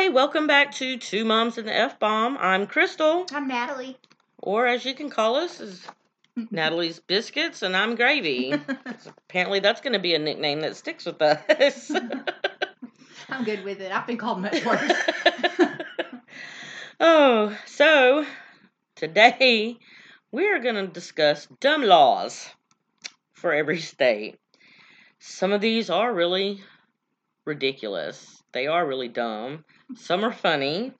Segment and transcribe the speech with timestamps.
[0.00, 2.38] Hi, welcome back to Two Moms and the F Bomb.
[2.38, 3.96] I'm Crystal, I'm Natalie.
[4.38, 5.84] or as you can call us, is
[6.52, 8.54] Natalie's Biscuits, and I'm Gravy.
[9.28, 11.90] Apparently, that's going to be a nickname that sticks with us.
[13.28, 13.90] I'm good with it.
[13.90, 14.92] I've been called much worse.
[17.00, 18.24] oh, so
[18.94, 19.78] today
[20.30, 22.48] we're going to discuss dumb laws
[23.32, 24.38] for every state.
[25.18, 26.62] Some of these are really
[27.44, 28.40] ridiculous.
[28.52, 29.64] They are really dumb.
[29.96, 30.92] Some are funny.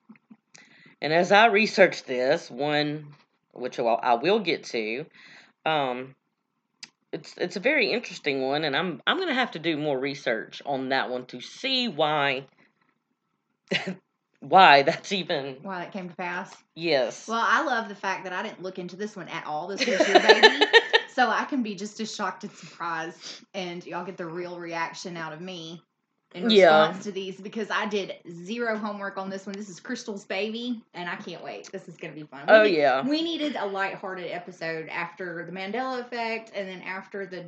[1.00, 3.14] And as I researched this, one
[3.52, 5.04] which I'll, get to,
[5.66, 6.14] um,
[7.12, 10.62] it's it's a very interesting one, and I'm I'm gonna have to do more research
[10.66, 12.46] on that one to see why
[14.40, 16.54] why that's even Why that came to pass.
[16.74, 17.26] yes.
[17.26, 19.68] Well, I love the fact that I didn't look into this one at all.
[19.68, 20.64] This was your baby.
[21.14, 25.16] so I can be just as shocked and surprised, and y'all get the real reaction
[25.16, 25.82] out of me
[26.34, 26.88] in Yeah.
[26.88, 29.56] response to these because I did zero homework on this one.
[29.56, 31.70] This is Crystal's baby, and I can't wait.
[31.72, 32.46] This is going to be fun.
[32.46, 33.06] We oh need- yeah.
[33.06, 37.46] We needed a lighthearted episode after the Mandela effect and then after the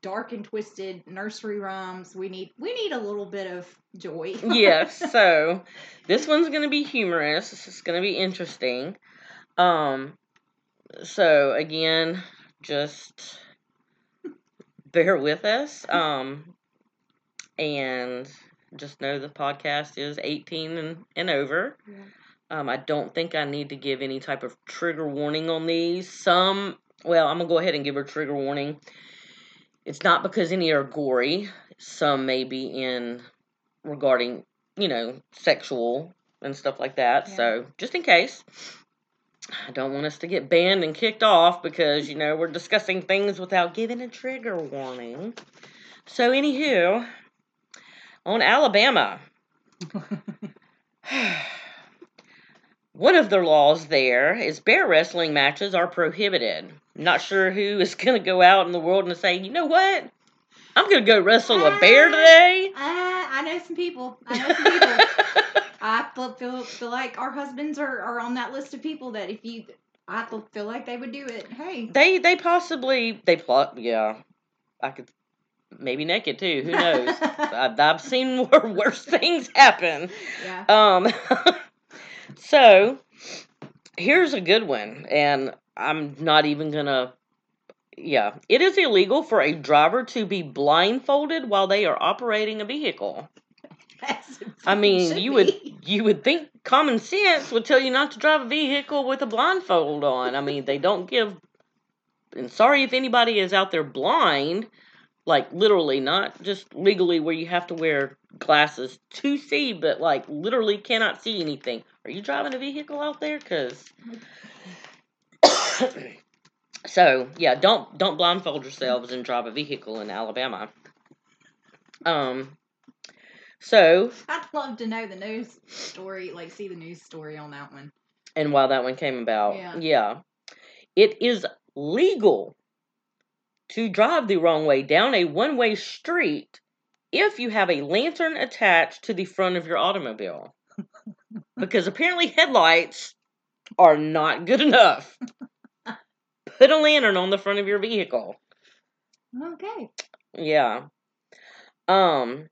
[0.00, 2.14] dark and twisted nursery rhymes.
[2.14, 3.66] We need we need a little bit of
[3.98, 4.34] joy.
[4.44, 5.10] yes.
[5.12, 5.62] So
[6.06, 7.50] this one's gonna be humorous.
[7.50, 8.96] This is gonna be interesting.
[9.58, 10.14] Um.
[11.02, 12.22] So again,
[12.62, 13.38] just
[14.90, 15.84] bear with us.
[15.88, 16.54] Um.
[17.62, 18.28] And
[18.74, 21.76] just know the podcast is eighteen and and over.
[21.86, 21.94] Yeah.
[22.58, 26.12] Um, I don't think I need to give any type of trigger warning on these.
[26.12, 28.78] Some, well, I'm gonna go ahead and give a trigger warning.
[29.86, 31.48] It's not because any are gory.
[31.78, 33.22] Some may be in
[33.84, 34.44] regarding,
[34.76, 37.28] you know, sexual and stuff like that.
[37.28, 37.36] Yeah.
[37.36, 38.44] So just in case,
[39.66, 43.02] I don't want us to get banned and kicked off because you know we're discussing
[43.02, 45.34] things without giving a trigger warning.
[46.06, 47.06] So, anywho,
[48.24, 49.18] on Alabama.
[52.92, 56.72] One of their laws there is bear wrestling matches are prohibited.
[56.94, 59.66] Not sure who is going to go out in the world and say, you know
[59.66, 60.10] what?
[60.76, 62.70] I'm going to go wrestle a bear today.
[62.74, 64.18] Uh, I know some people.
[64.26, 65.62] I know some people.
[65.82, 69.28] I feel, feel feel like our husbands are, are on that list of people that
[69.28, 69.64] if you,
[70.06, 71.52] I feel, feel like they would do it.
[71.52, 74.16] Hey, they they possibly they plot yeah.
[74.80, 75.08] I could
[75.78, 76.62] maybe naked too.
[76.64, 77.14] Who knows?
[77.20, 80.10] I've, I've seen wor- worse things happen.
[80.44, 80.64] yeah.
[80.68, 81.08] Um,
[82.36, 82.98] so
[83.96, 87.14] here's a good one, and I'm not even gonna.
[87.96, 92.64] Yeah, it is illegal for a driver to be blindfolded while they are operating a
[92.64, 93.28] vehicle.
[94.66, 98.42] I mean, you would you would think common sense would tell you not to drive
[98.42, 100.34] a vehicle with a blindfold on.
[100.34, 101.36] I mean, they don't give.
[102.34, 104.66] And sorry if anybody is out there blind,
[105.26, 110.24] like literally, not just legally where you have to wear glasses to see, but like
[110.28, 111.82] literally cannot see anything.
[112.04, 113.38] Are you driving a vehicle out there?
[113.38, 113.84] Cause.
[116.86, 120.68] so yeah, don't don't blindfold yourselves and drive a vehicle in Alabama.
[122.04, 122.56] Um.
[123.60, 127.72] So I'd love to know the news story, like see the news story on that
[127.72, 127.92] one.
[128.34, 129.54] and why that one came about.
[129.80, 130.20] Yeah.
[130.96, 131.46] It is
[131.76, 132.56] legal
[133.72, 136.60] to drive the wrong way down a one way street
[137.10, 140.54] if you have a lantern attached to the front of your automobile.
[141.56, 143.14] because apparently headlights
[143.78, 145.16] are not good enough.
[146.58, 148.36] Put a lantern on the front of your vehicle.
[149.40, 149.88] Okay.
[150.36, 150.84] Yeah.
[151.88, 152.48] Um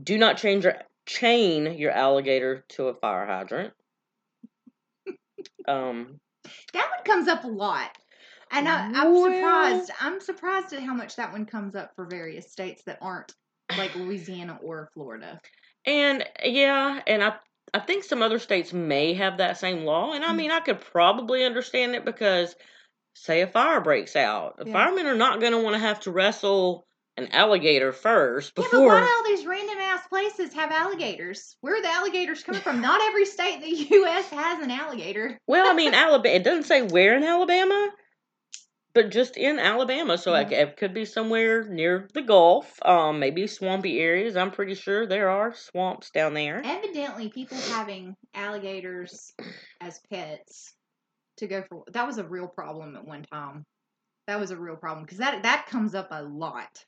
[0.00, 0.76] do not change your
[1.06, 3.72] chain your alligator to a fire hydrant.
[5.66, 6.20] Um
[6.72, 7.96] That one comes up a lot.
[8.52, 9.90] And I, I'm Well- surprised.
[10.00, 13.32] I'm surprised at how much that one comes up for various states that aren't
[13.78, 15.40] like Louisiana or Florida.
[15.86, 17.34] And yeah, and I
[17.74, 20.36] I think some other states may have that same law, and I Mm.
[20.36, 22.54] mean I could probably understand it because
[23.14, 24.72] say a fire breaks out, the Yeah.
[24.72, 26.86] firemen are not going to want to have to wrestle
[27.16, 31.56] an alligator first Yeah, but why all these random ass places have alligators?
[31.62, 32.80] Where are the alligators coming from?
[32.82, 34.28] Not every state in the U.S.
[34.30, 35.38] has an alligator.
[35.46, 36.34] well, I mean Alabama.
[36.34, 37.90] It doesn't say where in Alabama,
[38.94, 43.46] but just in Alabama, so like, it could be somewhere near the Gulf, um, maybe
[43.46, 44.36] swampy areas.
[44.36, 46.62] I'm pretty sure there are swamps down there.
[46.64, 49.32] Evidently, people having alligators
[49.80, 50.74] as pets
[51.38, 53.64] to go for that was a real problem at one time.
[54.26, 56.84] That was a real problem because that that comes up a lot.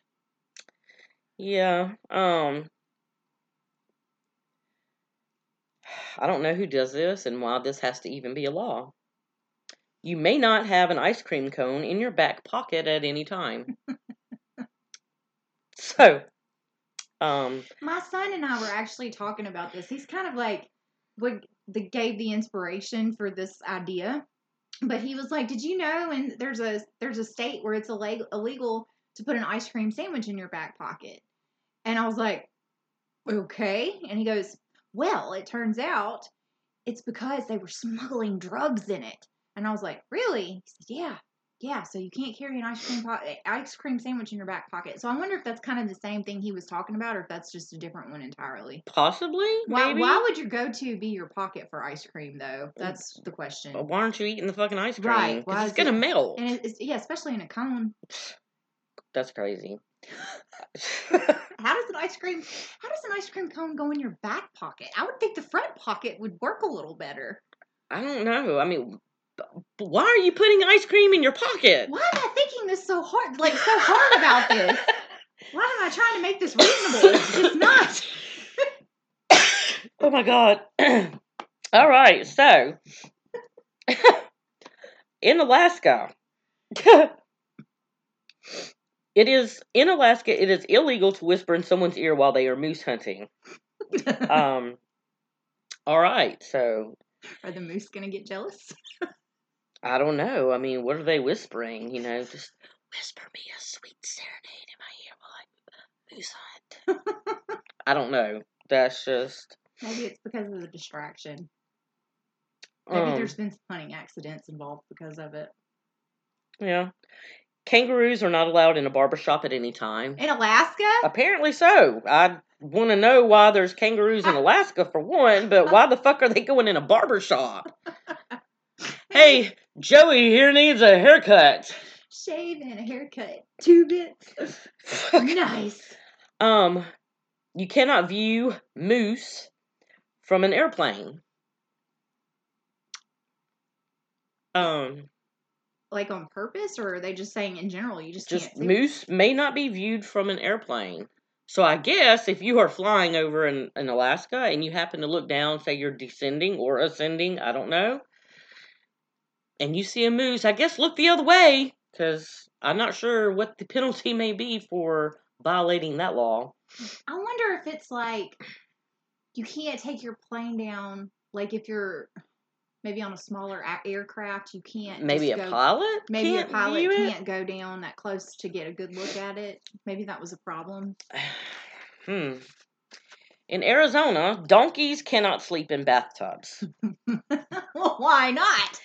[1.38, 1.92] Yeah.
[2.10, 2.66] Um
[6.18, 8.92] I don't know who does this and why this has to even be a law.
[10.04, 13.78] You may not have an ice cream cone in your back pocket at any time.
[15.76, 16.20] so,
[17.22, 19.88] Um, My son and I were actually talking about this.
[19.88, 20.68] He's kind of like
[21.16, 24.26] what the gave the inspiration for this idea.
[24.82, 27.88] But he was like, "Did you know?" And there's a there's a state where it's
[27.88, 28.86] illegal illegal
[29.16, 31.20] to put an ice cream sandwich in your back pocket.
[31.86, 32.46] And I was like,
[33.30, 34.54] "Okay." And he goes,
[34.92, 36.28] "Well, it turns out
[36.84, 40.86] it's because they were smuggling drugs in it." And I was like, "Really?" He said,
[40.88, 41.16] "Yeah."
[41.60, 44.46] Yeah, so you can't carry an ice cream po- eh, ice cream sandwich in your
[44.46, 45.00] back pocket.
[45.00, 47.20] So I wonder if that's kind of the same thing he was talking about, or
[47.20, 48.82] if that's just a different one entirely.
[48.86, 49.48] possibly.
[49.66, 50.00] Why, maybe.
[50.00, 52.66] why would your go-to be your pocket for ice cream, though?
[52.66, 52.72] Mm.
[52.76, 53.72] That's the question.
[53.72, 55.08] But why aren't you eating the fucking ice cream?
[55.14, 56.38] Right, why it's gonna it- melt.
[56.38, 57.94] And it's, yeah, especially in a cone.
[59.14, 59.78] That's crazy.
[61.08, 62.42] How does an ice cream?
[62.80, 64.88] How does an ice cream cone go in your back pocket?
[64.98, 67.40] I would think the front pocket would work a little better.
[67.90, 68.58] I don't know.
[68.58, 68.98] I mean,
[69.78, 71.90] why are you putting ice cream in your pocket?
[71.90, 73.38] Why am I thinking this so hard?
[73.38, 74.78] Like so hard about this?
[75.52, 77.44] Why am I trying to make this reasonable?
[77.44, 77.54] It's
[79.30, 79.40] not.
[80.00, 80.60] oh my god.
[81.72, 82.74] All right, so
[85.22, 86.14] in Alaska,
[89.14, 90.40] it is in Alaska.
[90.40, 93.28] It is illegal to whisper in someone's ear while they are moose hunting.
[94.30, 94.76] Um.
[95.86, 96.96] All right, so
[97.42, 98.72] Are the moose gonna get jealous?
[99.84, 100.50] I don't know.
[100.50, 101.94] I mean, what are they whispering?
[101.94, 102.50] You know, just
[102.96, 106.34] whisper me a sweet serenade in my ear while I moose
[106.96, 107.60] hunt.
[107.86, 108.40] I don't know.
[108.70, 109.56] That's just.
[109.82, 111.50] Maybe it's because of the distraction.
[112.88, 115.48] Maybe um, there's been some hunting accidents involved because of it.
[116.60, 116.90] Yeah.
[117.66, 120.16] Kangaroos are not allowed in a barber shop at any time.
[120.18, 120.90] In Alaska?
[121.02, 122.00] Apparently so.
[122.06, 126.22] I want to know why there's kangaroos in Alaska for one, but why the fuck
[126.22, 127.74] are they going in a barber shop?
[129.10, 131.74] Hey, Joey here needs a haircut.
[132.10, 133.44] Shave and a haircut.
[133.60, 134.68] Two bits.
[135.12, 135.94] nice.
[136.40, 136.84] um,
[137.54, 139.48] you cannot view moose
[140.22, 141.20] from an airplane.
[144.54, 145.08] Um,
[145.90, 149.34] Like on purpose, or are they just saying in general you just, just moose may
[149.34, 151.08] not be viewed from an airplane.
[151.46, 155.06] So I guess if you are flying over in, in Alaska and you happen to
[155.06, 158.00] look down, say you're descending or ascending, I don't know,
[159.60, 163.32] and you see a moose, I guess look the other way because I'm not sure
[163.32, 166.52] what the penalty may be for violating that law.
[167.06, 168.36] I wonder if it's like
[169.34, 171.10] you can't take your plane down.
[171.32, 172.08] Like if you're
[172.82, 175.02] maybe on a smaller a- aircraft, you can't.
[175.02, 176.02] Maybe a go, pilot.
[176.08, 179.38] Maybe can't a pilot can't go down that close to get a good look at
[179.38, 179.60] it.
[179.86, 180.96] Maybe that was a problem.
[182.06, 182.34] hmm.
[183.46, 186.64] In Arizona, donkeys cannot sleep in bathtubs.
[187.74, 188.80] well, why not?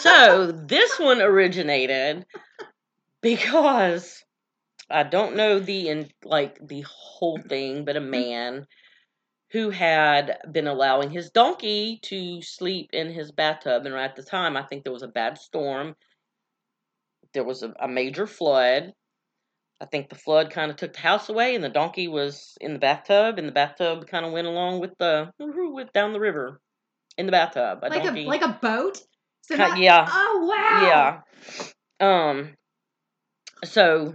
[0.00, 2.24] So this one originated
[3.20, 4.22] because
[4.90, 8.66] I don't know the in like the whole thing, but a man
[9.52, 14.22] who had been allowing his donkey to sleep in his bathtub, and right at the
[14.22, 15.94] time, I think there was a bad storm.
[17.34, 18.92] There was a, a major flood.
[19.80, 22.72] I think the flood kind of took the house away, and the donkey was in
[22.72, 26.60] the bathtub, and the bathtub kind of went along with the with down the river
[27.16, 27.80] in the bathtub.
[27.82, 29.00] A like donkey, a like a boat.
[29.42, 30.06] So not- yeah.
[30.08, 31.22] Oh wow.
[32.00, 32.28] Yeah.
[32.30, 32.54] Um.
[33.64, 34.14] So,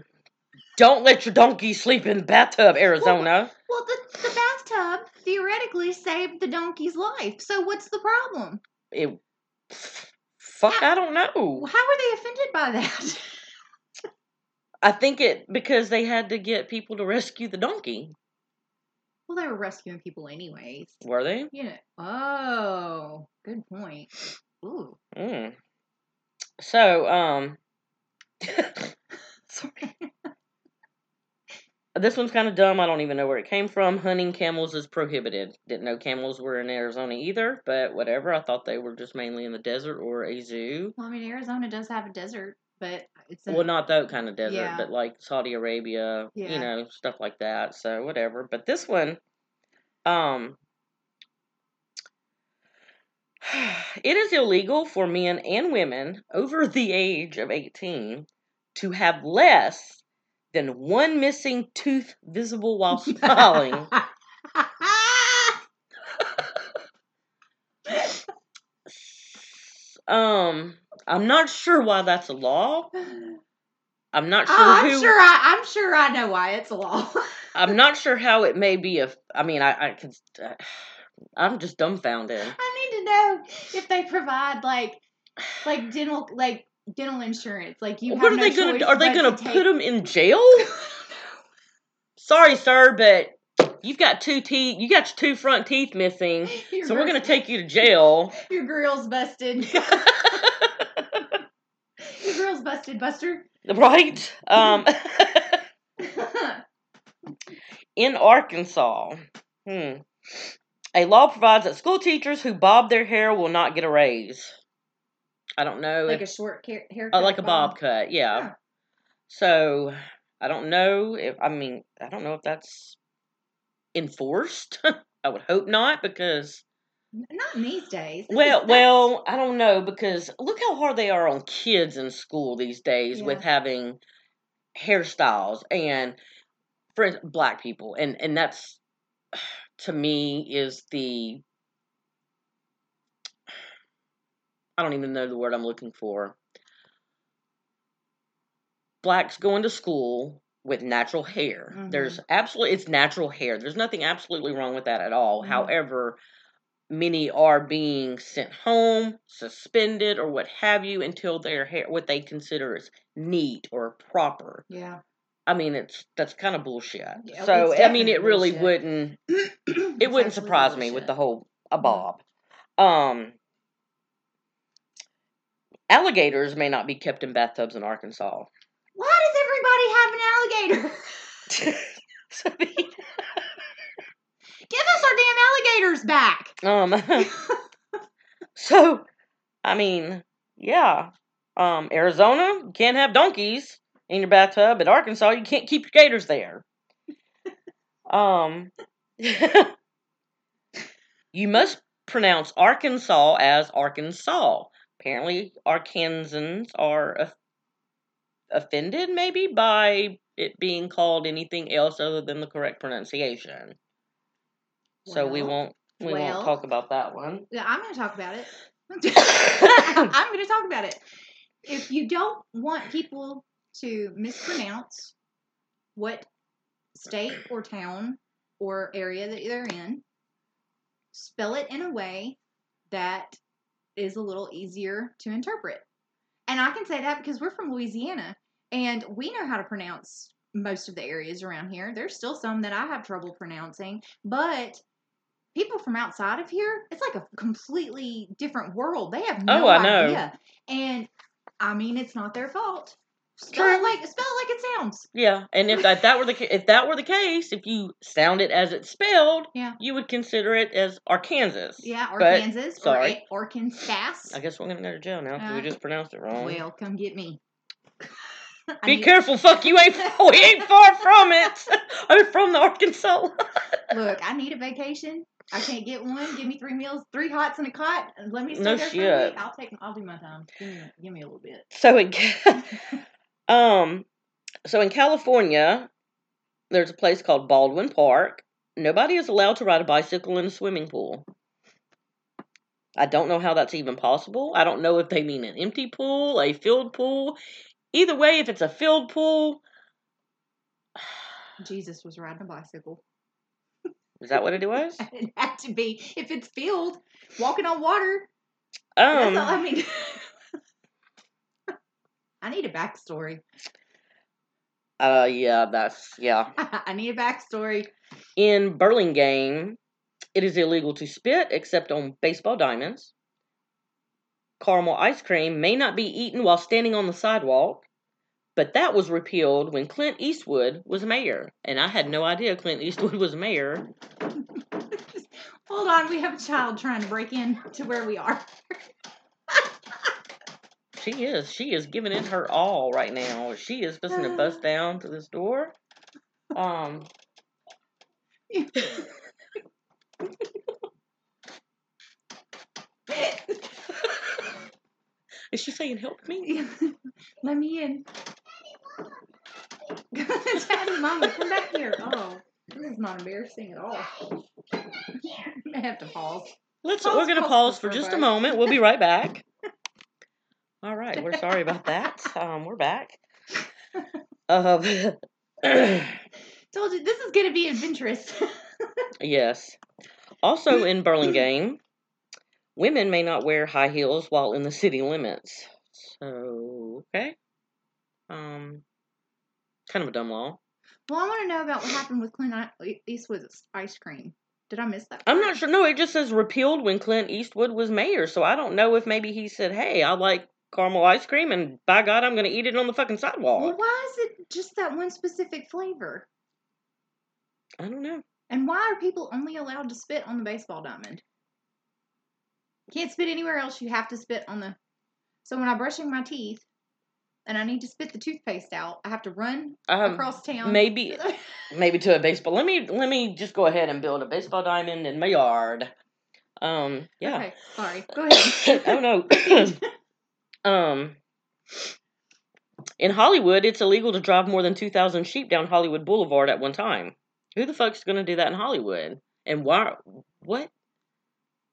[0.77, 3.49] don't let your donkey sleep in the bathtub, Arizona.
[3.69, 7.39] Well, the the bathtub theoretically saved the donkey's life.
[7.39, 8.59] So what's the problem?
[8.91, 9.17] It.
[10.39, 11.29] Fuck, I don't know.
[11.33, 11.43] How
[11.87, 13.19] were they offended by that?
[14.81, 18.11] I think it because they had to get people to rescue the donkey.
[19.27, 20.87] well, they were rescuing people anyways.
[21.03, 21.45] Were they?
[21.51, 21.77] You know.
[21.97, 24.09] Oh, good point.
[24.65, 24.97] Ooh.
[25.15, 25.53] Mm.
[26.61, 27.57] So, um.
[29.49, 29.97] Sorry.
[31.95, 32.79] This one's kind of dumb.
[32.79, 33.97] I don't even know where it came from.
[33.97, 35.57] Hunting camels is prohibited.
[35.67, 38.31] Didn't know camels were in Arizona either, but whatever.
[38.31, 40.93] I thought they were just mainly in the desert or a zoo.
[40.95, 44.29] Well, I mean, Arizona does have a desert, but it's a, Well, not that kind
[44.29, 44.77] of desert, Yeah.
[44.77, 46.53] but like Saudi Arabia, Yeah.
[46.53, 47.73] you know, stuff like that.
[47.73, 48.47] So whatever.
[48.49, 49.17] But this one,
[50.05, 50.55] um,
[54.03, 58.25] it is illegal for men and women over the age of eighteen
[58.75, 60.01] to have less
[60.53, 63.87] than one missing tooth visible while smiling.
[70.07, 70.75] um,
[71.05, 72.89] I'm not sure why that's a law.
[74.13, 74.99] I'm not sure Oh, I'm who.
[74.99, 75.19] sure.
[75.19, 77.11] I, I'm sure I know why it's a law.
[77.53, 78.99] I'm not sure how it may be.
[78.99, 80.11] If I mean, I, I can.
[80.43, 80.53] Uh,
[81.35, 82.45] I'm just dumbfounded.
[83.07, 84.93] I need to know if they provide like,
[85.65, 87.77] like dental, like dental insurance.
[87.81, 88.15] Like you.
[88.15, 88.73] what are no they gonna?
[88.73, 88.85] choice do?
[88.87, 90.41] Are they gonna put them in jail?
[92.17, 93.29] Sorry, sir, but
[93.81, 97.21] you've got two teeth, you got your two front teeth missing, Your so we're gonna
[97.21, 98.33] take you to jail.
[98.51, 99.71] Your grill's busted.
[99.71, 99.83] Your
[102.35, 103.45] grill's busted, Buster.
[103.73, 104.33] right?
[104.47, 104.85] Um,
[107.95, 109.15] in Arkansas,
[109.65, 109.93] hmm,
[110.95, 114.45] a law provides that school teachers who bob their hair will not get a raise.
[115.57, 117.19] I don't know like a short hair- haircut.
[117.19, 118.39] uh, like a bob cut, yeah.
[118.39, 118.51] Yeah.
[119.27, 119.93] So
[120.39, 122.95] I don't know if I mean I don't know if that's
[123.95, 124.79] enforced.
[125.23, 126.63] I would hope not because
[127.13, 128.27] Not in these days.
[128.29, 131.97] This well, is- well, I don't know because look how hard they are on kids
[131.97, 133.97] in school these days with having
[134.77, 136.15] hairstyles and
[136.95, 138.79] for black people, and and that's
[139.79, 141.41] to me is the
[144.77, 146.35] I don't even know the word I'm looking for.
[149.01, 151.73] Blacks going to school with natural hair.
[151.89, 153.57] There's absolutely it's natural hair.
[153.57, 155.43] There's nothing absolutely wrong with that at all.
[155.43, 155.47] Mhm.
[155.47, 156.19] However,
[156.89, 162.21] many are being sent home, suspended, or what have you until their hair what they
[162.21, 164.65] consider is neat or proper.
[164.69, 164.99] yeah.
[165.47, 167.07] I mean, it's that's kind of bullshit.
[167.23, 168.63] Yeah, so I mean, it really bullshit.
[168.83, 169.19] wouldn't
[170.01, 171.81] it wouldn't surprise me with the whole a Mhm.
[171.83, 172.21] bob.
[172.77, 173.31] Um,
[175.89, 178.43] alligators may not be kept in bathtubs in Arkansas.
[178.93, 180.91] Why does everybody have an alligator?
[184.69, 186.53] Give us our damn alligators back.
[186.63, 187.25] um,
[188.55, 189.05] so
[189.63, 190.23] I mean,
[190.57, 191.11] yeah.
[191.55, 194.81] Um, Arizona can't have donkeys in your bathtub.
[194.81, 196.63] At Arkansas, you can't keep your gators there.
[198.09, 198.71] Um,
[201.33, 204.63] you must pronounce Arkansas as Arkansas.
[204.97, 207.35] Apparently, Arkansans are of-
[208.49, 213.75] offended, maybe, by it being called anything else other than the correct pronunciation.
[215.05, 216.33] So we won't we well.
[216.35, 217.45] won't talk about that one.
[217.51, 218.45] Yeah, I'm going to talk about it.
[219.95, 220.99] I'm going to talk about it.
[221.63, 223.43] If you don't want people
[223.81, 225.13] to mispronounce
[225.95, 226.25] what
[226.95, 228.17] state or town
[228.59, 230.01] or area that they're in,
[231.11, 232.37] spell it in a way
[232.91, 233.35] that
[233.95, 235.79] is a little easier to interpret.
[236.47, 238.35] And I can say that because we're from Louisiana
[238.71, 241.91] and we know how to pronounce most of the areas around here.
[241.93, 244.79] There's still some that I have trouble pronouncing, but
[245.55, 249.11] people from outside of here, it's like a completely different world.
[249.11, 250.05] They have oh, no Oh, I know.
[250.05, 250.39] idea.
[250.67, 251.07] And
[251.59, 252.95] I mean, it's not their fault.
[253.39, 253.75] Spell True.
[253.75, 255.07] it like spell it like it sounds.
[255.13, 258.41] Yeah, and if that, that were the if that were the case, if you sound
[258.41, 259.73] it as it's spelled, Yeah.
[259.79, 261.73] you would consider it as Arkansas.
[261.79, 263.23] Yeah, or But- sorry.
[263.29, 264.13] or Arkansas.
[264.33, 266.45] I guess we're gonna go to jail now because we Uh, just pronounced it wrong.
[266.45, 267.39] Well, come get me.
[268.85, 271.65] Be careful, fuck you ain't we ain't far from it.
[272.09, 273.27] I'm from the Arkansas.
[273.95, 275.23] Look, I need a vacation.
[275.53, 276.35] I can't get one.
[276.35, 278.11] Give me three meals, three hots and a cot.
[278.17, 279.33] and Let me stay No there for a shit.
[279.33, 279.41] week.
[279.41, 279.69] I'll take.
[279.79, 280.45] I'll do my time.
[280.59, 281.63] Give me, give me a little bit.
[281.71, 282.63] So Ca-
[283.47, 284.05] um,
[284.65, 285.89] so in California,
[286.69, 288.43] there's a place called Baldwin Park.
[288.75, 291.25] Nobody is allowed to ride a bicycle in a swimming pool.
[292.95, 294.53] I don't know how that's even possible.
[294.55, 297.37] I don't know if they mean an empty pool, a filled pool.
[297.93, 299.61] Either way, if it's a filled pool,
[301.67, 303.01] Jesus was riding a bicycle.
[304.21, 304.97] is that what it was?
[305.13, 306.01] It had to be.
[306.15, 306.97] If it's filled,
[307.39, 308.27] walking on water.
[308.95, 309.83] That's Um, all I mean.
[312.41, 313.39] I need a backstory.
[314.99, 316.49] uh, yeah, that's yeah.
[316.57, 317.87] I need a backstory.
[318.35, 319.75] In Burlingame,
[320.33, 323.13] it is illegal to spit except on baseball diamonds.
[324.59, 327.83] Caramel ice cream may not be eaten while standing on the sidewalk,
[328.55, 331.53] but that was repealed when Clint Eastwood was mayor.
[331.63, 333.89] And I had no idea Clint Eastwood was mayor.
[335.69, 338.39] Hold on, we have a child trying to break in to where we are.
[341.07, 341.49] She is.
[341.49, 343.55] She is giving it her all right now.
[343.55, 345.71] She is listening to bust down to this door.
[346.53, 347.05] Um,
[348.53, 348.81] is
[355.61, 356.65] she saying help me?
[357.43, 358.03] Let me in.
[360.13, 361.93] Daddy, Mama, come back here.
[362.01, 362.37] Oh,
[362.67, 363.97] this is not embarrassing at all.
[365.73, 366.49] I have to pause.
[366.83, 367.03] Let's.
[367.03, 368.57] Pause, we're gonna pause pause for for just a moment.
[368.57, 369.45] We'll be right back.
[370.83, 371.23] All right.
[371.23, 372.21] We're sorry about that.
[372.35, 373.17] Um, we're back.
[374.47, 374.77] Uh,
[376.73, 378.31] Told you this is gonna be adventurous.
[379.21, 379.75] yes.
[380.43, 381.77] Also in Burlingame,
[382.75, 385.65] women may not wear high heels while in the city limits.
[386.19, 387.35] So okay.
[388.29, 388.83] Um,
[389.89, 390.59] kind of a dumb law.
[391.09, 392.53] Well, I want to know about what happened with Clint
[393.07, 394.33] Eastwood's ice cream.
[394.69, 395.23] Did I miss that?
[395.25, 395.69] I'm not sure.
[395.69, 398.27] No, it just says repealed when Clint Eastwood was mayor.
[398.27, 401.79] So I don't know if maybe he said, "Hey, I like caramel ice cream, and
[401.85, 404.49] by God, I'm going to eat it on the fucking sidewalk." Well, why is it
[404.51, 406.27] just that one specific flavor?
[407.79, 408.21] I don't know.
[408.49, 411.21] And why are people only allowed to spit on the baseball diamond?
[412.93, 413.81] Can't spit anywhere else.
[413.81, 414.75] You have to spit on the.
[415.43, 416.59] So when I'm brushing my teeth,
[417.45, 420.71] and I need to spit the toothpaste out, I have to run Um, across town.
[420.71, 421.17] maybe
[421.75, 422.53] maybe to a baseball.
[422.53, 425.89] Let me let me just go ahead and build a baseball diamond in my yard.
[426.61, 427.37] Um, yeah.
[427.37, 428.05] Okay, sorry.
[428.15, 428.83] Go ahead.
[428.87, 429.27] oh no.
[430.67, 431.15] um,
[432.99, 436.59] in Hollywood, it's illegal to drive more than two thousand sheep down Hollywood Boulevard at
[436.59, 437.15] one time.
[437.55, 439.19] Who the fuck's gonna do that in Hollywood?
[439.45, 439.93] And why?
[440.43, 440.69] What?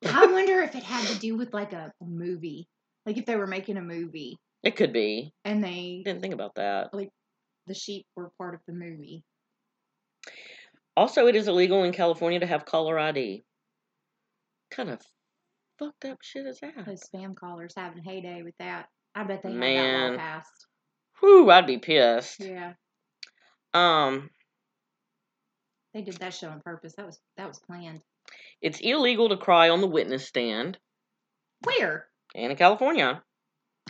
[0.06, 2.68] I wonder if it had to do with like a movie,
[3.06, 5.32] like if they were making a movie It could be.
[5.44, 6.92] and they Didn't think about that.
[6.94, 7.10] Like
[7.66, 9.24] the sheep were part of the movie.
[10.96, 13.44] Also, it is illegal in California to have caller ID.
[14.70, 15.00] kind of
[15.78, 16.86] fucked up shit is that?
[16.86, 18.86] Those spam callers having a heyday with that.
[19.14, 20.18] I bet they have that Man.
[20.18, 20.66] passed.
[21.20, 22.40] Whew, I'd be pissed.
[22.40, 22.72] Yeah,
[23.72, 24.30] Um,
[25.92, 26.94] they did that shit on purpose.
[26.96, 28.00] That was that was planned.
[28.60, 30.78] it's illegal to cry on the witness stand.
[31.62, 32.06] Where?
[32.34, 33.22] And in California.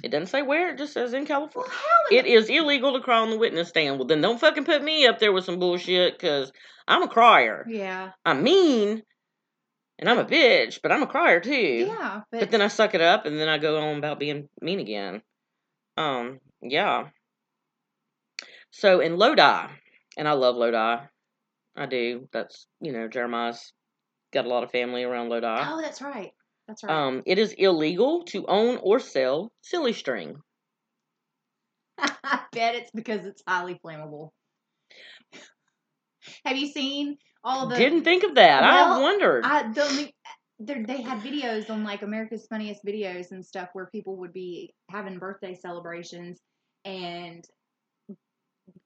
[0.03, 1.73] It doesn't say where, it just says in Well, California.
[1.73, 2.17] how?
[2.17, 3.97] It is illegal to cry on the witness stand.
[3.99, 6.53] Well, then don't fucking put me up there with some bullshit, because
[6.89, 7.65] I'm a crier.
[7.69, 9.03] yeah, I'm mean,
[9.99, 11.87] and I'm a bitch, but I'm a crier too.
[11.89, 14.49] yeah, but, But then I suck it up, and then I go on about being
[14.61, 15.23] mean again.
[15.97, 17.09] Um, yeah.
[18.71, 19.69] So in Lodi,
[20.17, 21.05] and I love Lodi.
[21.77, 22.29] I do.
[22.33, 23.73] That's, you know, Jeremiah's
[24.33, 25.47] got a lot of family around Lodi.
[25.47, 26.33] oh, that's right.
[26.67, 27.07] That's right.
[27.07, 30.37] Um, it is illegal to own or sell silly string.
[31.99, 34.31] I bet it's because it's highly flammable.
[36.45, 37.77] Have you seen all the?
[37.77, 38.63] Didn't think of that.
[38.65, 39.45] I Well, wondered.
[39.45, 40.15] I the only
[40.61, 45.19] they had videos on like America's Funniest Videos and stuff where people would be having
[45.19, 46.39] birthday celebrations
[46.85, 47.45] and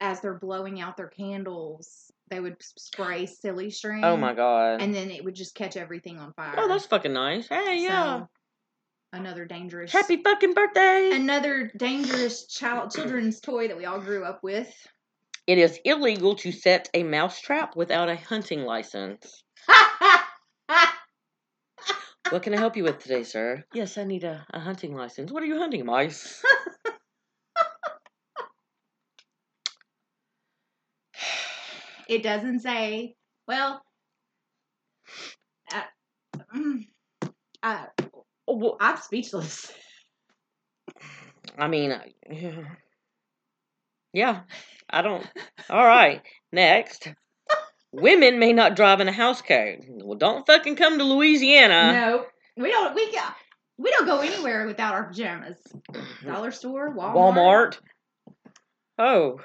[0.00, 4.04] as they're blowing out their candles, they would spray silly string.
[4.04, 4.80] oh my god.
[4.82, 6.54] And then it would just catch everything on fire.
[6.56, 7.48] oh, that's fucking nice.
[7.48, 8.24] Hey, yeah.
[9.12, 11.12] Another dangerous Happy fucking birthday.
[11.14, 14.70] another dangerous child children's toy that we all grew up with.
[15.48, 19.42] It is illegal to set a mousetrap without a hunting license.
[22.28, 23.64] What can I help you with today, sir?
[23.72, 25.32] Yes, I need a, a hunting license.
[25.32, 26.44] What are you hunting, mice?
[32.08, 33.14] it doesn't say.
[33.46, 33.82] Well,
[35.72, 35.82] uh,
[36.54, 36.86] mm,
[37.62, 37.86] uh,
[38.46, 39.72] well, I'm speechless.
[41.56, 42.64] I mean, I- yeah.
[44.12, 44.40] Yeah,
[44.90, 45.26] I don't.
[45.70, 47.08] All right, next.
[47.92, 49.78] Women may not drive in a house coat.
[49.88, 51.92] Well, don't fucking come to Louisiana.
[51.92, 52.94] no, we don't.
[52.94, 53.34] We got.
[53.78, 55.56] We don't go anywhere without our pajamas.
[56.24, 57.14] Dollar store, Walmart.
[57.14, 57.78] Walmart.
[58.98, 59.40] Oh,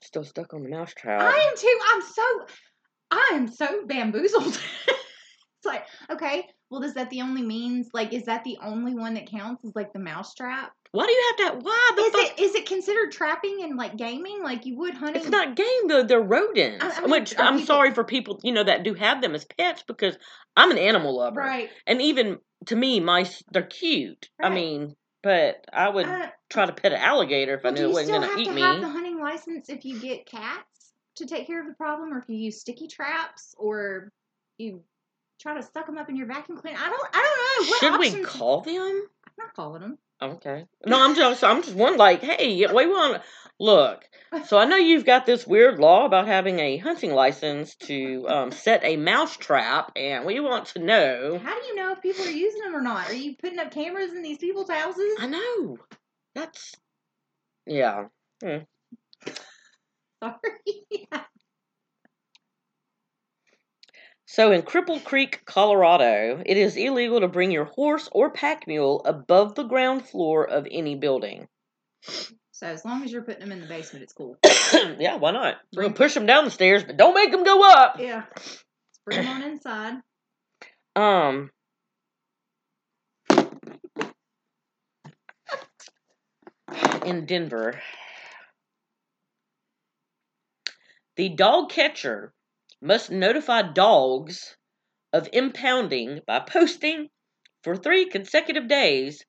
[0.00, 1.20] still stuck on the mousetrap.
[1.20, 1.78] I am too.
[1.92, 2.46] I'm so.
[3.10, 4.60] I am so bamboozled.
[4.88, 7.90] it's like, okay, well, is that the only means?
[7.94, 9.64] Like, is that the only one that counts?
[9.64, 10.72] Is like the mousetrap?
[10.92, 11.64] Why do you have to?
[11.64, 12.38] Why the Is fuck?
[12.38, 15.20] it is it considered trapping and like gaming like you would hunting?
[15.22, 16.02] It's not game though.
[16.02, 16.84] They're rodents.
[16.84, 19.34] I- I mean, which I'm people- sorry for people you know that do have them
[19.34, 20.16] as pets because
[20.56, 21.40] I'm an animal lover.
[21.40, 21.68] right.
[21.86, 24.30] And even to me, mice they're cute.
[24.40, 27.86] I mean, but I would Uh, try to pet an alligator if well, I knew
[27.90, 28.62] it wasn't going to eat to me.
[28.62, 32.18] have the hunting license if you get cats to take care of the problem, or
[32.18, 34.12] if you use sticky traps, or
[34.58, 34.82] you
[35.40, 36.78] try to suck them up in your vacuum cleaner?
[36.80, 37.08] I don't.
[37.12, 37.70] I don't know.
[37.70, 38.76] What Should we call them?
[38.76, 39.98] I'm not calling them.
[40.20, 40.64] Okay.
[40.86, 43.22] No, I'm just I'm just one like, hey, we want to
[43.60, 44.02] look.
[44.46, 48.50] So I know you've got this weird law about having a hunting license to um,
[48.50, 51.38] set a mouse trap, and we want to know.
[51.42, 53.10] How do you know if people are using them or not?
[53.10, 55.16] Are you putting up cameras in these people's houses?
[55.20, 55.78] I know.
[56.34, 56.74] That's
[57.66, 58.06] yeah.
[58.42, 58.62] Sorry.
[64.28, 69.00] So in Cripple Creek, Colorado, it is illegal to bring your horse or pack mule
[69.04, 71.46] above the ground floor of any building.
[72.02, 74.36] so as long as you're putting them in the basement, it's cool.
[74.98, 75.58] yeah, why not?
[75.72, 78.00] We're gonna push them down the stairs, but don't make them go up.
[78.00, 78.24] Yeah.
[78.34, 78.64] Let's
[79.04, 79.94] bring them on inside.
[80.96, 81.50] Um.
[87.04, 87.80] In Denver,
[91.14, 92.32] the dog catcher
[92.86, 94.56] must notify dogs
[95.12, 97.08] of impounding by posting
[97.62, 99.24] for three consecutive days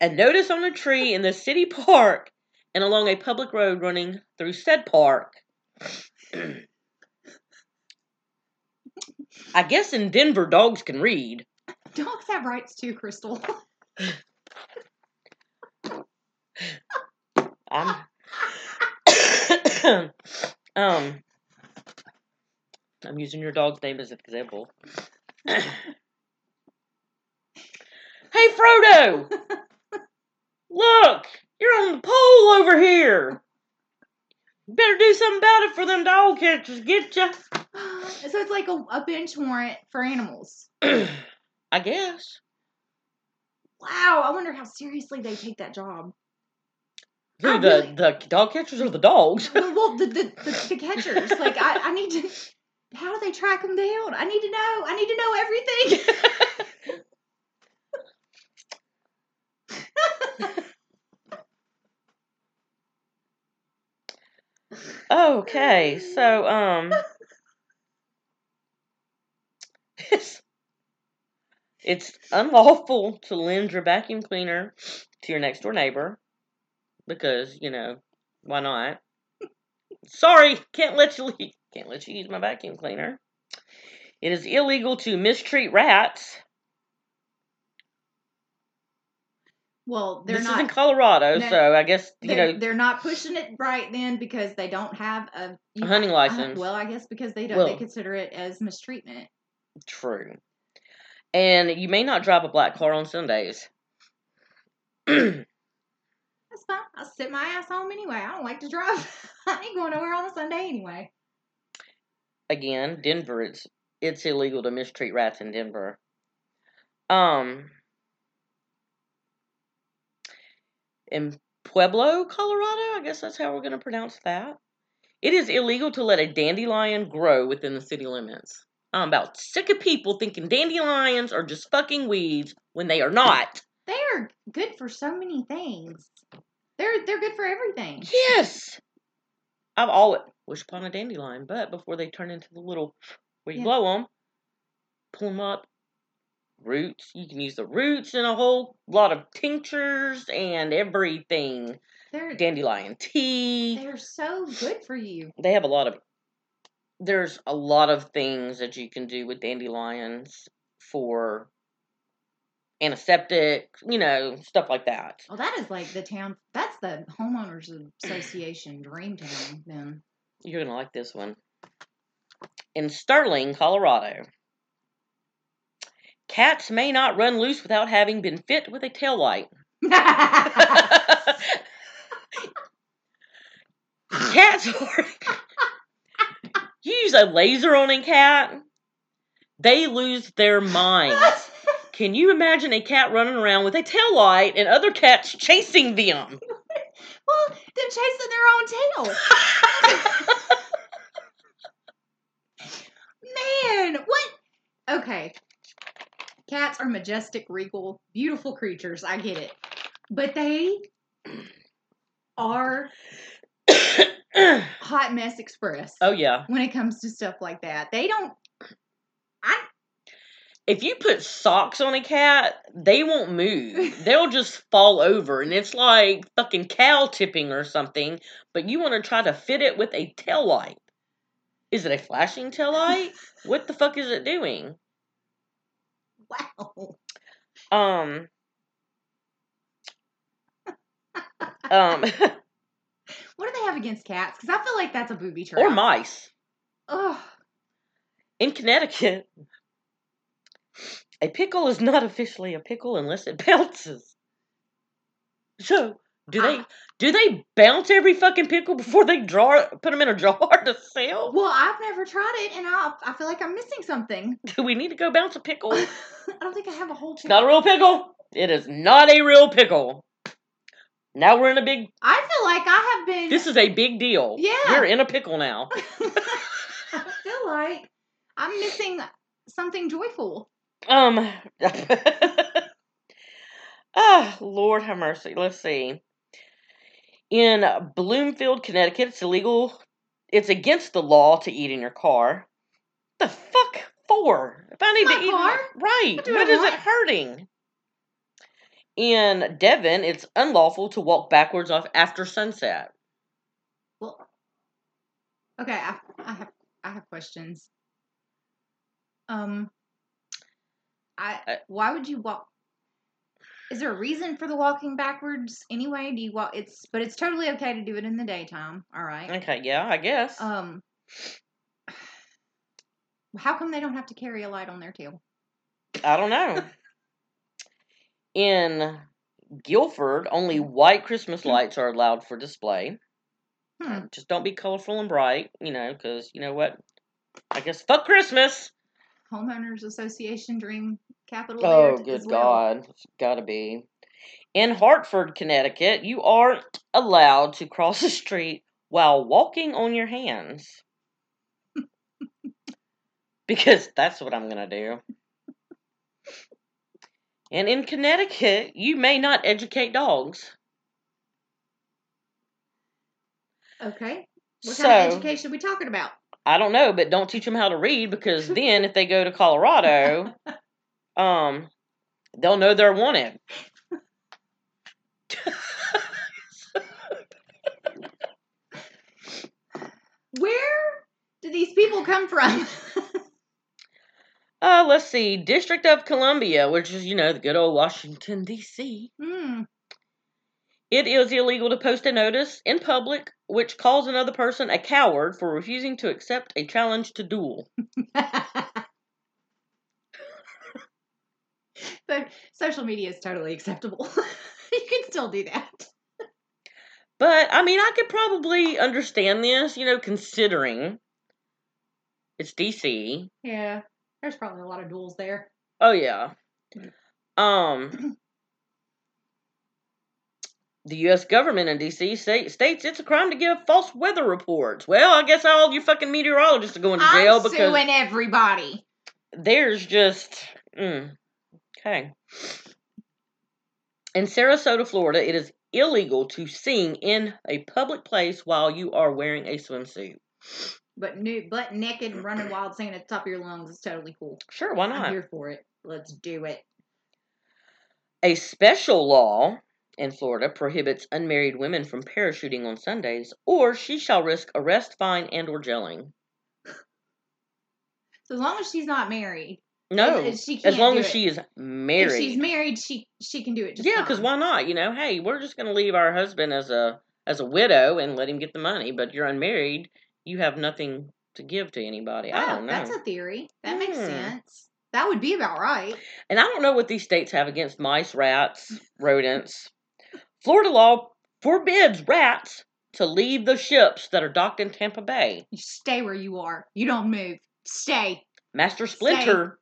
[0.00, 2.30] a notice on a tree in the city park
[2.74, 5.32] and along a public road running through said park.
[9.54, 11.46] I guess in Denver, dogs can read.
[11.94, 13.40] Dogs have rights too, Crystal.
[17.70, 17.94] I'm.
[20.76, 21.22] um.
[23.08, 24.68] I'm using your dog's name as an example.
[25.46, 25.62] hey,
[28.32, 29.30] Frodo!
[30.70, 31.26] Look!
[31.58, 33.40] You're on the pole over here!
[34.68, 37.32] Better do something about it for them dog catchers get ya.
[37.32, 40.68] so it's like a, a bench warrant for animals.
[40.82, 42.40] I guess.
[43.80, 46.12] Wow, I wonder how seriously they take that job.
[47.42, 49.50] I the, really- the dog catchers or the dogs?
[49.54, 51.30] well, well the, the, the, the catchers.
[51.30, 52.28] Like, I, I need to.
[52.94, 54.14] How do they track them down?
[54.14, 54.82] I need to know.
[54.86, 56.14] I need to know everything.
[65.10, 66.92] Okay, so um
[70.10, 70.42] it's,
[71.82, 74.74] it's unlawful to lend your vacuum cleaner
[75.22, 76.18] to your next door neighbor
[77.06, 77.96] because, you know,
[78.42, 79.00] why not?
[80.08, 81.36] Sorry, can't let you le-
[81.74, 83.20] can't let you use my vacuum cleaner.
[84.20, 86.38] It is illegal to mistreat rats.
[89.86, 90.54] Well, they're this not.
[90.56, 93.90] is in Colorado, no, so I guess you they're, know they're not pushing it right
[93.90, 96.58] then because they don't have a, a hunting uh, license.
[96.58, 97.64] well, I guess because they don't.
[97.64, 99.28] they consider it as mistreatment.
[99.86, 100.34] True.
[101.32, 103.68] And you may not drive a black car on Sundays.
[106.50, 106.78] That's fine.
[106.96, 108.16] I'll sit my ass home anyway.
[108.16, 109.30] I don't like to drive.
[109.46, 111.10] I ain't going nowhere on a Sunday anyway.
[112.50, 113.66] Again, Denver, it's
[114.00, 115.98] it's illegal to mistreat rats in Denver.
[117.10, 117.70] Um,
[121.10, 124.56] in Pueblo, Colorado, I guess that's how we're gonna pronounce that.
[125.20, 128.64] It is illegal to let a dandelion grow within the city limits.
[128.92, 133.60] I'm about sick of people thinking dandelions are just fucking weeds when they are not.
[133.88, 136.08] They are good for so many things.
[136.76, 138.04] They're they're good for everything.
[138.12, 138.78] Yes.
[139.76, 142.94] I've always wished upon a dandelion, but before they turn into the little
[143.44, 143.64] where you Yeah.
[143.64, 144.06] blow them,
[145.14, 145.66] pull them up.
[146.62, 147.12] Roots.
[147.14, 151.78] You can use the roots in a whole lot of tinctures and everything.
[152.12, 153.76] They're Dandelion tea.
[153.78, 155.30] they're so good for you.
[155.42, 155.94] They have a lot of.
[157.00, 160.48] There's a lot of things that you can do with dandelions
[160.80, 161.48] for
[162.80, 165.22] antiseptic, you know, stuff like that.
[165.28, 166.36] Well, that is like the town.
[166.54, 167.70] That's the homeowners
[168.04, 169.62] association dream town.
[169.66, 170.02] Then
[170.44, 171.36] You're gonna like this one.
[172.74, 174.24] In Sterling, Colorado,
[176.28, 179.48] cats may not run loose without having been fit with a tail light.
[184.10, 185.06] Cats are.
[186.82, 188.60] you use a laser on a cat,
[189.58, 191.47] they lose their minds.
[191.98, 195.96] Can you imagine a cat running around with a tail light and other cats chasing
[195.96, 196.28] them?
[197.26, 199.14] well, they're chasing their own tail.
[203.94, 204.30] Man, what?
[204.88, 205.34] Okay.
[206.48, 209.02] Cats are majestic, regal, beautiful creatures.
[209.02, 209.50] I get it.
[210.08, 210.78] But they
[212.36, 212.90] are
[214.80, 216.44] hot mess express oh yeah.
[216.46, 217.90] when it comes to stuff like that.
[217.90, 218.32] They don't.
[219.42, 219.58] I
[220.68, 224.00] If you put socks on a cat, they won't move.
[224.04, 228.20] They'll just fall over and it's like fucking cow tipping or something,
[228.52, 230.76] but you want to try to fit it with a tail light.
[231.70, 233.12] Is it a flashing tail light?
[233.46, 234.74] what the fuck is it doing?
[236.28, 236.96] wow.
[237.72, 238.28] Um
[241.70, 242.02] um
[243.36, 244.38] What do they have against cats?
[244.38, 245.62] Because I feel like that's a booby trap.
[245.62, 246.30] or mice.
[246.88, 247.16] Ugh.
[248.38, 249.26] In Connecticut,
[251.20, 254.14] a pickle is not officially a pickle unless it bounces.
[255.60, 255.98] So,
[256.30, 256.66] do they Ah.
[256.98, 260.76] do they bounce every fucking pickle before they draw put them in a jar to
[260.92, 261.32] sell?
[261.32, 264.38] Well, I've never tried it, and I I feel like I'm missing something.
[264.56, 265.72] Do we need to go bounce a pickle?
[265.74, 265.86] I
[266.40, 267.18] don't think I have a whole.
[267.24, 268.14] not a real pickle.
[268.34, 270.04] It is not a real pickle.
[271.14, 271.88] Now we're in a big.
[272.02, 273.30] I feel like I have been.
[273.30, 274.36] This is a big deal.
[274.38, 274.52] Yeah.
[274.78, 275.68] we're in a pickle now.
[275.72, 277.88] I feel like
[278.36, 279.00] I'm missing
[279.48, 280.48] something joyful.
[280.86, 281.28] Um.
[283.96, 285.34] ah, Lord have mercy.
[285.36, 286.00] Let's see.
[287.30, 287.64] In
[287.94, 289.78] Bloomfield, Connecticut, it's illegal.
[290.32, 292.46] It's against the law to eat in your car.
[293.18, 294.66] The fuck for?
[294.72, 295.58] If I need to eat, in car?
[295.76, 296.16] right?
[296.26, 297.48] What is it hurting?
[298.96, 302.92] In Devon, it's unlawful to walk backwards off after sunset.
[304.00, 304.26] Well,
[305.60, 306.48] okay, I, I have
[306.82, 307.68] I have questions.
[309.28, 309.70] Um,
[311.18, 312.46] I I- why would you walk?
[313.70, 316.12] Is there a reason for the walking backwards anyway?
[316.14, 316.52] Do you walk?
[316.54, 318.84] It's but it's totally okay to do it in the daytime.
[318.94, 319.30] All right.
[319.30, 320.40] Okay, yeah, I guess.
[320.40, 320.82] Um,
[323.36, 325.20] how come they don't have to carry a light on their tail?
[326.02, 326.62] I don't know.
[328.34, 328.98] In
[329.64, 332.98] Guilford, only white Christmas lights are allowed for display.
[333.82, 334.06] Hmm.
[334.12, 336.76] Just don't be colorful and bright, you know, because you know what?
[337.50, 338.70] I guess fuck Christmas.
[339.32, 341.64] Homeowners Association dream capital.
[341.64, 342.40] Oh, good well.
[342.40, 342.86] God.
[342.88, 343.84] It's gotta be.
[344.54, 346.60] In Hartford, Connecticut, you are
[346.94, 350.82] allowed to cross the street while walking on your hands.
[353.46, 355.00] because that's what I'm gonna do.
[357.50, 360.54] And in Connecticut, you may not educate dogs.
[363.80, 364.26] Okay.
[364.64, 366.10] What so, kind of education are we talking about?
[366.48, 369.22] I don't know, but don't teach them how to read because then if they go
[369.22, 370.34] to Colorado,
[371.14, 371.68] um,
[372.38, 373.38] they'll know they're wanted.
[380.40, 381.04] Where
[381.42, 382.66] do these people come from?
[384.60, 389.12] Uh, let's see, District of Columbia, which is, you know, the good old Washington, D.C.
[389.22, 389.62] Hmm.
[390.90, 395.38] It is illegal to post a notice in public which calls another person a coward
[395.38, 397.68] for refusing to accept a challenge to duel.
[402.06, 404.08] but social media is totally acceptable.
[404.72, 405.70] you can still do that.
[407.18, 410.98] But, I mean, I could probably understand this, you know, considering
[412.38, 413.28] it's D.C.
[413.42, 413.82] Yeah.
[414.22, 415.50] There's probably a lot of duels there.
[415.80, 416.30] Oh yeah.
[417.36, 418.16] Um
[420.88, 424.88] the US government in DC states it's a crime to give false weather reports.
[424.88, 428.84] Well, I guess all you fucking meteorologists are going to jail I'm because suing everybody.
[429.36, 430.44] there's just
[430.78, 431.10] mm,
[431.78, 432.12] okay.
[434.14, 439.12] In Sarasota, Florida, it is illegal to sing in a public place while you are
[439.12, 440.16] wearing a swimsuit.
[440.96, 443.80] But nude, butt naked and running wild singing at the top of your lungs is
[443.80, 444.40] totally cool.
[444.50, 445.10] Sure, why I'm not?
[445.10, 445.64] here for it.
[445.84, 446.60] Let's do it.
[448.22, 449.58] A special law
[449.98, 455.26] in Florida prohibits unmarried women from parachuting on Sundays, or she shall risk arrest, fine,
[455.32, 456.12] and or jailing.
[458.24, 461.10] So as long as she's not married, No, as, she can't long as it.
[461.10, 462.10] she is married.
[462.12, 463.76] If she's married, she she can do it.
[463.76, 464.68] Just yeah, because why not?
[464.68, 468.16] You know, hey, we're just gonna leave our husband as a as a widow and
[468.16, 468.92] let him get the money.
[468.92, 469.88] But you're unmarried,
[470.24, 472.32] you have nothing to give to anybody.
[472.32, 473.48] I Oh, don't know, That's a theory.
[473.64, 474.04] That makes Hmm.
[474.04, 474.68] sense.
[474.92, 475.94] That would be about right.
[476.30, 479.70] and I don't know what these states have against mice, rats, rodents.
[480.44, 481.10] Florida law
[481.42, 485.46] forbids rats to leave the ships that are docked in Tampa Bay.
[485.50, 486.66] You stay where you are.
[486.74, 487.38] You don't move.
[487.64, 488.22] Stay.
[488.54, 489.58] Master Splinter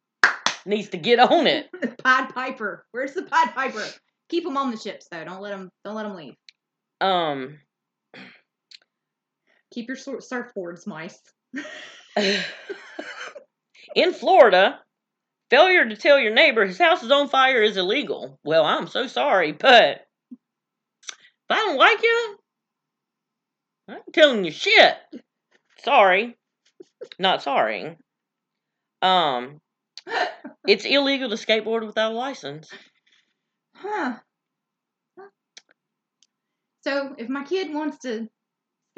[0.64, 1.68] needs to get on it.
[2.04, 2.84] Pied Piper.
[2.92, 3.84] Where's the Pied Piper?
[4.28, 5.24] Keep them on the ships though.
[5.24, 5.70] Don't let them.
[5.84, 6.34] Don't let them leave.
[7.00, 7.58] Um,
[9.72, 11.18] Keep your sur- surfboards, mice.
[13.94, 14.80] in Florida,
[15.50, 18.38] failure to tell your neighbor his house is on fire is illegal.
[18.42, 20.05] Well, I'm so sorry, but
[21.48, 22.36] if I don't like you,
[23.88, 24.94] I'm telling you shit.
[25.84, 26.36] Sorry.
[27.18, 27.96] Not sorry.
[29.02, 29.60] Um,
[30.66, 32.68] it's illegal to skateboard without a license.
[33.76, 34.16] Huh.
[36.82, 38.28] So if my kid wants to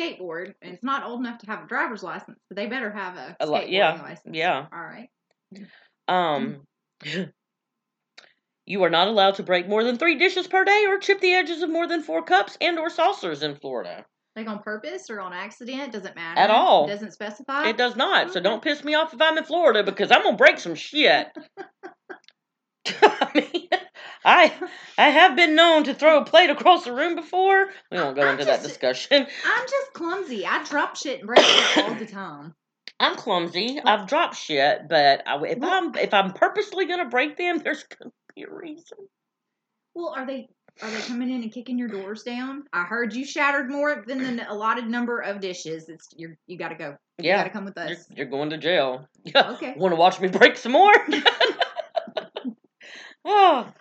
[0.00, 3.36] skateboard and it's not old enough to have a driver's license, they better have a,
[3.40, 4.36] A li- skateboarding yeah, license.
[4.36, 4.66] yeah.
[4.72, 5.08] All right.
[6.06, 6.62] Um,
[8.68, 11.32] you are not allowed to break more than three dishes per day or chip the
[11.32, 14.04] edges of more than four cups and or saucers in Florida.
[14.36, 16.38] Like on purpose or on accident, doesn't matter.
[16.38, 16.84] At all.
[16.84, 17.68] It doesn't specify.
[17.68, 18.32] It does not.
[18.32, 21.28] So don't piss me off if I'm in Florida because I'm gonna break some shit.
[23.02, 23.68] I mean,
[24.24, 24.52] I
[24.96, 27.68] I have been known to throw a plate across the room before.
[27.90, 29.26] We won't go I'm into that discussion.
[29.44, 30.46] I'm just clumsy.
[30.46, 32.54] I drop shit and break it all the time.
[33.00, 33.78] I'm clumsy.
[33.84, 37.84] I've dropped shit, but I, if I'm if I'm purposely gonna break them, there's
[38.38, 38.98] gonna be a reason.
[39.94, 40.48] Well, are they
[40.82, 42.64] are they coming in and kicking your doors down?
[42.72, 45.88] I heard you shattered more than the allotted number of dishes.
[45.88, 46.96] It's you're you got to go.
[47.18, 48.06] You got to come with you're, us.
[48.14, 49.08] you're going to jail.
[49.24, 49.52] Yeah.
[49.54, 49.74] Okay.
[49.76, 50.92] Want to watch me break some more?
[53.24, 53.72] oh,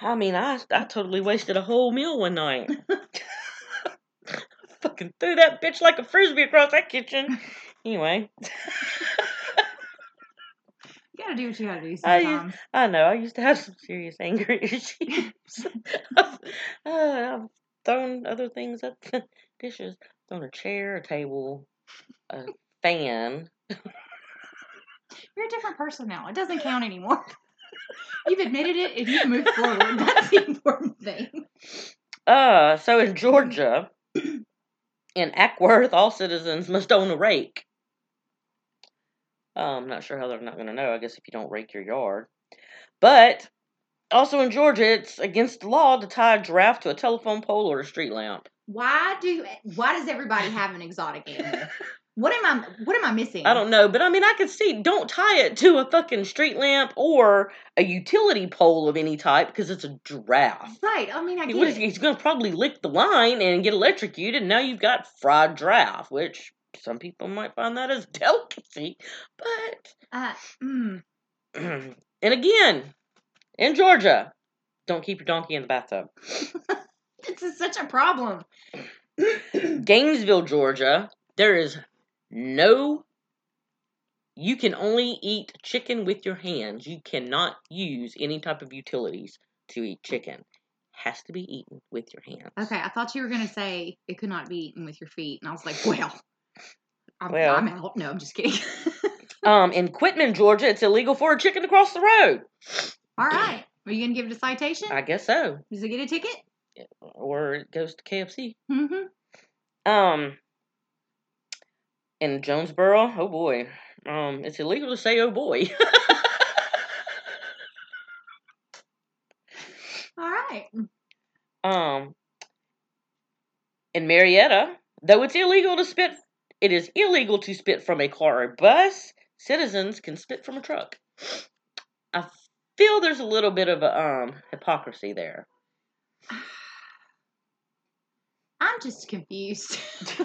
[0.00, 2.70] I mean, I I totally wasted a whole meal one night.
[4.80, 7.40] Fucking threw that bitch like a frisbee across that kitchen.
[7.84, 8.30] Anyway,
[11.16, 13.04] You got to do what you gotta do I used- I know.
[13.04, 14.94] I used to have some serious anger issues.
[16.16, 16.38] I've,
[16.86, 17.48] uh, I've
[17.84, 19.22] thrown other things at the
[19.58, 19.96] dishes.
[20.28, 21.66] Thrown a chair, a table,
[22.28, 22.44] a
[22.82, 23.48] fan.
[25.36, 26.28] You're a different person now.
[26.28, 27.24] It doesn't count anymore.
[28.28, 29.98] You've admitted it and you've moved forward.
[29.98, 31.46] That's the important thing.
[32.26, 37.64] Uh, so in Georgia, in Acworth, all citizens must own a rake.
[39.56, 40.92] I'm not sure how they're not going to know.
[40.92, 42.26] I guess if you don't rake your yard.
[43.00, 43.48] But
[44.10, 47.70] also in Georgia, it's against the law to tie a giraffe to a telephone pole
[47.70, 48.48] or a street lamp.
[48.66, 49.44] Why do
[49.76, 51.68] why does everybody have an exotic animal?
[52.16, 53.44] What am I what am I missing?
[53.46, 54.82] I don't know, but I mean, I could see.
[54.82, 59.48] Don't tie it to a fucking street lamp or a utility pole of any type
[59.48, 60.78] because it's a giraffe.
[60.82, 61.14] Right.
[61.14, 64.40] I mean I He was- he's going to probably lick the line and get electrocuted.
[64.40, 68.96] And now you've got fried giraffe, which some people might find that as delicacy.
[69.38, 71.02] But Uh, mm,
[71.54, 72.94] and again,
[73.58, 74.32] in Georgia,
[74.86, 76.08] don't keep your donkey in the bathtub.
[77.26, 78.42] this is such a problem.
[79.84, 81.78] Gainesville, Georgia, there is
[82.30, 83.04] no.
[84.34, 86.86] You can only eat chicken with your hands.
[86.86, 90.44] You cannot use any type of utilities to eat chicken.
[90.92, 92.52] Has to be eaten with your hands.
[92.58, 95.40] Okay, I thought you were gonna say it could not be eaten with your feet,
[95.42, 96.12] and I was like, well,
[97.20, 97.56] I'm, Well.
[97.56, 97.96] I'm out.
[97.96, 98.52] No, I'm just kidding.
[99.46, 102.42] Um, in Quitman, Georgia, it's illegal for a chicken to cross the road.
[103.16, 104.88] All right, are you gonna give it a citation?
[104.90, 105.58] I guess so.
[105.70, 106.34] Does it get a ticket?
[107.00, 108.56] Or it goes to KFC.
[108.70, 109.90] Mm-hmm.
[109.90, 110.36] Um,
[112.20, 113.68] in Jonesboro, oh boy,
[114.04, 115.70] um, it's illegal to say oh boy.
[120.18, 120.66] All right.
[121.62, 122.14] um,
[123.94, 126.10] in Marietta, though it's illegal to spit,
[126.60, 129.12] it is illegal to spit from a car or bus.
[129.38, 130.96] Citizens can spit from a truck.
[132.12, 132.24] I
[132.78, 135.46] feel there's a little bit of a um hypocrisy there.
[138.60, 139.78] I'm just confused.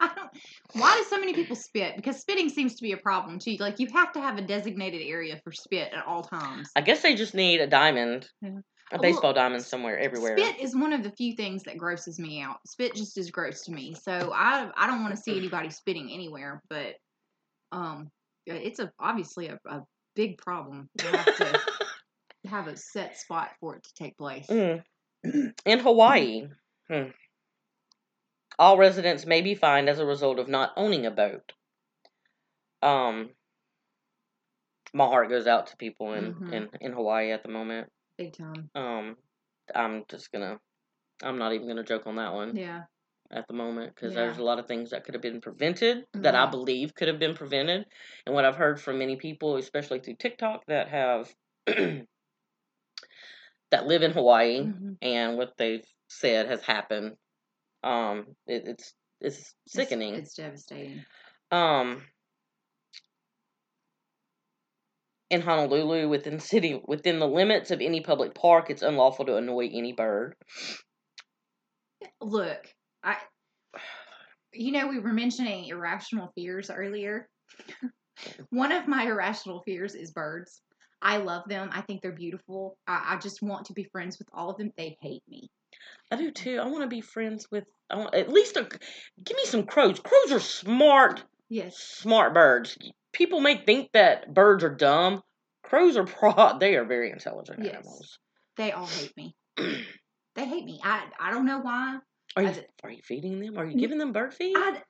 [0.00, 0.30] I don't.
[0.72, 1.96] Why do so many people spit?
[1.96, 3.56] Because spitting seems to be a problem too.
[3.58, 6.68] Like you have to have a designated area for spit at all times.
[6.76, 8.58] I guess they just need a diamond, Yeah.
[8.94, 10.38] A Well, baseball diamond somewhere, everywhere.
[10.38, 12.56] Spit is one of the few things that grosses me out.
[12.66, 13.94] Spit just is gross to me.
[13.94, 16.62] So I I don't want to see anybody spitting anywhere.
[16.70, 16.94] But
[17.72, 18.10] um,
[18.46, 19.82] it's a obviously a, a
[20.14, 20.88] big problem.
[21.02, 21.60] You have to
[22.48, 24.46] have a set spot for it to take place.
[24.46, 24.84] Mm.
[25.64, 26.48] In Hawaii,
[26.88, 27.08] hmm,
[28.58, 31.52] all residents may be fined as a result of not owning a boat.
[32.82, 33.30] Um,
[34.92, 36.52] my heart goes out to people in, Mhm.
[36.52, 37.90] in, in Hawaii at the moment.
[38.16, 38.70] Big time.
[38.74, 39.16] Um,
[39.74, 40.58] I'm just gonna,
[41.22, 42.82] I'm not even gonna joke on that one Yeah.
[43.30, 44.20] at the moment because Yeah.
[44.26, 46.50] there's a lot of things that could have been prevented that I Mhm.
[46.52, 47.86] believe could have been prevented,
[48.26, 51.34] and what I've heard from many people, especially through TikTok, that have
[53.70, 54.98] that live in Hawaii Mhm.
[55.02, 57.16] and what they've said has happened.
[57.82, 60.14] Um, it, it's it's It's- sickening.
[60.14, 61.04] It's, devastating.
[61.50, 62.06] um,
[65.30, 69.70] in Honolulu, within city within the limits of any public park, it's unlawful to annoy
[69.72, 70.34] any bird.
[72.20, 72.66] Look,
[73.02, 73.16] I.
[74.52, 77.28] You know, we were mentioning irrational fears earlier.
[78.50, 80.62] One of my irrational fears is birds.
[81.02, 81.70] I love them.
[81.72, 82.78] I think they're beautiful.
[82.86, 84.72] I, I just want to be friends with all of them.
[84.76, 85.50] They hate me.
[86.10, 86.60] I do too.
[86.62, 87.64] I want to be friends with.
[87.90, 88.62] I want at least a,
[89.22, 89.98] give me some crows.
[89.98, 91.76] Crows are smart, Yes.
[91.76, 92.78] smart birds.
[93.14, 95.22] People may think that birds are dumb.
[95.62, 96.58] Crows are pro.
[96.58, 97.76] They are very intelligent Yes.
[97.76, 98.18] animals.
[98.56, 99.34] They all hate me.
[100.36, 100.80] They hate me.
[100.82, 101.98] I I don't know why.
[102.36, 103.56] Are you are you feeding them?
[103.56, 104.56] Are you giving them bird feed?
[104.56, 104.82] I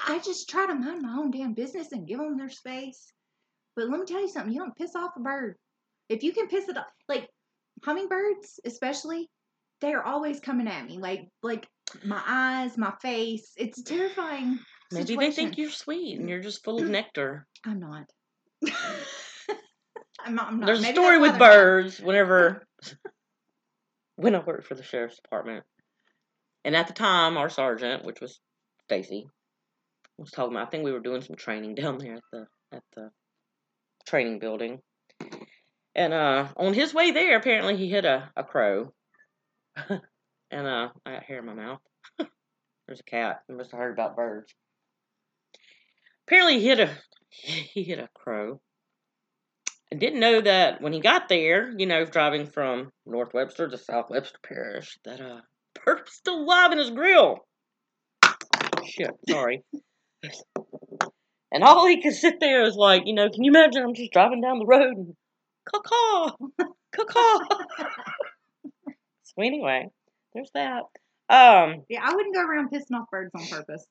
[0.00, 3.12] I just try to mind my own damn business and give them their space.
[3.76, 4.52] But let me tell you something.
[4.52, 5.54] You don't piss off a bird.
[6.08, 7.28] If you can piss it off, like
[7.84, 9.30] hummingbirds, especially,
[9.80, 10.98] they are always coming at me.
[10.98, 11.68] Like like
[12.04, 13.52] my eyes, my face.
[13.56, 14.58] It's terrifying.
[14.92, 17.46] Maybe they think you're sweet and you're just full of nectar.
[17.64, 18.10] I'm not.
[20.24, 20.48] I'm not.
[20.48, 20.66] I'm not.
[20.66, 21.54] There's a story with why they're not.
[21.54, 22.66] birds whenever
[24.16, 25.64] when I worked for the sheriff's department.
[26.64, 28.40] And at the time our sergeant, which was
[28.84, 29.26] Stacy,
[30.18, 32.82] was talking about I think we were doing some training down there at the at
[32.94, 33.10] the
[34.06, 34.80] training building.
[35.94, 38.92] And uh on his way there apparently he hit a, a crow.
[39.88, 41.80] and uh I got hair in my mouth.
[42.86, 43.42] There's a cat.
[43.48, 44.54] You must have heard about birds.
[46.26, 46.90] Apparently he hit a
[47.30, 48.60] he hit a crow.
[49.92, 53.78] I didn't know that when he got there, you know, driving from North Webster to
[53.78, 55.40] South Webster Parish, that uh
[55.84, 57.46] bird was still alive in his grill.
[58.86, 59.62] Shit, sorry.
[61.52, 64.12] And all he could sit there is like, you know, can you imagine I'm just
[64.12, 65.14] driving down the road and
[65.84, 66.30] caw
[67.06, 67.38] caw
[69.24, 69.88] so anyway,
[70.32, 70.82] there's that.
[71.28, 73.86] Um, Yeah, I wouldn't go around pissing off birds on purpose.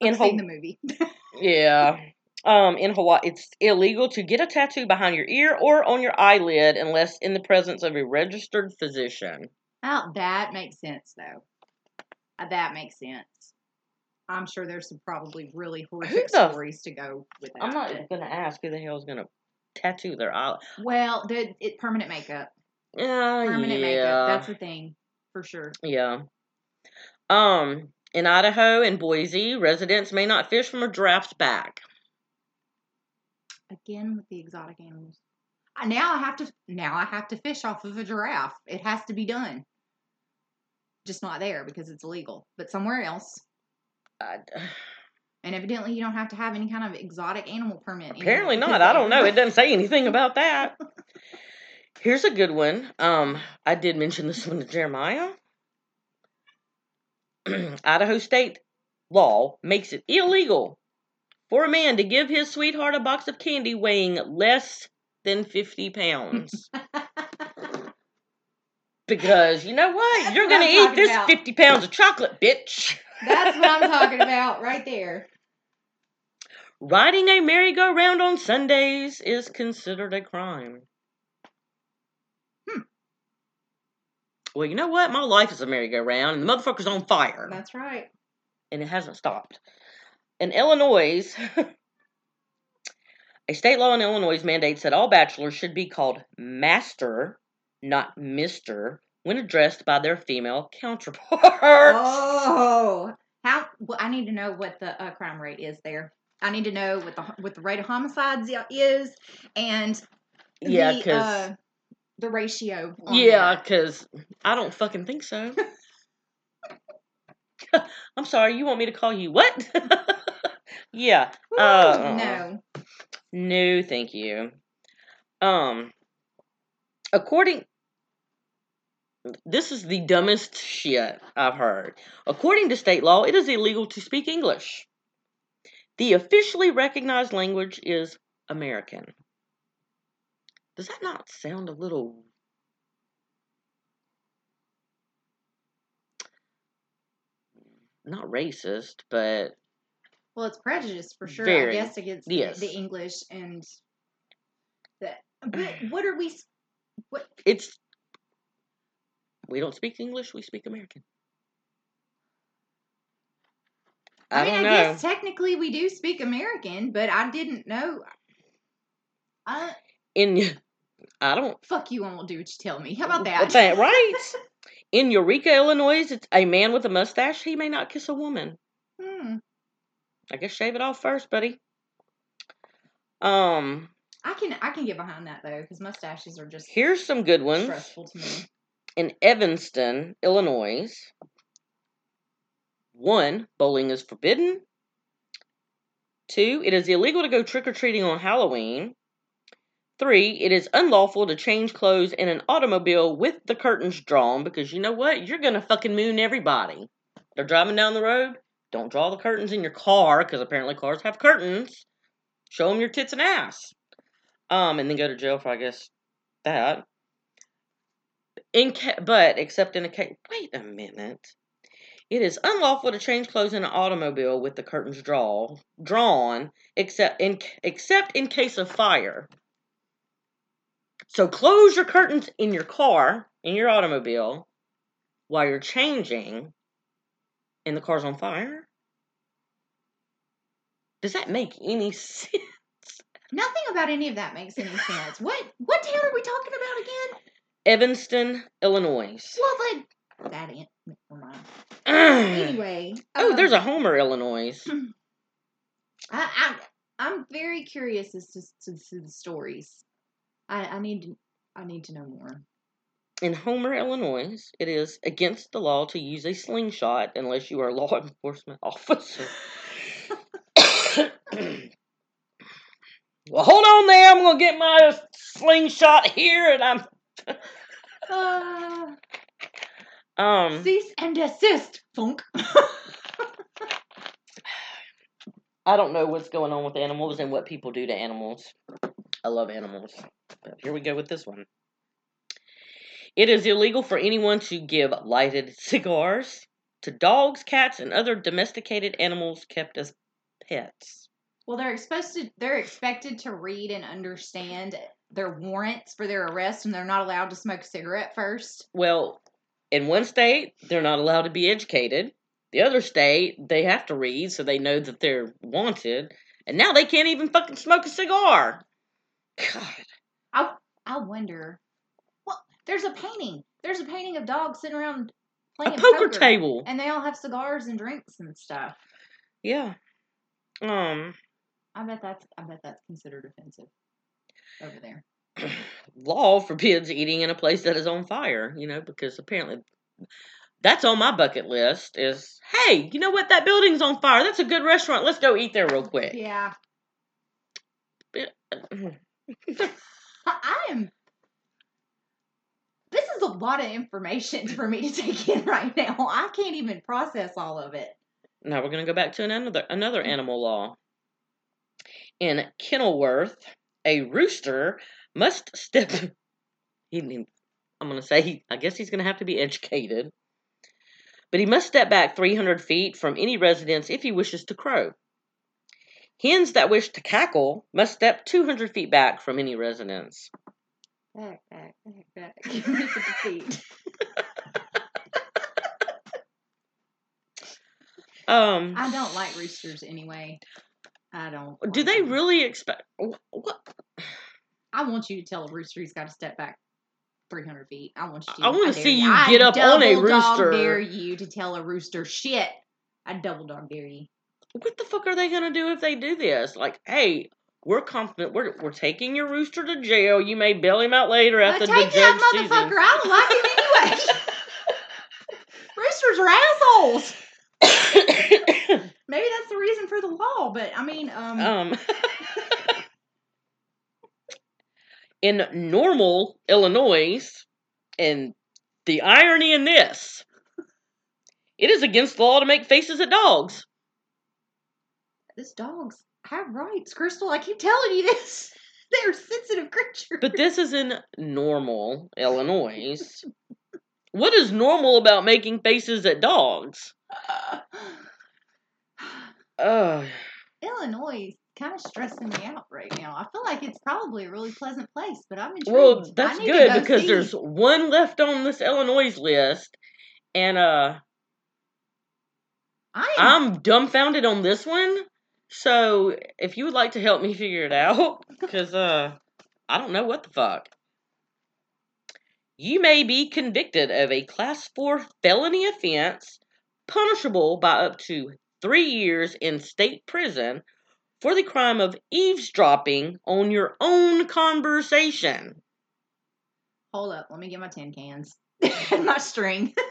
[0.00, 0.78] In I've seen the movie.
[1.40, 1.96] yeah.
[2.44, 6.18] Um, in Hawaii, it's illegal to get a tattoo behind your ear or on your
[6.18, 9.48] eyelid unless in the presence of a registered physician.
[9.82, 11.42] Oh, that makes sense though.
[12.38, 13.52] Uh, That makes sense.
[14.28, 17.62] I'm sure there's some probably really horrific the- stories to go with that.
[17.64, 19.26] I'm not gonna ask who the hell is gonna
[19.74, 20.56] tattoo their eye.
[20.82, 22.50] Well, the it permanent makeup.
[22.96, 23.02] Uh,
[23.46, 23.86] Permanent yeah.
[23.86, 24.28] makeup.
[24.28, 24.94] That's the thing
[25.32, 25.72] for sure.
[25.82, 26.22] Yeah.
[27.28, 31.82] Um, in Idaho and Boise, residents may not fish from a giraffe's back.
[33.70, 35.18] Again with the exotic animals.
[35.84, 38.56] Now I have to now I have to fish off of a giraffe.
[38.66, 39.64] It has to be done.
[41.06, 43.38] Just not there because it's illegal, but somewhere else.
[44.18, 44.38] I,
[45.44, 48.12] And evidently, you don't have to have any kind of exotic animal permit.
[48.12, 48.80] apparently not.
[48.80, 49.24] I don't know.
[49.26, 50.78] It doesn't say anything about that.
[52.00, 52.90] Here's a good one.
[52.98, 55.28] Um, I did mention this one to Jeremiah.
[57.84, 58.58] Idaho state
[59.10, 60.78] law makes it illegal
[61.48, 64.88] for a man to give his sweetheart a box of candy weighing less
[65.24, 66.70] than 50 pounds.
[69.06, 70.24] because you know what?
[70.24, 71.28] That's You're going to eat this about.
[71.28, 72.98] 50 pounds of chocolate, bitch.
[73.26, 75.28] That's what I'm talking about right there.
[76.80, 80.82] Riding a merry-go-round on Sundays is considered a crime.
[84.56, 85.12] Well, you know what?
[85.12, 88.06] My life is a merry-go-round, and the motherfucker's on fire, That's right.
[88.72, 89.60] and it hasn't stopped.
[90.40, 91.30] In Illinois,
[93.48, 97.38] a state law in Illinois mandates that all bachelors should be called master,
[97.82, 101.50] not mister, when addressed by their female counterparts.
[101.52, 103.12] Oh,
[103.44, 103.66] how?
[103.78, 106.14] Well, I need to know what the uh, crime rate is there.
[106.40, 109.14] I need to know what the what the rate of homicides is,
[109.54, 110.02] and
[110.62, 111.54] yeah, because uh,
[112.18, 112.94] the ratio.
[113.10, 114.06] Yeah, because
[114.44, 115.54] I don't fucking think so.
[118.16, 119.68] I'm sorry, you want me to call you what?
[120.92, 121.30] yeah.
[121.50, 122.62] Woo, Uh, no.
[123.32, 124.50] No, thank you.
[125.40, 125.92] Um
[127.12, 127.64] according
[129.44, 131.98] this is the dumbest shit I've heard.
[132.26, 134.86] According to state law, it is illegal to speak English.
[135.98, 139.12] The officially recognized language is American.
[140.76, 142.22] Does that not sound a little
[148.04, 149.56] not racist, but
[150.34, 151.44] Well, it's prejudice for sure.
[151.46, 151.78] Very.
[151.78, 152.60] I guess against the- Yes.
[152.60, 153.62] the, English and
[155.00, 155.14] the.
[155.42, 156.34] But what are we?
[157.10, 157.26] What?
[157.44, 157.78] it's
[159.48, 161.02] we don't speak English, we speak American.
[164.30, 164.76] I, mean, don't I know.
[164.92, 168.02] guess technically we do speak American, but I didn't know.
[169.46, 169.72] I
[170.16, 170.58] In
[171.20, 172.94] I don't fuck you, and we'll do what you tell me.
[172.94, 173.50] How about that?
[173.50, 174.12] That, right?
[174.92, 178.56] In Eureka, Illinois, it's a man with a mustache, he may not kiss a woman.
[179.00, 179.36] Hmm.
[180.30, 181.58] I guess shave it off first, buddy.
[183.20, 183.88] Um,
[184.24, 187.42] I can I can get behind that though, because mustaches are just here's some good
[187.42, 187.64] ones.
[187.64, 188.24] stressful to me.
[188.96, 190.92] In Evanston, Illinois,
[192.92, 194.60] one, bowling is forbidden.
[196.28, 198.94] Two, it is illegal to go trick or treating on Halloween.
[199.98, 204.70] Three, it is unlawful to change clothes in an automobile with the curtains drawn because
[204.70, 205.26] you know what?
[205.26, 206.86] You're gonna fucking moon everybody.
[207.34, 208.34] They're driving down the road.
[208.72, 211.86] Don't draw the curtains in your car because apparently cars have curtains.
[212.50, 213.72] Show them your tits and ass.
[214.50, 215.88] Um, and then go to jail for I guess
[216.44, 216.84] that.
[218.52, 220.14] In ca- but except in a case.
[220.30, 221.26] Wait a minute.
[222.10, 227.20] It is unlawful to change clothes in an automobile with the curtains draw drawn, except
[227.20, 229.28] in except in case of fire.
[231.08, 234.46] So close your curtains in your car, in your automobile,
[235.28, 236.52] while you're changing,
[237.64, 238.66] and the car's on fire.
[241.02, 242.42] Does that make any sense?
[243.32, 245.20] Nothing about any of that makes any sense.
[245.20, 247.20] What what town are we talking about again?
[247.66, 249.18] Evanston, Illinois.
[249.40, 250.68] Well, like that ain't.
[250.86, 251.40] Never mind.
[251.86, 252.94] oh, Anyway.
[253.14, 254.60] Oh there's um, a Homer, Illinois.
[256.10, 256.54] I, I
[256.98, 259.84] I'm very curious as to, to, to the stories.
[260.48, 261.16] I I need to
[261.54, 262.42] I need to know more.
[263.22, 267.68] In Homer, Illinois, it is against the law to use a slingshot unless you are
[267.68, 269.24] a law enforcement officer.
[273.30, 274.10] well, hold on there.
[274.10, 276.84] I'm going to get my slingshot here and I'm
[278.10, 278.94] Uh,
[280.22, 282.22] um cease and desist, funk.
[285.68, 288.52] I don't know what's going on with animals and what people do to animals.
[289.26, 289.92] I love animals.
[290.44, 291.46] But here we go with this one.
[293.16, 296.46] It is illegal for anyone to give lighted cigars
[296.82, 299.92] to dogs, cats, and other domesticated animals kept as
[300.48, 301.08] pets.
[301.44, 302.30] Well, they're supposed to.
[302.38, 304.78] They're expected to read and understand
[305.10, 308.68] their warrants for their arrest, and they're not allowed to smoke a cigarette first.
[308.72, 309.20] Well,
[309.72, 312.12] in one state, they're not allowed to be educated.
[312.52, 316.14] The other state, they have to read so they know that they're wanted.
[316.46, 318.62] And now they can't even fucking smoke a cigar.
[319.36, 319.74] God.
[320.32, 320.54] I
[320.86, 321.60] I wonder.
[322.26, 323.42] Well, there's a painting.
[323.62, 325.12] There's a painting of dogs sitting around
[325.56, 326.62] playing a poker, table.
[326.66, 328.76] and they all have cigars and drinks and stuff.
[329.42, 329.74] Yeah.
[330.62, 331.14] Um.
[331.74, 332.26] I bet that's.
[332.38, 333.66] I bet that's considered offensive
[334.62, 335.04] over there.
[335.96, 338.54] law forbids eating in a place that is on fire.
[338.56, 339.58] You know, because apparently
[340.62, 341.98] that's on my bucket list.
[341.98, 343.28] Is hey, you know what?
[343.28, 344.24] That building's on fire.
[344.24, 345.04] That's a good restaurant.
[345.04, 346.14] Let's go eat there real quick.
[346.14, 346.54] Yeah.
[350.26, 350.90] I am.
[352.90, 355.96] This is a lot of information for me to take in right now.
[355.98, 357.88] I can't even process all of it.
[358.42, 360.08] Now we're going to go back to another another mm.
[360.08, 360.74] animal law.
[362.20, 363.36] In Kenilworth,
[363.84, 364.80] a rooster
[365.14, 365.92] must step.
[366.92, 367.26] He, he-
[367.80, 370.08] I'm going to say, he, I guess he's going to have to be educated,
[371.32, 374.92] but he must step back 300 feet from any residence if he wishes to crow.
[376.22, 380.30] Hens that wish to cackle must step 200 feet back from any residence.
[381.14, 382.34] Back, back, back, back.
[382.44, 383.62] Give me the defeat.
[388.28, 390.40] Um, I don't like roosters anyway.
[391.12, 391.56] I don't.
[391.72, 392.10] do they them.
[392.10, 392.82] really expect?
[392.96, 393.60] What?
[394.72, 396.58] I want you to tell a rooster he's got to step back
[397.30, 397.92] 300 feet.
[397.96, 398.42] I want you to.
[398.42, 400.50] I wanna see you I get up on a rooster.
[400.50, 402.48] dare you to tell a rooster shit.
[403.06, 404.06] I double dog dare you.
[404.62, 406.56] What the fuck are they gonna do if they do this?
[406.56, 407.30] Like, hey,
[407.64, 408.32] we're confident.
[408.32, 410.20] We're we're taking your rooster to jail.
[410.20, 412.70] You may bail him out later after take the that judge sees motherfucker.
[412.70, 412.78] him.
[412.78, 414.02] I don't like him anyway.
[415.76, 417.14] Roosters are assholes.
[419.08, 421.74] Maybe that's the reason for the law, but I mean, um, um,
[425.22, 427.28] in normal Illinois,
[427.98, 428.34] and
[428.84, 430.24] the irony in this,
[431.58, 433.64] it is against the law to make faces at dogs.
[435.36, 437.30] This dogs have rights, Crystal.
[437.30, 438.52] I keep telling you this.
[438.90, 440.18] They're sensitive creatures.
[440.20, 442.98] But this is in normal Illinois.
[444.12, 446.94] What is normal about making faces at dogs?
[449.58, 450.06] Ugh.
[450.62, 453.14] Illinois kind of stressing me out right now.
[453.14, 455.70] I feel like it's probably a really pleasant place, but I'm intrigued.
[455.70, 457.08] Well, that's good go because see.
[457.08, 459.76] there's one left on this Illinois list,
[460.34, 460.94] and uh,
[462.94, 463.42] I am.
[463.42, 464.96] I'm dumbfounded on this one.
[465.48, 469.16] So if you would like to help me figure it out, because uh,
[469.68, 470.68] I don't know what the fuck.
[472.58, 476.38] You may be convicted of a class four felony offense,
[476.88, 478.32] punishable by up to
[478.62, 480.62] three years in state prison
[481.20, 485.60] for the crime of eavesdropping on your own conversation.
[486.94, 488.36] Hold up, let me get my tin cans
[488.90, 489.74] and my string.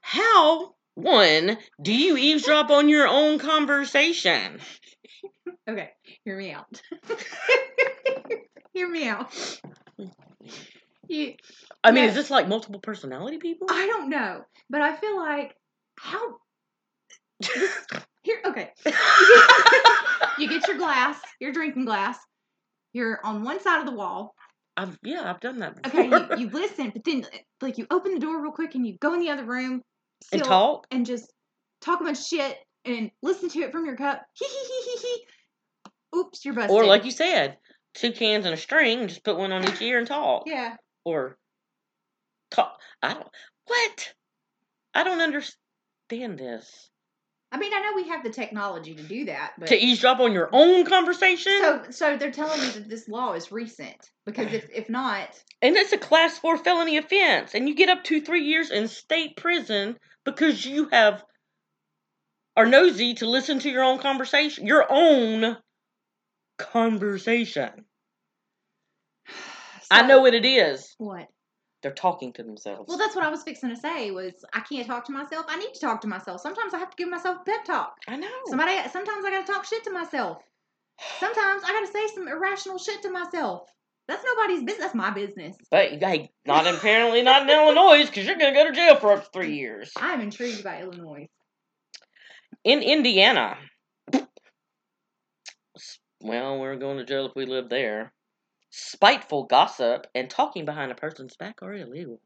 [0.00, 4.58] How, one, do you eavesdrop on your own conversation?
[5.68, 5.90] Okay,
[6.24, 6.80] hear me out.
[8.72, 9.32] hear me out.
[11.08, 11.34] You,
[11.84, 12.10] I mean, Yeah.
[12.10, 13.68] is this like multiple personality people?
[13.70, 15.54] I don't know, but I feel like
[15.98, 16.36] how.
[18.22, 18.72] Here, okay.
[20.38, 22.18] You get your glass, your drinking glass.
[22.92, 24.34] You're on one side of the wall.
[24.76, 26.00] I've, yeah, I've done that before.
[26.00, 27.26] Okay, you, you listen, but then
[27.60, 29.82] like you open the door real quick and you go in the other room
[30.32, 30.86] and talk.
[30.90, 31.32] and just
[31.80, 34.22] talk about shit and listen to it from your cup.
[34.34, 36.18] Hee hee hee hee hee.
[36.18, 36.70] Oops, you're busted.
[36.70, 37.58] Or like you said,
[37.94, 40.44] two cans and a string, just put one on each ear and talk.
[40.46, 41.36] yeah, Or
[42.50, 42.78] talk.
[43.02, 43.28] I don't.
[43.66, 44.14] What?
[44.94, 46.90] I don't understand this.
[47.50, 50.32] I mean I know we have the technology to do that, but To eavesdrop on
[50.32, 51.52] your own conversation?
[51.60, 53.96] so so they're telling me that this law is recent
[54.26, 55.28] because if if not,
[55.62, 58.86] and it's a class four felony offense, and you get up to three years in
[58.88, 61.24] state prison because you have
[62.56, 65.56] are nosy to listen to your own conversation, your own
[66.58, 67.70] conversation.
[69.90, 70.94] I know what it is.
[70.98, 71.28] what.
[71.82, 72.88] They're talking to themselves.
[72.88, 74.10] Well, that's what I was fixing to say.
[74.10, 75.46] Was I can't talk to myself.
[75.48, 76.40] I need to talk to myself.
[76.40, 77.96] Sometimes I have to give myself a pep talk.
[78.08, 78.28] I know.
[78.46, 78.76] Somebody.
[78.90, 80.38] Sometimes I got to talk shit to myself.
[81.20, 83.68] Sometimes I got to say some irrational shit to myself.
[84.08, 84.86] That's nobody's business.
[84.86, 85.56] That's my business.
[85.70, 89.24] But hey, not apparently not in Illinois because you're gonna go to jail for up
[89.24, 89.92] to three years.
[89.96, 91.28] I am intrigued by Illinois.
[92.64, 93.58] In Indiana.
[96.20, 98.12] Well, we're going to jail if we live there.
[98.70, 102.20] Spiteful gossip and talking behind a person's back are illegal.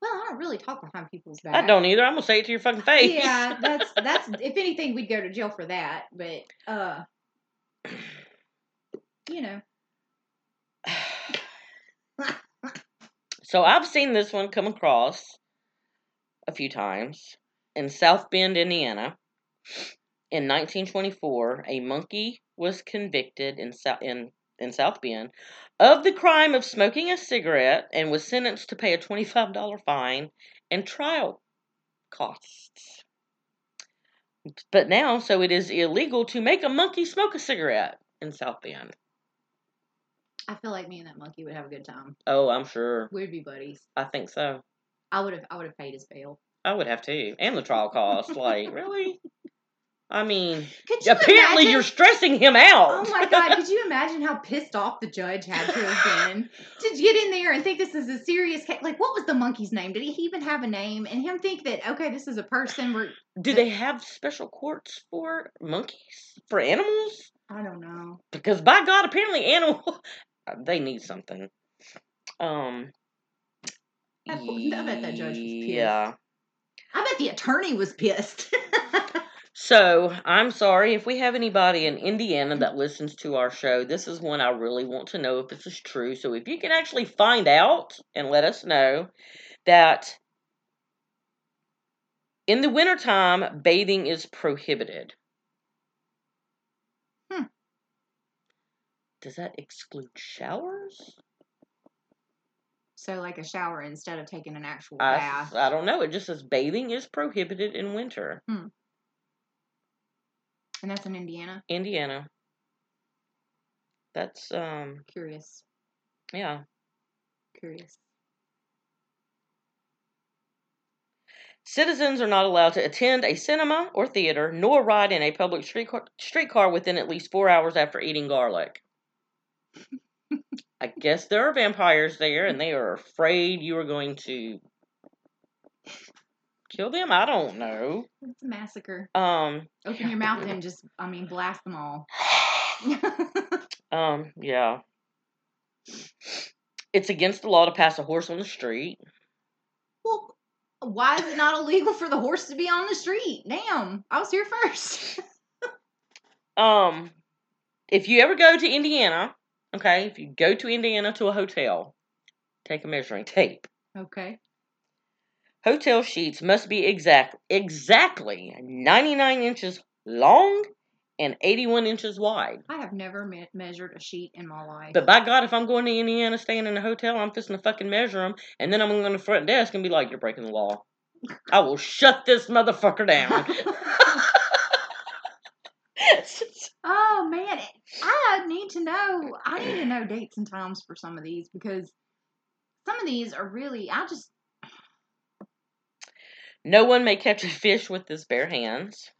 [0.00, 1.54] Well, I don't really talk behind people's back.
[1.54, 2.04] I don't either.
[2.04, 3.12] I'm gonna say it to your fucking face.
[3.12, 6.04] Yeah, that's that's if anything, we'd go to jail for that.
[6.12, 7.02] But uh,
[9.28, 9.60] you know,
[13.42, 15.36] so I've seen this one come across
[16.46, 17.36] a few times
[17.74, 19.16] in South Bend, Indiana.
[20.30, 24.30] In 1924, a monkey was convicted in South in
[24.60, 25.30] in South Bend
[25.78, 30.30] of the crime of smoking a cigarette and was sentenced to pay a $25 fine
[30.70, 31.40] and trial
[32.10, 33.04] costs.
[34.70, 38.60] But now, so it is illegal to make a monkey smoke a cigarette in South
[38.62, 38.94] Bend.
[40.48, 42.16] I feel like me and that monkey would have a good time.
[42.26, 43.08] Oh, I'm sure.
[43.12, 43.80] We'd be buddies.
[43.96, 44.60] I think so.
[45.12, 45.44] I would have.
[45.50, 46.38] I would have paid his bail.
[46.64, 47.34] I would have too.
[47.38, 48.34] And the trial cost.
[48.36, 49.20] like, really?
[50.12, 51.70] I mean, you apparently imagine?
[51.70, 53.06] you're stressing him out.
[53.06, 53.54] Oh my god!
[53.54, 56.48] Could you imagine how pissed off the judge had to have been
[56.80, 58.80] to get in there and think this is a serious case?
[58.82, 59.92] Like, what was the monkey's name?
[59.92, 61.06] Did he even have a name?
[61.08, 62.92] And him think that okay, this is a person.
[62.92, 66.40] We're Do they have special courts for monkeys?
[66.48, 67.30] For animals?
[67.48, 68.18] I don't know.
[68.32, 70.02] Because by God, apparently animal
[70.64, 71.48] they need something.
[72.40, 72.90] Um
[74.28, 75.68] I I bet that judge was pissed.
[75.68, 76.14] Yeah.
[76.92, 78.52] I bet the attorney was pissed.
[79.52, 83.84] So I'm sorry if we have anybody in Indiana that listens to our show.
[83.84, 86.14] This is one I really want to know if this is true.
[86.14, 89.08] So if you can actually find out and let us know
[89.66, 90.16] that
[92.46, 95.14] in the wintertime bathing is prohibited.
[97.30, 97.44] Hmm.
[99.20, 101.16] Does that exclude showers?
[103.00, 105.54] so, like a shower instead of taking an actual bath.
[105.54, 106.02] I don't know.
[106.02, 108.42] It just says bathing is prohibited in winter.
[110.82, 111.62] And that's in Indiana.
[111.68, 112.26] Indiana.
[114.14, 115.62] That's um Curious.
[116.32, 116.60] yeah.
[117.58, 117.98] Curious.
[121.64, 125.62] Citizens are not allowed to attend a cinema or theater, nor ride in a public
[125.62, 128.82] streetcar, streetcar within at least four hours after eating garlic.
[130.80, 134.58] I guess there are vampires there, and they are afraid you are going to
[136.70, 137.12] kill them.
[137.12, 138.04] I don't know.
[138.22, 139.08] It's a massacre.
[139.14, 142.06] Um, Open your mouth and just, I mean, blast them all.
[143.92, 144.78] um, yeah.
[146.92, 148.98] It's against the law to pass a horse on the street.
[150.04, 150.34] well,
[150.80, 153.44] why is it not illegal for the horse to be on the street?
[153.46, 155.20] Damn, I was here first.
[156.56, 157.10] Um,
[157.88, 159.34] if you ever go to Indiana,
[159.74, 161.94] okay, if you go to Indiana to a hotel,
[162.66, 163.66] take a measuring tape.
[163.96, 164.38] okay.
[165.64, 170.64] Hotel sheets must be exact exactly 99 inches long
[171.18, 172.60] and 81 inches wide.
[172.70, 174.92] I have never me- measured a sheet in my life.
[174.94, 177.62] But by God, if I'm going to Indiana, staying in a hotel, I'm fixing to
[177.62, 180.18] fucking measure them, and then I'm going to the front desk and be like, "You're
[180.18, 180.82] breaking the law.
[181.52, 183.44] I will shut this motherfucker down."
[186.84, 187.60] oh man,
[188.02, 189.36] I need to know.
[189.44, 191.92] I need to know dates and times for some of these because
[192.86, 193.90] some of these are really.
[193.90, 194.30] I just
[196.64, 199.10] no one may catch a fish with his bare hands.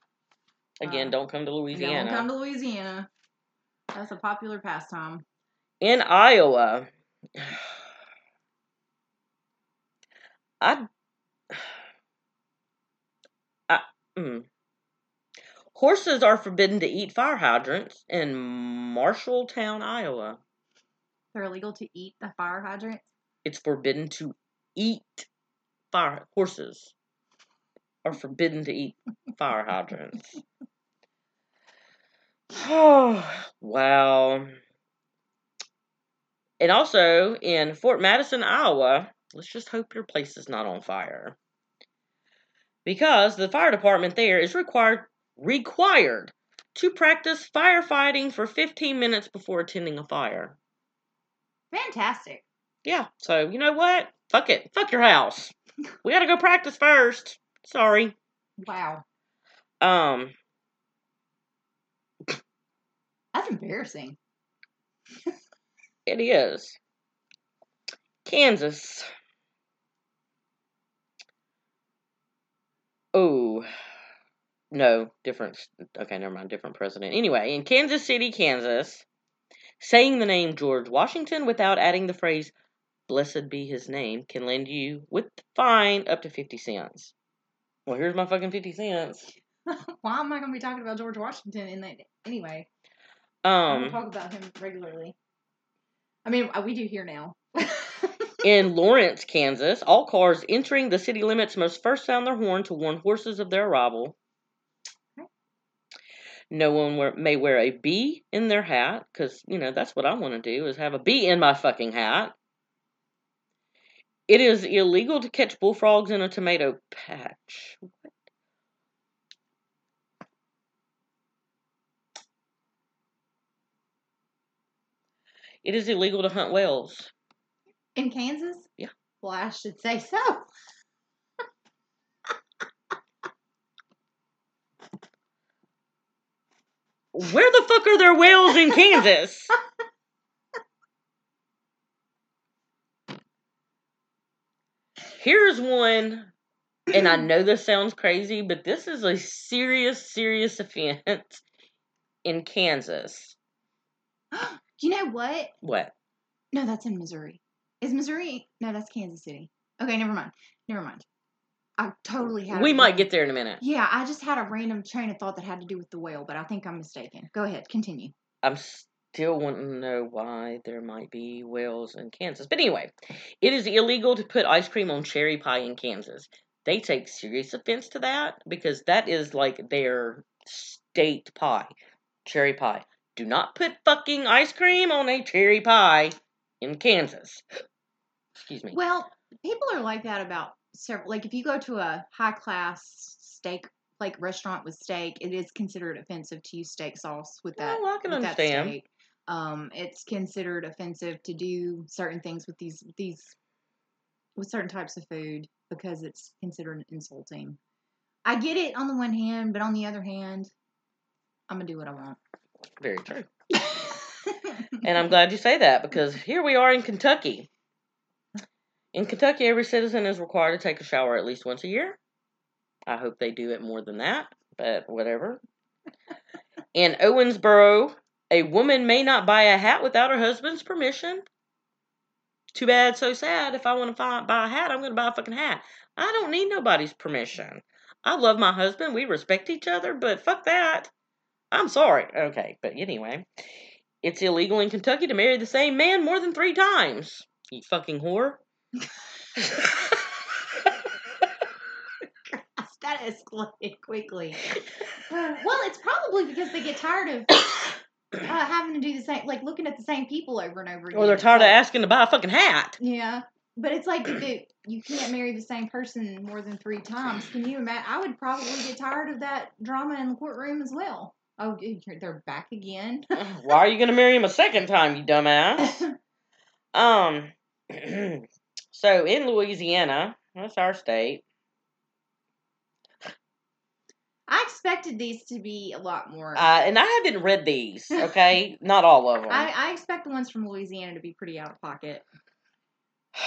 [0.81, 2.11] Again, don't come to Louisiana.
[2.11, 3.09] don't come to Louisiana.
[3.95, 5.25] That's a popular pastime.
[5.81, 6.89] in Iowa,
[10.61, 10.87] I,
[13.69, 13.81] I
[14.19, 14.45] mm.
[15.75, 20.39] horses are forbidden to eat fire hydrants in Marshalltown, Iowa.
[21.35, 23.05] They're illegal to eat the fire hydrants.
[23.45, 24.35] It's forbidden to
[24.77, 25.27] eat
[25.93, 26.95] fire horses
[28.05, 28.97] are forbidden to eat
[29.39, 30.37] fire hydrants.
[32.67, 33.25] Oh,
[33.61, 34.45] wow.
[36.59, 41.37] And also in Fort Madison, Iowa, let's just hope your place is not on fire.
[42.85, 45.05] Because the fire department there is required
[45.37, 46.33] required
[46.75, 50.57] to practice firefighting for 15 minutes before attending a fire.
[51.73, 52.45] Fantastic.
[52.85, 54.09] Yeah, so you know what?
[54.31, 54.71] Fuck it.
[54.75, 55.53] Fuck your house.
[56.05, 57.39] We gotta go practice first.
[57.67, 58.17] Sorry.
[58.67, 59.05] Wow.
[59.81, 60.31] Um,
[63.35, 64.17] That's embarrassing.
[66.07, 66.77] it is.
[68.25, 69.05] Kansas.
[73.13, 73.65] Oh,
[74.71, 75.59] no, different.
[75.99, 76.51] Okay, never mind.
[76.51, 77.15] Different president.
[77.15, 79.05] Anyway, in Kansas City, Kansas,
[79.81, 82.53] saying the name George Washington without adding the phrase
[83.09, 87.15] "Blessed be his name" can land you with fine up to fifty cents.
[87.91, 89.33] Well, here's my fucking fifty cents.
[90.03, 92.69] Why am I going to be talking about George Washington in that anyway?
[93.43, 95.17] Um, talk about him regularly.
[96.25, 97.35] I mean, uh, we do here now.
[98.45, 102.75] in Lawrence, Kansas, all cars entering the city limits must first sound their horn to
[102.75, 104.17] warn horses of their arrival.
[105.19, 105.27] Okay.
[106.49, 110.07] No one wear, may wear a bee in their hat, because, you know, that's what
[110.07, 112.35] I want to do, is have a bee in my fucking hat.
[114.31, 117.79] It is illegal to catch bullfrogs in a tomato patch.
[125.65, 127.11] It is illegal to hunt whales.
[127.97, 128.57] in Kansas?
[128.79, 128.91] Yeah.
[129.21, 130.17] Well, I should say so.
[137.11, 139.45] Where the fuck are there whales in Kansas?
[145.23, 146.33] Here's one,
[146.95, 151.43] and I know this sounds crazy, but this is a serious, serious offense
[152.25, 153.37] in Kansas.
[154.81, 155.49] you know what?
[155.61, 155.93] What?
[156.55, 157.39] No, that's in Missouri.
[157.83, 158.49] Is Missouri?
[158.63, 159.51] No, that's Kansas City.
[159.83, 160.31] Okay, never mind.
[160.69, 161.05] Never mind.
[161.77, 162.63] I totally had.
[162.63, 163.59] We might get there in a minute.
[163.61, 165.99] Yeah, I just had a random train of thought that had to do with the
[165.99, 167.29] whale, but I think I'm mistaken.
[167.35, 168.09] Go ahead, continue.
[168.43, 168.57] I'm
[169.13, 172.47] still wanting to know why there might be whales in Kansas.
[172.47, 172.91] But anyway,
[173.41, 176.29] it is illegal to put ice cream on cherry pie in Kansas.
[176.65, 181.67] They take serious offense to that because that is like their state pie.
[182.27, 182.85] Cherry pie.
[183.17, 186.11] Do not put fucking ice cream on a cherry pie
[186.61, 187.43] in Kansas.
[188.35, 188.73] Excuse me.
[188.75, 189.09] Well,
[189.43, 191.11] people are like that about several.
[191.11, 193.67] Like if you go to a high class steak
[193.99, 197.79] like restaurant with steak, it is considered offensive to use steak sauce with that.
[197.81, 198.69] Well, I can with that understand.
[198.69, 198.85] steak.
[199.29, 203.23] Um, it's considered offensive to do certain things with these these
[204.37, 207.57] with certain types of food because it's considered insulting.
[208.25, 210.51] I get it on the one hand, but on the other hand,
[211.49, 212.19] I'm gonna do what I want.
[212.81, 213.25] Very true.
[214.85, 217.51] And I'm glad you say that because here we are in Kentucky.
[218.93, 221.99] In Kentucky, every citizen is required to take a shower at least once a year.
[222.87, 225.41] I hope they do it more than that, but whatever.
[226.73, 227.95] In Owensboro,
[228.31, 231.23] a woman may not buy a hat without her husband's permission.
[232.55, 233.55] Too bad, so sad.
[233.55, 235.63] If I want to buy, a hat, I'm going to buy a fucking hat.
[235.97, 237.63] I don't need nobody's permission.
[238.05, 238.95] I love my husband.
[238.95, 240.89] We respect each other, but fuck that.
[241.53, 242.07] I'm sorry.
[242.17, 243.25] Okay, but anyway.
[244.03, 247.23] It's illegal in Kentucky to marry the same man more than three times.
[247.51, 248.35] You fucking whore.
[252.83, 254.35] that escalated quickly.
[255.11, 257.27] Um, well, it's probably because they get tired of
[258.13, 260.99] having to do the same, like looking at the same people over and over again.
[260.99, 262.77] or they're tired of asking to buy a fucking hat.
[262.81, 263.23] Yeah,
[263.57, 267.29] but it's like if it, you can't marry the same person more than three times.
[267.29, 267.85] Can you imagine?
[267.87, 271.15] I would probably get tired of that drama in the courtroom as well.
[271.39, 273.07] Oh, they're back again.
[273.43, 275.97] Why are you going to marry him a second time, you dumbass?
[276.73, 277.33] Um,
[278.71, 281.25] so in Louisiana, that's our state.
[284.29, 286.37] I expected these to be a lot more.
[286.37, 288.59] Uh, and I haven't read these, okay?
[288.63, 289.31] Not all of them.
[289.33, 292.05] I, I expect the ones from Louisiana to be pretty out of pocket.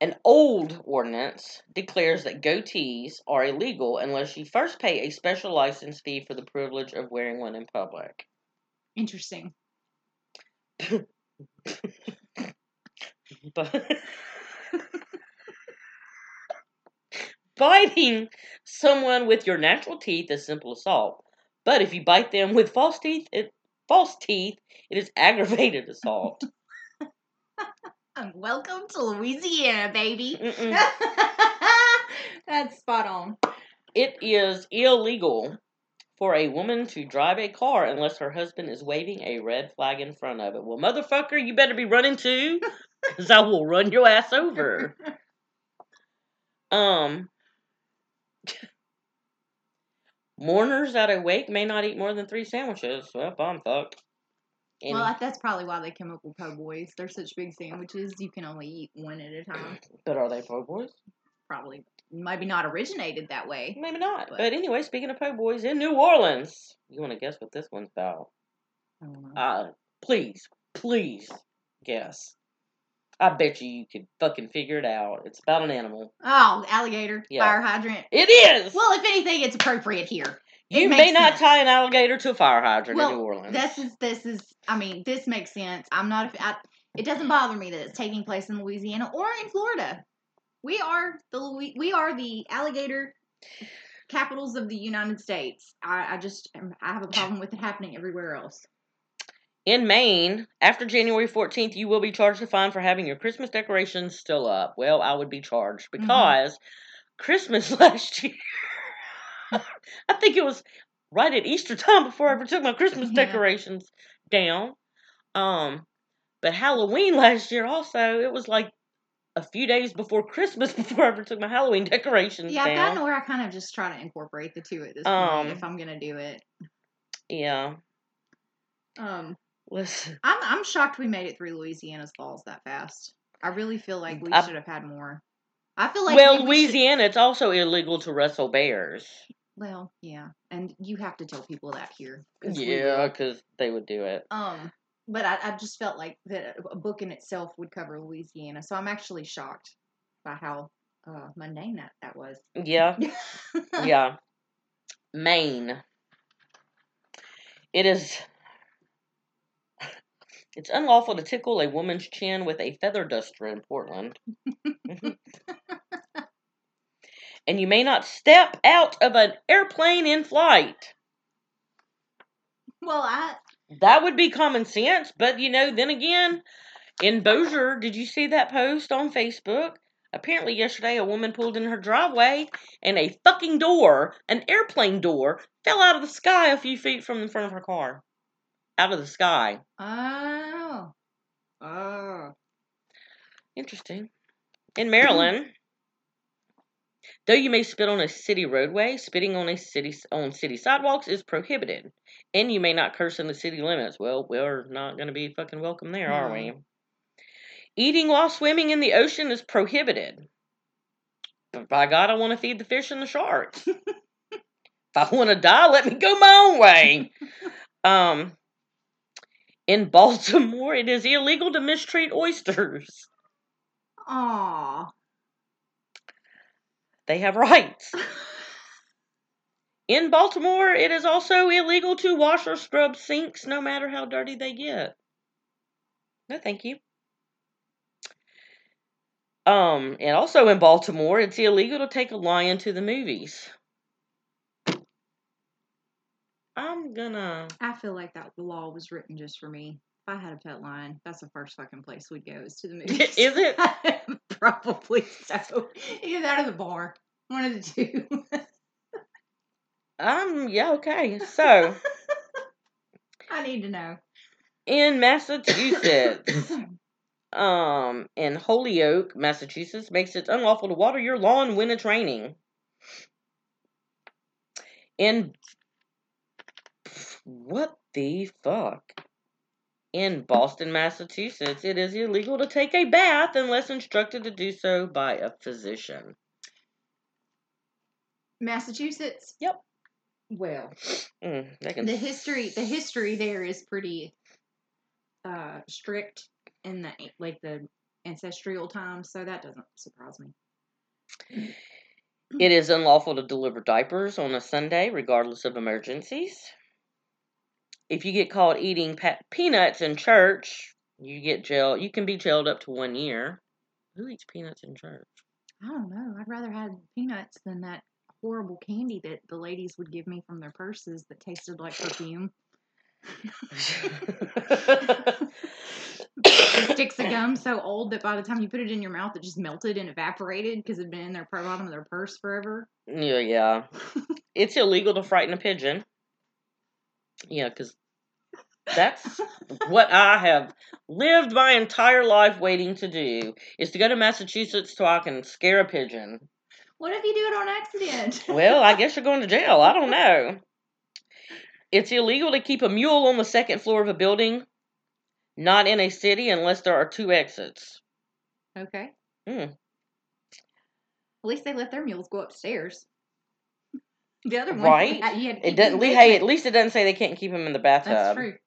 [0.00, 6.00] An old ordinance declares that goatees are illegal unless you first pay a special license
[6.00, 8.26] fee for the privilege of wearing one in public.
[8.96, 9.52] Interesting.
[13.54, 13.90] But
[17.56, 18.28] biting
[18.64, 21.24] someone with your natural teeth is simple assault.
[21.64, 23.52] But if you bite them with false teeth, it
[23.88, 24.58] false teeth,
[24.90, 26.42] it is aggravated assault.
[28.34, 30.38] Welcome to Louisiana, baby.
[32.46, 33.36] That's spot on.
[33.94, 35.56] It is illegal
[36.18, 40.00] for a woman to drive a car unless her husband is waving a red flag
[40.00, 40.62] in front of it.
[40.64, 42.60] Well, motherfucker, you better be running too,
[43.02, 44.96] because I will run your ass over.
[46.70, 47.28] Um,
[50.38, 53.10] mourners at a wake may not eat more than three sandwiches.
[53.14, 54.02] Well, I'm fucked.
[54.82, 56.92] And, well, that's probably why they come up with po' boys.
[56.96, 59.78] They're such big sandwiches, you can only eat one at a time.
[60.04, 60.90] but are they po' boys?
[61.48, 63.76] Probably, maybe not originated that way.
[63.78, 64.28] Maybe not.
[64.28, 67.52] But- But anyway, speaking of po' boys, in New Orleans, you want to guess what
[67.52, 68.28] this one's about?
[69.02, 69.40] I don't know.
[69.40, 69.70] Uh,
[70.02, 71.30] please, please
[71.84, 72.34] guess.
[73.20, 75.22] I bet you you could fucking figure it out.
[75.24, 76.12] It's about an animal.
[76.22, 77.44] Oh, alligator, Yeah.
[77.44, 78.04] fire hydrant.
[78.10, 78.74] It is.
[78.74, 80.40] Well, if anything, it's appropriate here.
[80.70, 81.40] you may not sense.
[81.40, 83.52] tie an alligator to a fire hydrant Well, in New Orleans.
[83.54, 84.40] This is this is.
[84.66, 85.86] I mean, this makes sense.
[85.92, 86.34] I'm not.
[86.40, 86.56] I,
[86.96, 90.04] it doesn't bother me that it's taking place in Louisiana or in Florida.
[90.62, 93.14] We are the Louis- we are the alligator
[94.08, 95.74] capitals of the United States.
[95.82, 96.50] I, I just
[96.82, 98.64] I have a problem with it happening everywhere else.
[99.66, 103.50] In Maine, after January 14th, you will be charged a fine for having your Christmas
[103.50, 104.74] decorations still up.
[104.78, 105.98] Well, I would be charged Mhm.
[105.98, 106.58] because
[107.18, 108.34] Christmas last year,
[110.08, 110.62] I think it was
[111.10, 113.14] right at Easter time before I ever took my Christmas Yeah.
[113.16, 113.90] decorations
[114.30, 114.74] down.
[115.34, 115.86] Um,
[116.42, 118.72] but Halloween last year also, it was like
[119.36, 122.76] a few days before Christmas before I ever took my Halloween decorations Yeah, I've down.
[122.76, 125.50] gotten where I kind of just try to incorporate the two at this Um, point
[125.50, 126.42] if I'm gonna do it.
[127.28, 127.76] Yeah.
[128.98, 129.36] Um,
[129.70, 130.18] Listen.
[130.22, 133.14] I'm I'm shocked we made it through Louisiana's falls that fast.
[133.42, 135.22] I really feel like we I- should have had more.
[135.76, 139.06] I feel like well, we- we should- Louisiana, it's also illegal to wrestle bears.
[139.56, 142.24] well, yeah, and you have to tell people that here.
[142.42, 144.24] 'cause Yeah, because they would do it.
[144.30, 144.70] Um,
[145.08, 148.76] but I, I just felt like that a book in itself would cover Louisiana, so
[148.76, 149.74] I'm actually shocked
[150.24, 150.70] by how
[151.06, 152.38] uh, mundane that that was.
[152.54, 152.96] Yeah,
[153.84, 154.16] yeah.
[155.12, 155.82] Maine.
[157.72, 158.16] It is.
[160.56, 164.18] It's unlawful to tickle a woman's chin with a feather duster in Portland.
[164.66, 165.10] Mm-hmm.
[167.46, 170.94] and you may not step out of an airplane in flight.
[172.80, 173.36] Well, I
[173.80, 176.42] That would be common sense, but you know, then again,
[177.02, 179.76] in Bossier, did you see that post on Facebook?
[180.12, 182.48] Apparently, yesterday a woman pulled in her driveway
[182.80, 187.02] and a fucking door, an airplane door, fell out of the sky a few feet
[187.02, 188.04] from the front of her car.
[188.76, 189.60] Out of the sky.
[189.78, 190.92] oh
[191.60, 192.32] oh
[193.56, 194.08] Interesting.
[194.76, 195.46] In Maryland,
[197.26, 201.06] though you may spit on a city roadway, spitting on a city on city sidewalks
[201.06, 201.92] is prohibited,
[202.32, 203.96] and you may not curse in the city limits.
[204.00, 206.54] Well, we're not going to be fucking welcome there, are we?
[207.76, 210.26] Eating while swimming in the ocean is prohibited.
[211.52, 213.64] But by God, I want to feed the fish and the sharks.
[213.68, 214.42] if
[214.96, 217.12] I want to die, let me go my own way.
[217.84, 218.32] um,
[219.66, 223.08] in Baltimore, it is illegal to mistreat oysters.
[224.06, 224.90] Aw.
[227.06, 227.92] They have rights.
[229.86, 234.34] In Baltimore, it is also illegal to wash or scrub sinks no matter how dirty
[234.34, 234.94] they get.
[236.30, 236.78] No, thank you.
[239.44, 243.50] Um, and also in Baltimore, it's illegal to take a lion to the movies.
[246.56, 247.48] I'm gonna.
[247.60, 249.80] I feel like that law was written just for me.
[250.06, 252.68] If I had a pet lion, that's the first fucking place we'd go is to
[252.68, 253.00] the movies.
[253.16, 253.58] Is it?
[254.28, 255.68] Probably so.
[256.02, 256.94] Either that or the bar.
[257.28, 258.06] One of the two.
[259.98, 261.18] Um, yeah, okay.
[261.20, 261.74] So,
[263.30, 263.96] I need to know.
[264.66, 266.52] in Massachusetts,
[267.32, 272.34] um, in Holyoke, Massachusetts, makes it unlawful to water your lawn when it's raining.
[274.98, 275.32] In
[277.24, 279.04] what the fuck?
[279.92, 284.86] In Boston, Massachusetts, it is illegal to take a bath unless instructed to do so
[284.86, 286.16] by a physician.
[288.40, 289.34] Massachusetts.
[289.40, 289.60] Yep.
[290.30, 290.72] Well,
[291.22, 294.14] Mm, can the history the history there is pretty
[295.24, 296.28] uh strict
[296.64, 297.66] in the like the
[298.04, 301.54] ancestral times, so that doesn't surprise me.
[302.40, 306.42] It is unlawful to deliver diapers on a Sunday, regardless of emergencies.
[307.88, 308.98] If you get caught eating
[309.30, 311.76] peanuts in church, you get jail.
[311.76, 313.42] You can be jailed up to one year.
[313.96, 315.06] Who eats peanuts in church?
[315.62, 316.14] I don't know.
[316.18, 317.82] I'd rather have peanuts than that
[318.22, 322.30] horrible candy that the ladies would give me from their purses that tasted like perfume.
[326.72, 329.14] Sticks of gum so old that by the time you put it in your mouth,
[329.14, 332.66] it just melted and evaporated because it'd been in their bottom of their purse forever.
[332.86, 333.62] yeah, yeah.
[334.34, 335.84] It's illegal to frighten a pigeon.
[337.28, 337.74] Yeah, because
[338.74, 339.20] that's
[339.68, 340.54] what I have
[340.88, 345.22] lived my entire life waiting to do is to go to Massachusetts so I can
[345.24, 346.20] scare a pigeon.
[346.78, 348.24] What if you do it on accident?
[348.28, 349.60] Well, I guess you're going to jail.
[349.60, 350.38] I don't know.
[351.72, 354.44] It's illegal to keep a mule on the second floor of a building,
[355.36, 357.80] not in a city unless there are two exits.
[358.56, 358.90] okay.
[359.28, 359.40] Hmm.
[359.40, 359.58] At
[361.24, 362.86] least they let their mules go upstairs.
[364.24, 364.96] The other one, Right.
[364.96, 365.82] you had- you had to It doesn't.
[365.82, 367.92] Hey, at least it doesn't say they can't keep him in the bathtub.
[367.92, 368.38] That's true.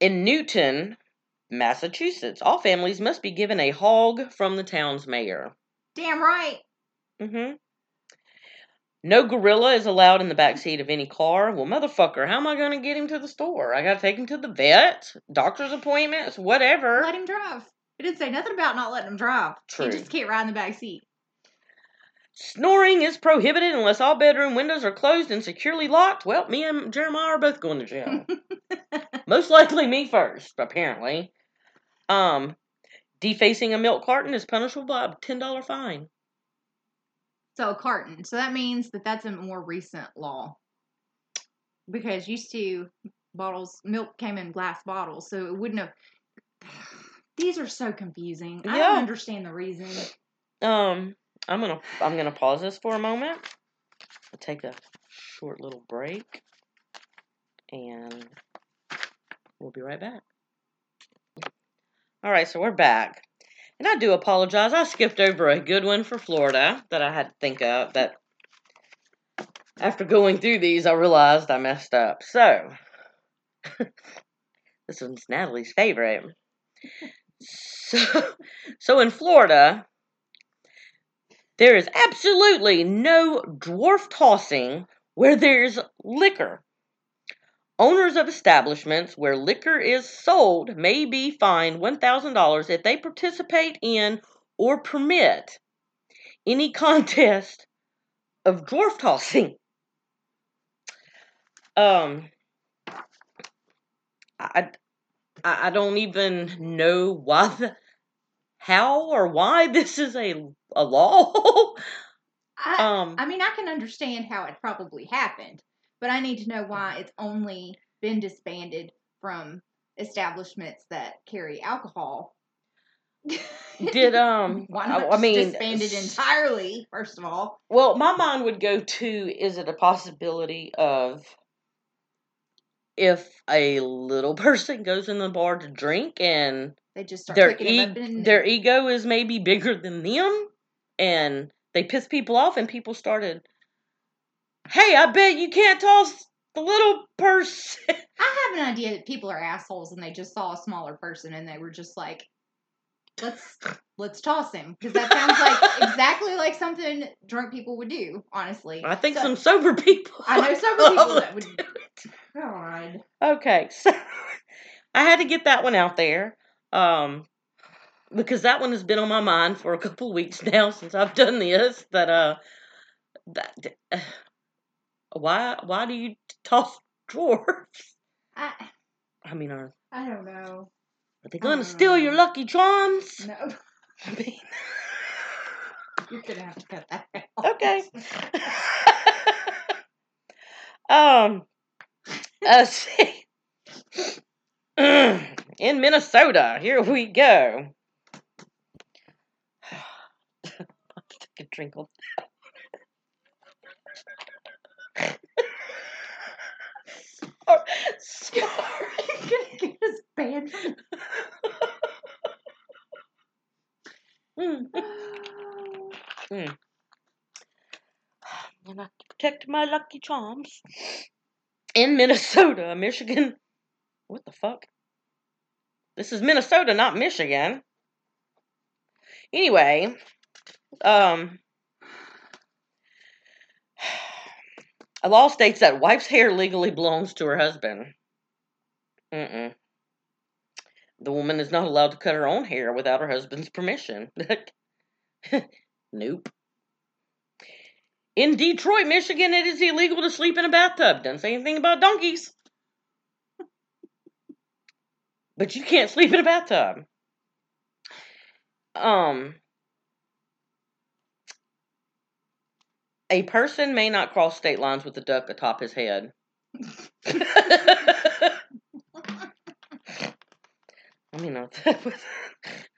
[0.00, 0.96] In Newton,
[1.50, 5.52] Massachusetts, all families must be given a hog from the town's mayor.
[5.94, 6.58] Damn right.
[7.22, 7.52] Mm hmm
[9.02, 11.52] No gorilla is allowed in the back seat of any car.
[11.52, 13.74] Well, motherfucker, how am I going to get him to the store?
[13.74, 17.02] I got to take him to the vet, doctor's appointments, whatever.
[17.02, 17.62] Let him drive.
[17.98, 19.54] It didn't say nothing about not letting him drive.
[19.68, 19.86] True.
[19.86, 21.04] You just can't ride in the back seat.
[22.34, 26.26] Snoring is prohibited unless all bedroom windows are closed and securely locked.
[26.26, 28.26] Well, me and Jeremiah are both going to jail.
[29.26, 31.32] Most likely me first, apparently.
[32.08, 32.56] Um,
[33.20, 36.08] defacing a milk carton is punishable by a ten dollar fine.
[37.56, 38.24] So a carton.
[38.24, 40.56] So that means that that's a more recent law.
[41.88, 42.88] Because used to
[43.32, 45.92] bottles milk came in glass bottles, so it wouldn't have
[47.36, 48.62] these are so confusing.
[48.66, 49.88] I don't understand the reason.
[50.60, 51.14] Um,
[51.48, 53.38] I'm gonna I'm gonna pause this for a moment.
[54.40, 54.72] Take a
[55.08, 56.42] short little break,
[57.70, 58.26] and
[59.60, 60.22] we'll be right back.
[62.24, 63.22] All right, so we're back,
[63.78, 64.72] and I do apologize.
[64.72, 67.92] I skipped over a good one for Florida that I had to think of.
[67.92, 68.14] That
[69.78, 72.22] after going through these, I realized I messed up.
[72.22, 72.70] So
[74.88, 76.24] this one's Natalie's favorite.
[77.42, 78.32] So,
[78.80, 79.84] so in Florida,
[81.58, 86.62] there is absolutely no dwarf tossing where there's liquor.
[87.78, 94.20] Owners of establishments where liquor is sold may be fined $1,000 if they participate in
[94.56, 95.58] or permit
[96.46, 97.66] any contest
[98.44, 99.56] of dwarf tossing.
[101.76, 102.30] Um,
[104.38, 104.70] I,
[105.42, 107.76] I don't even know why the,
[108.64, 111.74] how or why this is a a law.
[112.58, 115.62] I, um, I mean, I can understand how it probably happened,
[116.00, 118.90] but I need to know why it's only been disbanded
[119.20, 119.60] from
[119.98, 122.34] establishments that carry alcohol.
[123.92, 126.86] did um why I, not I just mean disband it entirely?
[126.90, 131.22] First of all, Well, my mind would go to is it a possibility of
[132.96, 137.50] if a little person goes in the bar to drink and they just start their
[137.50, 140.48] picking e- up and their ego is maybe bigger than them
[140.98, 143.40] and they piss people off and people started
[144.68, 146.12] hey i bet you can't toss
[146.54, 147.82] the little person
[148.16, 151.34] I have an idea that people are assholes and they just saw a smaller person
[151.34, 152.24] and they were just like,
[153.20, 153.58] let's
[153.98, 158.22] let's toss him because that sounds like exactly like something drunk people would do.
[158.32, 161.46] Honestly, i think So- some sober people I know sober people that would.
[162.36, 163.90] God, okay so
[164.94, 166.36] i had to get that one out there
[166.74, 167.24] um
[168.14, 171.14] because that one has been on my mind for a couple weeks now since i've
[171.14, 172.34] done this that uh
[173.28, 173.56] that
[175.16, 177.96] why why do you toss dwarfs?
[178.36, 178.52] I
[179.24, 180.70] i mean are, I don't know.
[181.24, 183.26] are they gonna steal your lucky charms?
[183.26, 183.54] No,
[184.04, 184.40] I mean,
[186.10, 187.54] you're gonna have to cut that out.
[187.54, 187.82] okay.
[190.90, 191.42] Um
[192.42, 193.24] let's see
[195.58, 197.68] in minnesota here we go
[200.44, 201.88] Take a drink of
[207.98, 208.46] Sorry.
[209.08, 210.52] You're gonna get us banned.
[214.38, 214.66] Mm.
[216.32, 216.56] Mm.
[218.66, 220.62] And I protect my lucky charms.
[221.74, 223.36] In Minnesota, Michigan.
[224.08, 224.66] What the fuck?
[225.96, 227.62] This is Minnesota, not Michigan.
[229.32, 229.94] Anyway,
[230.84, 231.38] um,
[235.02, 237.94] a law states that wife's hair legally belongs to her husband.
[239.12, 239.54] Mm-mm.
[241.00, 244.10] The woman is not allowed to cut her own hair without her husband's permission.
[245.92, 246.28] nope.
[248.16, 251.02] In Detroit, Michigan, it is illegal to sleep in a bathtub.
[251.02, 252.32] Doesn't say anything about donkeys.
[255.36, 256.84] But you can't sleep in a bathtub.
[258.74, 259.36] Um,
[263.10, 266.12] a person may not cross state lines with a duck atop his head.
[271.14, 271.94] I mean, uh, that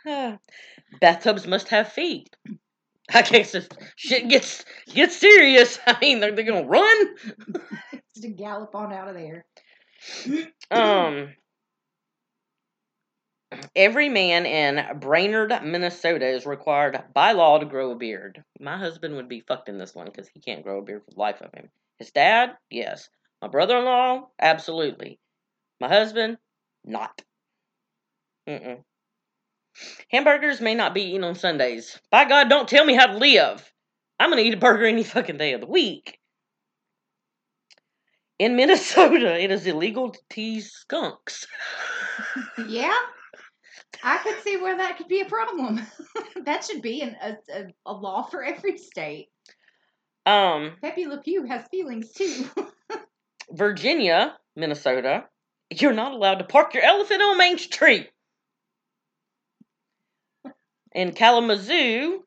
[0.06, 0.36] uh,
[1.00, 2.28] bathtubs must have feet.
[3.12, 7.16] I guess if shit gets gets serious, I mean, they're, they're gonna run.
[8.14, 9.46] Just to gallop on out of there.
[10.70, 11.34] Um,
[13.74, 18.42] every man in Brainerd, Minnesota, is required by law to grow a beard.
[18.60, 21.10] My husband would be fucked in this one because he can't grow a beard for
[21.12, 21.68] the life of him.
[21.98, 23.08] His dad, yes.
[23.42, 25.18] My brother-in-law, absolutely.
[25.80, 26.38] My husband,
[26.84, 27.22] not.
[28.48, 28.82] Mm-mm.
[30.10, 31.98] Hamburgers may not be eaten on Sundays.
[32.10, 33.72] By God, don't tell me how to live.
[34.18, 36.18] I'm gonna eat a burger any fucking day of the week.
[38.38, 41.46] In Minnesota, it is illegal to tease skunks.
[42.66, 42.96] Yeah,
[44.02, 45.80] I could see where that could be a problem.
[46.44, 49.28] that should be an, a, a, a law for every state.
[50.24, 52.46] Um, Pepe Le Pew has feelings too.
[53.50, 55.24] Virginia, Minnesota,
[55.70, 58.10] you're not allowed to park your elephant on Main Street.
[60.92, 62.24] In Kalamazoo,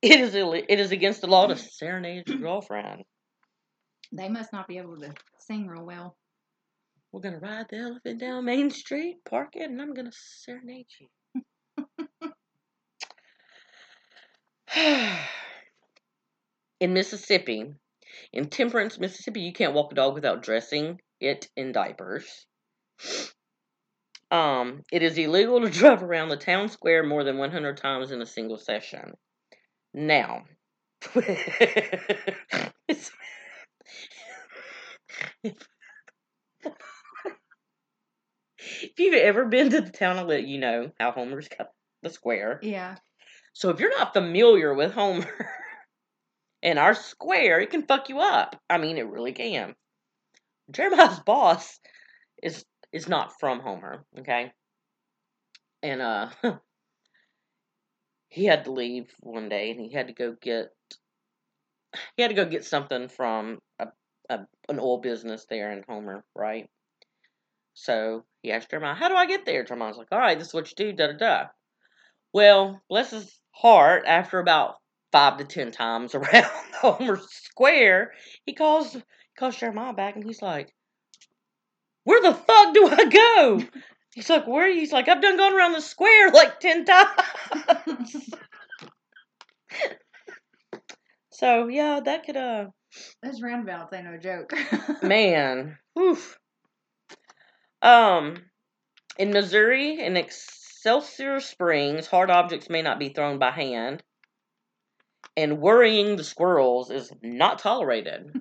[0.00, 3.02] it is Ill- it is against the law to serenade your girlfriend.
[4.12, 6.16] they must not be able to sing real well.
[7.12, 11.08] We're gonna ride the elephant down Main Street, park it, and I'm gonna serenade you.
[16.80, 17.72] in Mississippi,
[18.32, 22.46] in Temperance, Mississippi, you can't walk a dog without dressing it in diapers.
[24.30, 28.20] Um, it is illegal to drive around the town square more than 100 times in
[28.20, 29.12] a single session.
[29.94, 30.44] Now,
[31.14, 33.10] it's-
[38.82, 41.68] if you've ever been to the town of Lit, you know how Homer's got
[42.02, 42.60] the square.
[42.62, 42.96] Yeah.
[43.52, 45.50] So if you're not familiar with Homer
[46.62, 48.60] and our square, it can fuck you up.
[48.70, 49.74] I mean, it really can.
[50.70, 51.78] Jeremiah's boss
[52.42, 54.52] is is not from Homer, okay?
[55.82, 56.30] And uh
[58.28, 60.68] he had to leave one day and he had to go get
[62.16, 63.88] he had to go get something from a,
[64.28, 66.68] a an oil business there in Homer, right?
[67.74, 69.64] So he asked Jeremiah, How do I get there?
[69.64, 71.44] Jeremiah's like, All right, this is what you do, da da da.
[72.32, 74.76] Well, bless his heart, after about
[75.12, 76.44] five to ten times around
[76.80, 78.12] Homer Square,
[78.46, 79.02] he calls he
[79.38, 80.74] calls Jeremiah back and he's like,
[82.04, 83.62] Where the fuck do I go?
[84.14, 84.72] He's like, Where?
[84.72, 88.30] He's like, I've done gone around the square like ten times.
[91.30, 92.66] so yeah, that could uh
[93.22, 94.52] Those roundabouts ain't no joke.
[95.02, 95.78] man.
[95.96, 96.36] Oof.
[97.82, 98.48] Um
[99.18, 104.02] in Missouri, in Excelsior Springs, hard objects may not be thrown by hand.
[105.36, 108.32] And worrying the squirrels is not tolerated.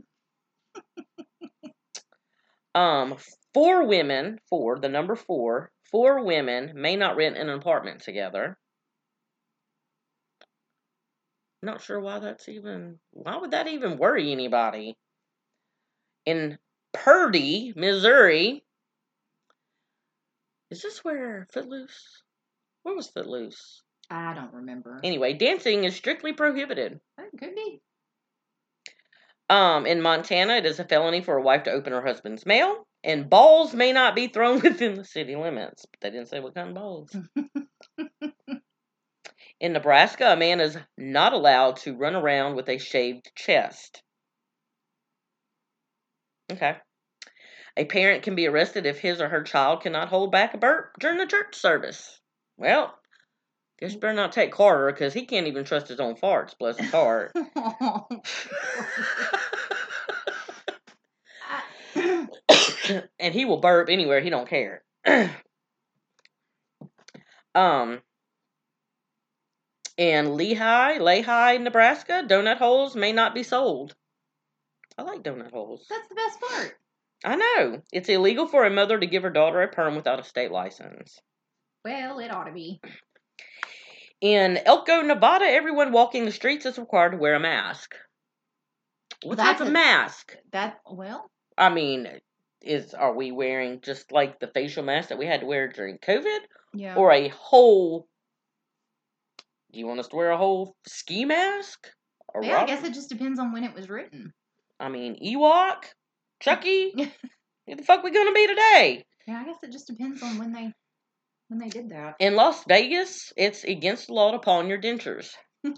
[2.76, 3.18] um,
[3.54, 8.58] four women, four, the number four, four women may not rent an apartment together.
[11.64, 14.96] Not sure why that's even, why would that even worry anybody?
[16.26, 16.60] In
[16.94, 18.64] Purdy, Missouri,
[20.70, 22.24] is this where Footloose?
[22.84, 23.84] Where was Footloose?
[24.10, 25.00] I don't remember.
[25.04, 27.00] Anyway, dancing is strictly prohibited.
[27.18, 27.82] That could be.
[29.50, 32.86] Um, in Montana, it is a felony for a wife to open her husband's mail,
[33.04, 35.86] and balls may not be thrown within the city limits.
[35.86, 37.16] But they didn't say what kind of balls.
[39.60, 44.04] in Nebraska, a man is not allowed to run around with a shaved chest.
[46.52, 46.78] Okay.
[47.78, 50.94] A parent can be arrested if his or her child cannot hold back a burp
[51.00, 52.20] during the church service.
[52.58, 52.98] Well,
[53.80, 56.80] guess you better not take Carter because he can't even trust his own farts, bless
[56.80, 57.34] his heart.
[63.20, 64.84] and he will burp anywhere he don't care.
[67.54, 68.02] um
[69.98, 73.96] in Lehigh, Lehigh, Nebraska, donut holes may not be sold.
[74.98, 75.86] I like donut holes.
[75.90, 76.80] That's the best part.
[77.26, 77.82] I know.
[77.92, 81.20] It's illegal for a mother to give her daughter a perm without a state license.
[81.84, 82.80] Well, it ought to be.
[84.22, 87.96] In Elko, Nevada, everyone walking the streets is required to wear a mask.
[89.24, 90.36] What That's type of a- mask?
[90.52, 92.08] That well, I mean,
[92.62, 95.98] is are we wearing just like the facial mask that we had to wear during
[95.98, 96.40] COVID,
[96.74, 96.96] yeah.
[96.96, 98.08] or a whole?
[99.72, 101.88] Do you want us to wear a whole ski mask?
[102.42, 104.34] Yeah, I guess it just depends on when it was written.
[104.80, 105.86] I mean, Ewok,
[106.40, 106.92] Chucky.
[107.68, 109.06] Who the fuck we gonna be today?
[109.28, 110.72] Yeah, I guess it just depends on when they
[111.50, 112.16] when they did that.
[112.20, 115.30] In Las Vegas, it's against the law to pawn your dentures.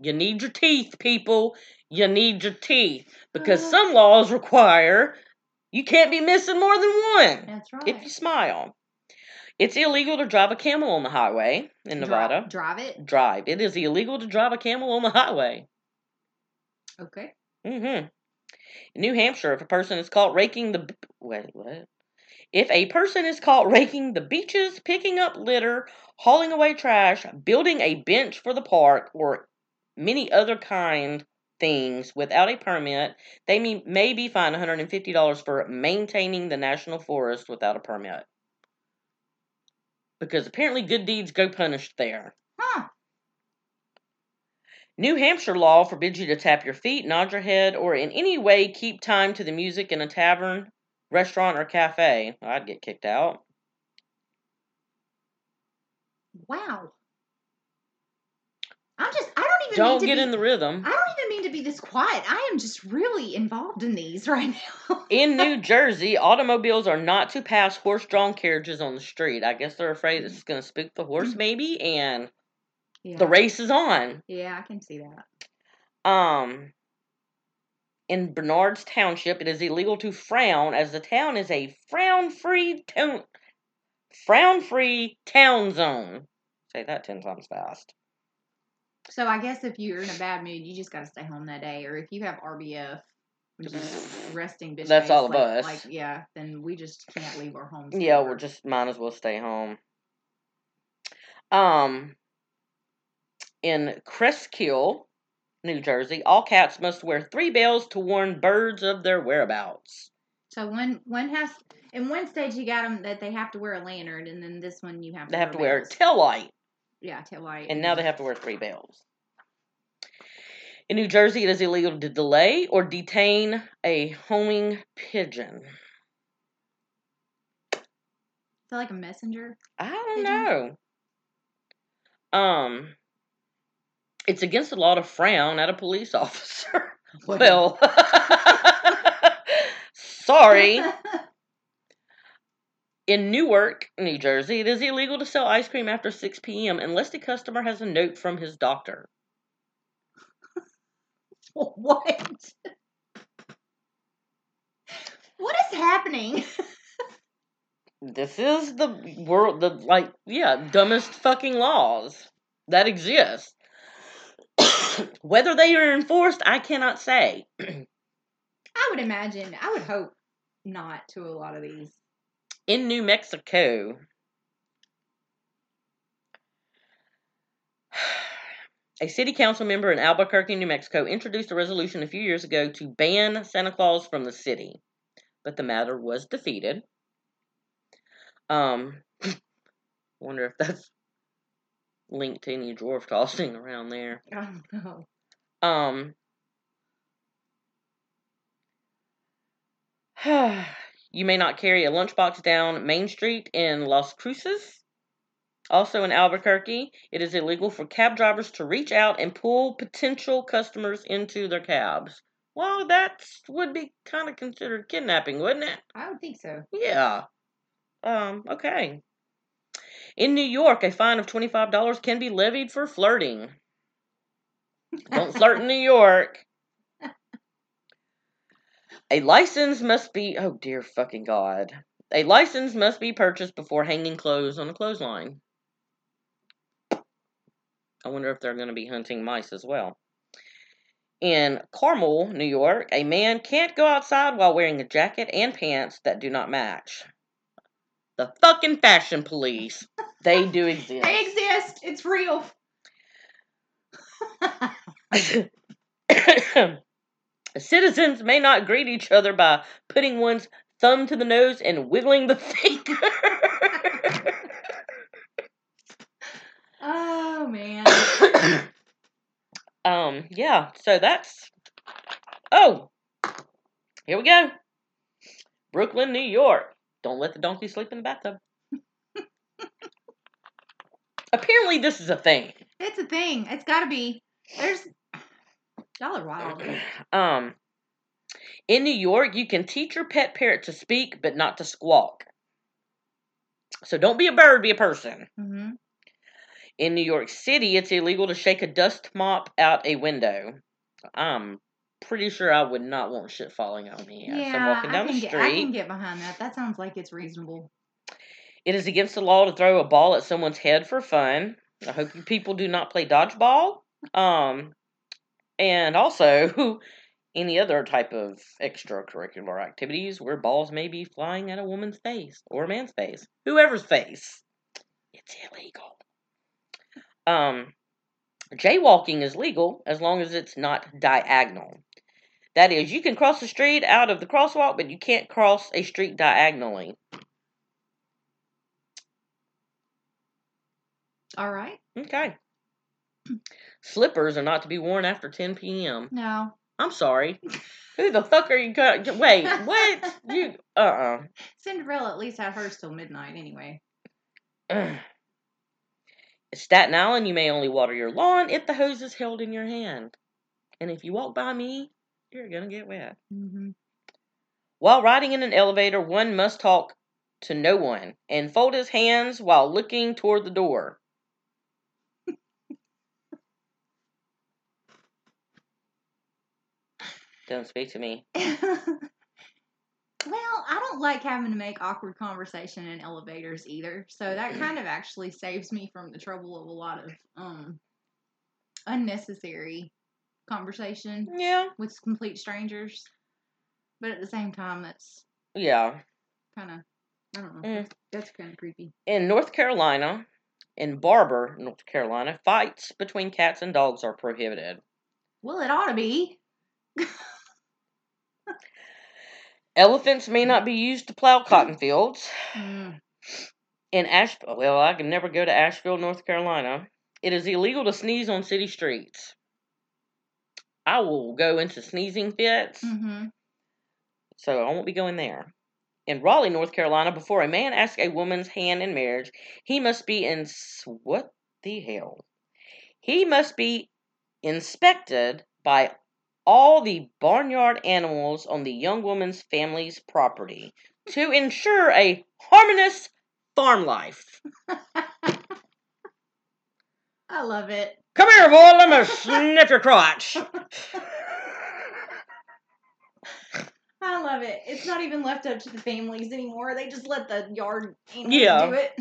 [0.00, 1.56] You need your teeth, people.
[1.90, 3.70] You need your teeth because Uh.
[3.70, 5.16] some laws require
[5.72, 7.88] you can't be missing more than one That's right.
[7.88, 8.76] if you smile.
[9.58, 12.46] It's illegal to drive a camel on the highway in Nevada.
[12.48, 13.04] drive it.
[13.04, 13.44] Drive.
[13.48, 15.66] It is illegal to drive a camel on the highway.
[17.00, 17.32] Okay.
[17.66, 18.06] Mm-hmm.
[18.94, 21.86] In New Hampshire, if a person is caught raking the wait, what?
[22.52, 27.80] If a person is caught raking the beaches, picking up litter, hauling away trash, building
[27.80, 29.48] a bench for the park, or
[29.96, 31.24] many other kind
[31.60, 33.16] things without a permit,
[33.46, 38.24] they may, may be fined $150 for maintaining the national forest without a permit.
[40.20, 42.34] Because apparently good deeds go punished there.
[42.58, 42.88] Huh.
[45.00, 48.36] New Hampshire law forbids you to tap your feet, nod your head, or in any
[48.36, 50.72] way keep time to the music in a tavern,
[51.12, 52.34] restaurant, or cafe.
[52.42, 53.44] I'd get kicked out.
[56.48, 56.90] Wow.
[58.98, 59.30] I'm just.
[59.36, 60.82] I don't even Don't mean to get be, in the rhythm.
[60.84, 62.24] I don't even mean to be this quiet.
[62.28, 64.52] I am just really involved in these right
[64.88, 65.04] now.
[65.10, 69.44] In New Jersey, automobiles are not to pass horse drawn carriages on the street.
[69.44, 70.38] I guess they're afraid this mm.
[70.38, 71.36] is going to spook the horse, mm.
[71.36, 72.28] maybe, and
[73.02, 73.16] yeah.
[73.16, 74.22] the race is on.
[74.26, 76.10] Yeah, I can see that.
[76.10, 76.72] Um,
[78.08, 82.84] in Bernards Township, it is illegal to frown as the town is a frown free
[82.86, 83.22] town.
[84.26, 86.26] Frown free town zone.
[86.72, 87.94] Say that 10 times fast.
[89.10, 91.46] So I guess if you're in a bad mood, you just got to stay home
[91.46, 91.86] that day.
[91.86, 93.00] Or if you have RBF,
[93.56, 95.64] which is resting bitch That's face, all of like, us.
[95.64, 97.94] Like yeah, then we just can't leave our homes.
[97.96, 99.78] Yeah, we're just might as well stay home.
[101.50, 102.16] Um,
[103.62, 105.06] in Cresskill,
[105.64, 110.10] New Jersey, all cats must wear three bells to warn birds of their whereabouts.
[110.50, 111.50] So one one has
[111.92, 114.60] in one stage you got them that they have to wear a lantern, and then
[114.60, 115.88] this one you have to They have to wear a bells.
[115.90, 116.50] tail light,
[117.00, 117.66] yeah tail light.
[117.70, 119.02] and now they have to wear three bells.
[120.88, 125.60] In New Jersey, it is illegal to delay or detain a homing pigeon.
[127.74, 129.56] Is that like a messenger?
[129.78, 130.76] I don't Pigeon?
[132.32, 132.38] know.
[132.38, 132.88] Um,
[134.28, 136.92] it's against the law to frown at a police officer.
[137.24, 137.40] What?
[137.40, 137.78] Well,
[139.94, 140.80] sorry.
[143.06, 146.78] In Newark, New Jersey, it is illegal to sell ice cream after 6 p.m.
[146.78, 149.08] unless the customer has a note from his doctor.
[151.54, 152.52] what?
[155.38, 156.44] What is happening?
[158.02, 162.28] This is the world, the like, yeah, dumbest fucking laws
[162.68, 163.54] that exist.
[165.22, 167.46] Whether they are enforced, I cannot say.
[167.60, 169.56] I would imagine.
[169.60, 170.12] I would hope
[170.64, 171.90] not to a lot of these.
[172.66, 173.98] In New Mexico,
[179.00, 182.70] a city council member in Albuquerque, New Mexico, introduced a resolution a few years ago
[182.70, 184.82] to ban Santa Claus from the city,
[185.44, 186.82] but the matter was defeated.
[188.50, 189.02] Um,
[190.20, 190.90] wonder if that's
[192.10, 194.22] linked to any dwarf tossing around there.
[194.32, 195.06] I don't know.
[195.62, 196.14] Um,
[201.10, 204.82] you may not carry a lunchbox down Main Street in Las Cruces.
[205.70, 210.42] Also in Albuquerque, it is illegal for cab drivers to reach out and pull potential
[210.42, 212.22] customers into their cabs.
[212.54, 215.78] Well, that would be kind of considered kidnapping, wouldn't it?
[215.94, 216.62] I would think so.
[216.72, 217.24] Yeah.
[218.02, 219.00] Um, okay.
[220.18, 223.50] In New York, a fine of $25 can be levied for flirting.
[225.12, 226.44] Don't flirt in New York.
[229.12, 231.72] A license must be, oh dear fucking God.
[232.12, 235.40] A license must be purchased before hanging clothes on a clothesline.
[236.90, 239.96] I wonder if they're going to be hunting mice as well.
[241.20, 246.00] In Carmel, New York, a man can't go outside while wearing a jacket and pants
[246.02, 247.04] that do not match.
[248.18, 249.86] The fucking fashion police.
[250.24, 251.04] They do exist.
[251.04, 251.78] They exist.
[251.84, 252.44] It's real.
[257.56, 260.48] Citizens may not greet each other by putting one's
[260.80, 262.96] thumb to the nose and wiggling the finger.
[266.82, 267.86] oh man.
[269.84, 271.52] um, yeah, so that's.
[272.50, 272.90] Oh,
[274.06, 274.50] here we go.
[275.72, 276.74] Brooklyn, New York.
[277.02, 278.38] Don't let the donkey sleep in the bathtub.
[281.32, 282.52] Apparently, this is a thing.
[282.80, 283.46] It's a thing.
[283.50, 284.22] It's got to be.
[284.58, 284.86] There's.
[286.00, 286.62] Y'all are wild.
[287.12, 287.54] Um,
[288.68, 292.24] in New York, you can teach your pet parrot to speak, but not to squawk.
[293.84, 295.26] So don't be a bird, be a person.
[295.36, 295.70] hmm
[296.76, 300.54] In New York City, it's illegal to shake a dust mop out a window.
[301.14, 301.58] I'm
[302.00, 305.14] pretty sure I would not want shit falling on me as I'm walking down can
[305.16, 305.34] the get.
[305.34, 305.62] I street.
[305.62, 306.38] can get behind that.
[306.38, 307.70] That sounds like it's reasonable.
[308.64, 311.56] It is against the law to throw a ball at someone's head for fun.
[311.86, 313.78] I hope you people do not play dodgeball.
[314.14, 314.74] Um,
[315.58, 316.78] and also
[317.34, 322.42] any other type of extracurricular activities where balls may be flying at a woman's face
[322.50, 324.42] or a man's face, whoever's face.
[325.12, 325.96] It's illegal.
[327.26, 327.72] Um,
[328.54, 331.78] jaywalking is legal as long as it's not diagonal.
[332.58, 335.70] That is, you can cross the street out of the crosswalk, but you can't cross
[335.72, 336.96] a street diagonally.
[341.36, 341.78] All right.
[341.96, 342.34] Okay.
[343.80, 346.08] Slippers are not to be worn after 10 p.m.
[346.10, 346.52] No.
[346.80, 347.38] I'm sorry.
[347.96, 348.74] Who the fuck are you?
[348.74, 350.14] Co- wait, what?
[350.28, 350.54] You?
[350.76, 351.18] Uh uh.
[351.58, 353.80] Cinderella at least had hers till midnight anyway.
[356.56, 359.66] Staten Island, you may only water your lawn if the hose is held in your
[359.66, 360.16] hand.
[360.80, 361.92] And if you walk by me,
[362.32, 363.16] you're going to get wet.
[363.32, 363.70] hmm
[364.78, 366.94] While riding in an elevator, one must talk
[367.42, 370.98] to no one and fold his hands while looking toward the door.
[377.48, 378.26] Don't speak to me.
[378.34, 378.44] well,
[380.26, 384.04] I don't like having to make awkward conversation in elevators either.
[384.10, 387.80] So that kind of actually saves me from the trouble of a lot of um
[388.86, 389.90] unnecessary
[390.48, 393.04] conversation Yeah, with complete strangers.
[394.00, 396.00] But at the same time, that's yeah.
[396.56, 396.78] kind of
[397.36, 397.68] I don't know.
[397.68, 397.90] Mm.
[398.12, 398.92] That's kind of creepy.
[399.06, 400.26] In North Carolina,
[400.76, 404.78] in Barber, North Carolina, fights between cats and dogs are prohibited.
[405.42, 406.38] Well, it ought to be.
[409.76, 412.28] Elephants may not be used to plow cotton fields.
[412.54, 413.00] Mm.
[413.92, 416.88] In Asheville, well, I can never go to Asheville, North Carolina.
[417.22, 419.34] It is illegal to sneeze on city streets.
[420.88, 423.26] I will go into sneezing fits, hmm
[424.38, 425.52] so I won't be going there.
[426.06, 429.30] In Raleigh, North Carolina, before a man asks a woman's hand in marriage,
[429.64, 430.46] he must be in
[431.02, 432.24] what the hell?
[433.00, 433.90] He must be
[434.42, 435.94] inspected by
[436.46, 440.72] all the barnyard animals on the young woman's family's property
[441.10, 443.10] to ensure a harmonious
[443.54, 444.40] farm life.
[447.28, 447.98] I love it.
[448.18, 448.72] Come here, boy.
[448.76, 450.36] Let me sniff your crotch.
[454.02, 454.60] I love it.
[454.66, 456.74] It's not even left up to the families anymore.
[456.74, 458.66] They just let the yard animals Yeah.
[458.66, 458.92] do it.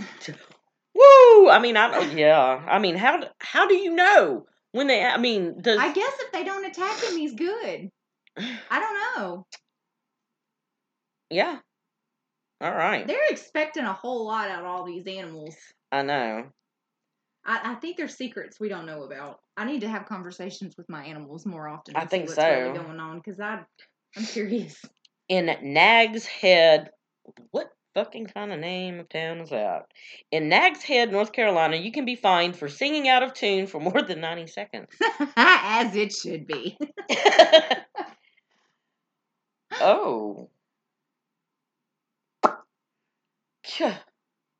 [0.93, 1.49] Woo!
[1.49, 1.99] I mean, I.
[2.13, 2.63] Yeah.
[2.67, 5.03] I mean, how how do you know when they?
[5.03, 7.89] I mean, does I guess if they don't attack him, he's good.
[8.69, 9.47] I don't know.
[11.31, 11.57] yeah.
[12.61, 13.05] All right.
[13.07, 15.55] They're expecting a whole lot out of all these animals.
[15.91, 16.45] I know.
[17.47, 19.39] I, I think there's secrets we don't know about.
[19.55, 21.95] I need to have conversations with my animals more often.
[21.95, 22.83] I think what's really so.
[22.83, 23.61] going on because I,
[24.15, 24.83] I'm curious.
[25.29, 26.89] In Nag's Head,
[27.51, 29.87] what fucking kind of name of town is that?
[30.31, 33.79] In Nag's Head, North Carolina, you can be fined for singing out of tune for
[33.79, 34.89] more than ninety seconds.
[35.37, 36.77] As it should be.
[39.81, 40.49] oh.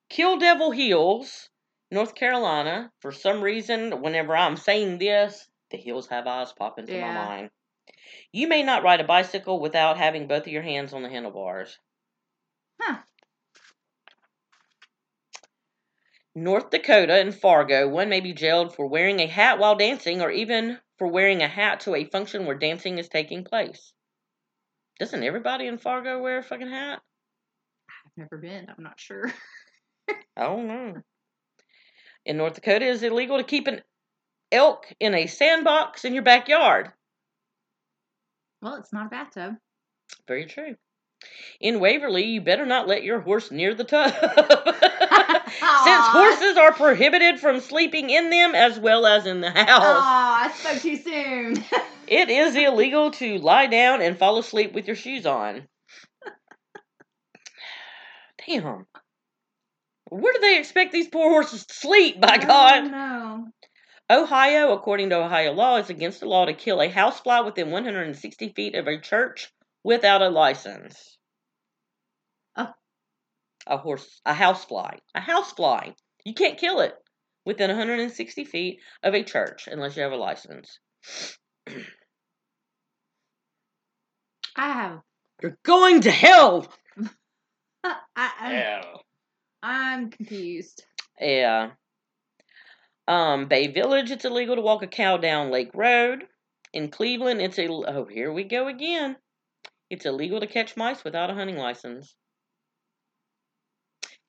[0.10, 1.50] Kill Devil Hills,
[1.92, 2.92] North Carolina.
[3.00, 7.14] For some reason, whenever I'm saying this, the hills have eyes pop into Yeah.
[7.14, 7.50] my mind.
[8.32, 11.78] You may not ride a bicycle without having both of your hands on the handlebars.
[12.80, 13.00] Huh.
[16.36, 20.30] North Dakota and Fargo, one may be jailed for wearing a hat while dancing or
[20.30, 23.92] even for wearing a hat to a function where dancing is taking place.
[25.00, 27.02] Doesn't everybody in Fargo wear a fucking hat?
[27.90, 28.68] I've never been.
[28.70, 29.32] I'm not sure.
[30.10, 30.94] I don't know.
[32.28, 33.82] In North Dakota, it is illegal to keep an
[34.52, 36.92] elk in a sandbox in your backyard.
[38.62, 39.56] Well, it's not a bathtub.
[40.28, 40.76] Very true.
[41.62, 44.12] In Waverly, you better not let your horse near the tub.
[44.20, 50.44] Since horses are prohibited from sleeping in them as well as in the house, Aw,
[50.44, 51.64] I spoke too soon.
[52.08, 55.66] it is illegal to lie down and fall asleep with your shoes on.
[58.46, 58.86] Damn.
[60.10, 62.92] Where do they expect these poor horses to sleep, by God?
[62.92, 63.48] No.
[64.10, 68.50] Ohio, according to Ohio law, is against the law to kill a housefly within 160
[68.50, 69.52] feet of a church
[69.84, 71.18] without a license.
[72.56, 72.72] Oh.
[73.68, 75.90] A horse, a housefly, a housefly.
[76.24, 76.96] You can't kill it
[77.46, 80.80] within 160 feet of a church unless you have a license.
[84.56, 85.02] I have.
[85.42, 86.68] You're going to hell.
[87.84, 89.04] I, I, Hell.
[89.68, 90.86] I'm confused.
[91.20, 91.72] Yeah.
[93.06, 96.24] Um, Bay Village, it's illegal to walk a cow down Lake Road.
[96.74, 99.18] In Cleveland, it's a oh here we go again.
[99.90, 102.16] It's illegal to catch mice without a hunting license.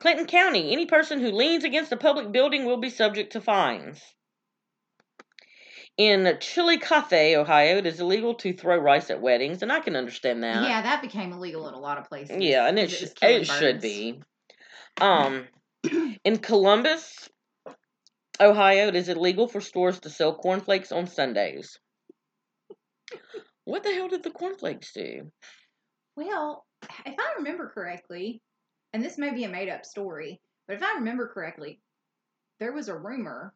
[0.01, 4.01] Clinton County, any person who leans against a public building will be subject to fines.
[5.97, 10.45] In Chillicothe, Ohio, it is illegal to throw rice at weddings, and I can understand
[10.45, 10.63] that.
[10.63, 12.37] Yeah, that became illegal in a lot of places.
[12.41, 14.21] Yeah, and it, sh- killing it should be.
[15.01, 15.47] Um,
[16.25, 17.29] in Columbus,
[18.41, 21.79] Ohio, it is illegal for stores to sell cornflakes on Sundays.
[23.65, 25.31] What the hell did the cornflakes do?
[26.17, 26.65] Well,
[27.07, 28.43] if I remember correctly,
[28.93, 31.81] and this may be a made up story, but if I remember correctly,
[32.59, 33.55] there was a rumor,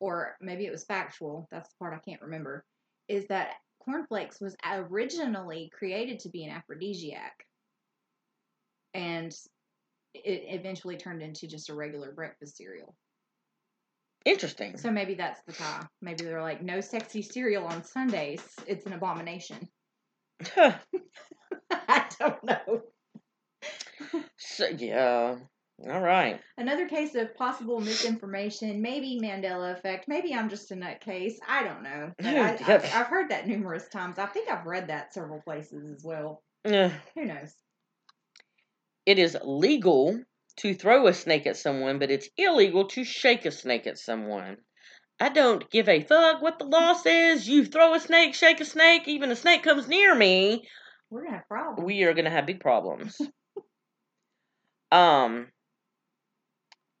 [0.00, 2.64] or maybe it was factual, that's the part I can't remember,
[3.08, 7.32] is that cornflakes was originally created to be an aphrodisiac.
[8.94, 9.32] And
[10.14, 12.94] it eventually turned into just a regular breakfast cereal.
[14.24, 14.76] Interesting.
[14.76, 15.86] So maybe that's the tie.
[16.00, 18.42] Maybe they're like, no sexy cereal on Sundays.
[18.66, 19.68] It's an abomination.
[20.54, 20.72] Huh.
[21.70, 22.82] I don't know.
[24.36, 25.36] so, yeah.
[25.88, 26.40] All right.
[26.58, 31.34] Another case of possible misinformation, maybe Mandela effect, maybe I'm just a nutcase.
[31.48, 32.12] I don't know.
[32.22, 34.18] I, I've heard that numerous times.
[34.18, 36.42] I think I've read that several places as well.
[36.64, 36.90] Eh.
[37.14, 37.54] Who knows?
[39.06, 40.20] It is legal
[40.58, 44.58] to throw a snake at someone, but it's illegal to shake a snake at someone.
[45.20, 47.48] I don't give a fuck what the law says.
[47.48, 50.68] You throw a snake, shake a snake, even a snake comes near me,
[51.10, 51.86] We're gonna have problems.
[51.86, 53.16] we are going to have big problems.
[54.92, 55.48] um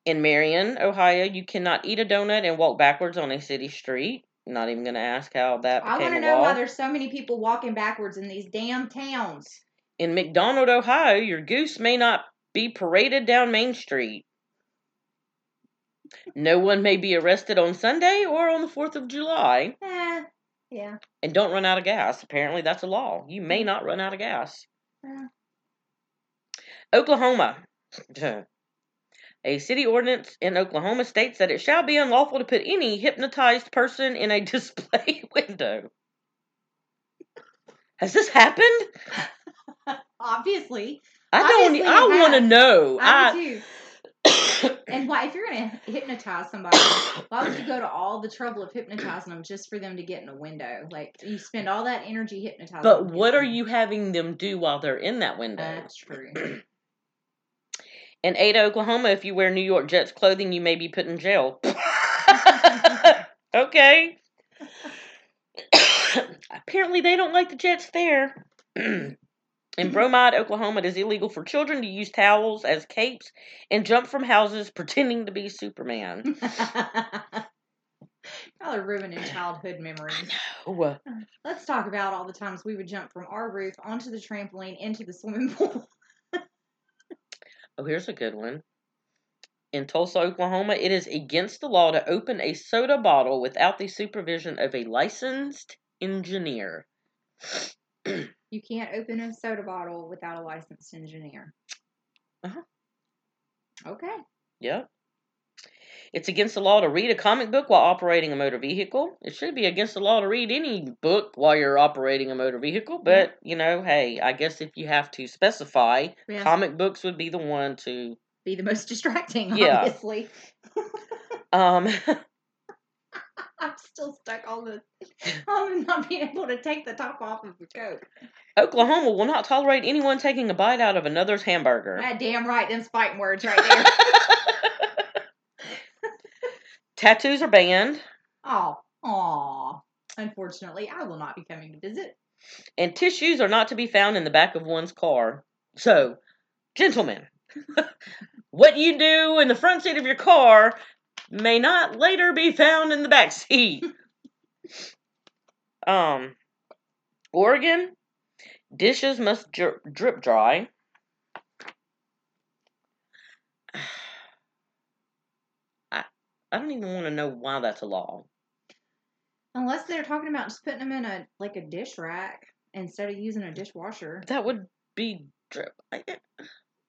[0.04, 4.24] in Marion, Ohio, you cannot eat a donut and walk backwards on a city street.
[4.46, 6.40] Not even going to ask how that I want to a know law.
[6.42, 9.48] why there's so many people walking backwards in these damn towns.
[10.02, 14.26] In McDonald, Ohio, your goose may not be paraded down Main Street.
[16.34, 19.76] No one may be arrested on Sunday or on the 4th of July.
[19.80, 20.22] Eh,
[20.72, 20.96] yeah.
[21.22, 22.20] And don't run out of gas.
[22.24, 23.26] Apparently, that's a law.
[23.28, 24.66] You may not run out of gas.
[25.04, 25.26] Yeah.
[26.92, 27.58] Oklahoma.
[29.44, 33.70] A city ordinance in Oklahoma states that it shall be unlawful to put any hypnotized
[33.70, 35.92] person in a display window.
[37.98, 38.88] Has this happened?
[40.20, 41.02] Obviously.
[41.32, 41.66] I don't.
[41.66, 42.98] Obviously I want to know.
[43.00, 43.62] I do too.
[44.86, 46.76] And why, if you're gonna hypnotize somebody,
[47.28, 50.02] why would you go to all the trouble of hypnotizing them just for them to
[50.02, 50.86] get in a window?
[50.90, 52.82] Like you spend all that energy hypnotizing.
[52.82, 55.62] But what are you having them do while they're in that window?
[55.62, 56.32] That's true.
[58.22, 61.18] In Ada, Oklahoma, if you wear New York Jets clothing, you may be put in
[61.18, 61.60] jail.
[63.54, 64.18] okay.
[66.50, 68.46] Apparently, they don't like the Jets there.
[69.78, 73.32] In Bromide, Oklahoma, it is illegal for children to use towels as capes
[73.70, 76.36] and jump from houses pretending to be Superman.
[78.60, 80.30] Y'all are ruining childhood memories.
[80.66, 80.98] Oh, uh,
[81.44, 84.76] Let's talk about all the times we would jump from our roof onto the trampoline
[84.78, 85.88] into the swimming pool.
[87.78, 88.62] oh, here's a good one.
[89.72, 93.88] In Tulsa, Oklahoma, it is against the law to open a soda bottle without the
[93.88, 96.86] supervision of a licensed engineer.
[98.52, 101.54] You can't open a soda bottle without a licensed engineer.
[102.44, 102.60] Uh-huh.
[103.86, 104.16] Okay.
[104.60, 104.88] Yep.
[106.12, 109.16] It's against the law to read a comic book while operating a motor vehicle.
[109.22, 112.58] It should be against the law to read any book while you're operating a motor
[112.58, 116.44] vehicle, but you know, hey, I guess if you have to specify, Yeah.
[116.44, 119.84] comic books would be the one to Be the most distracting, Yeah.
[119.84, 120.28] obviously.
[121.54, 121.88] um
[123.62, 124.82] I'm still stuck on the
[125.48, 128.04] on not being able to take the top off of the coke.
[128.58, 132.02] Oklahoma will not tolerate anyone taking a bite out of another's hamburger.
[132.18, 133.84] Damn right, them fighting words right there.
[136.96, 138.00] Tattoos are banned,
[138.44, 139.80] oh, aw.
[140.18, 142.16] Unfortunately, I will not be coming to visit.
[142.76, 145.44] and tissues are not to be found in the back of one's car.
[145.76, 146.16] So,
[146.74, 147.22] gentlemen,
[148.50, 150.74] what you do in the front seat of your car
[151.32, 153.84] may not later be found in the back seat.
[155.86, 156.36] um,
[157.32, 157.96] Oregon,
[158.74, 160.68] dishes must dri- drip dry.
[165.90, 166.04] I
[166.50, 168.24] I don't even want to know why that's a law.
[169.54, 173.18] Unless they're talking about just putting them in a like a dish rack instead of
[173.18, 174.22] using a dishwasher.
[174.28, 175.72] That would be drip.
[175.92, 176.04] I-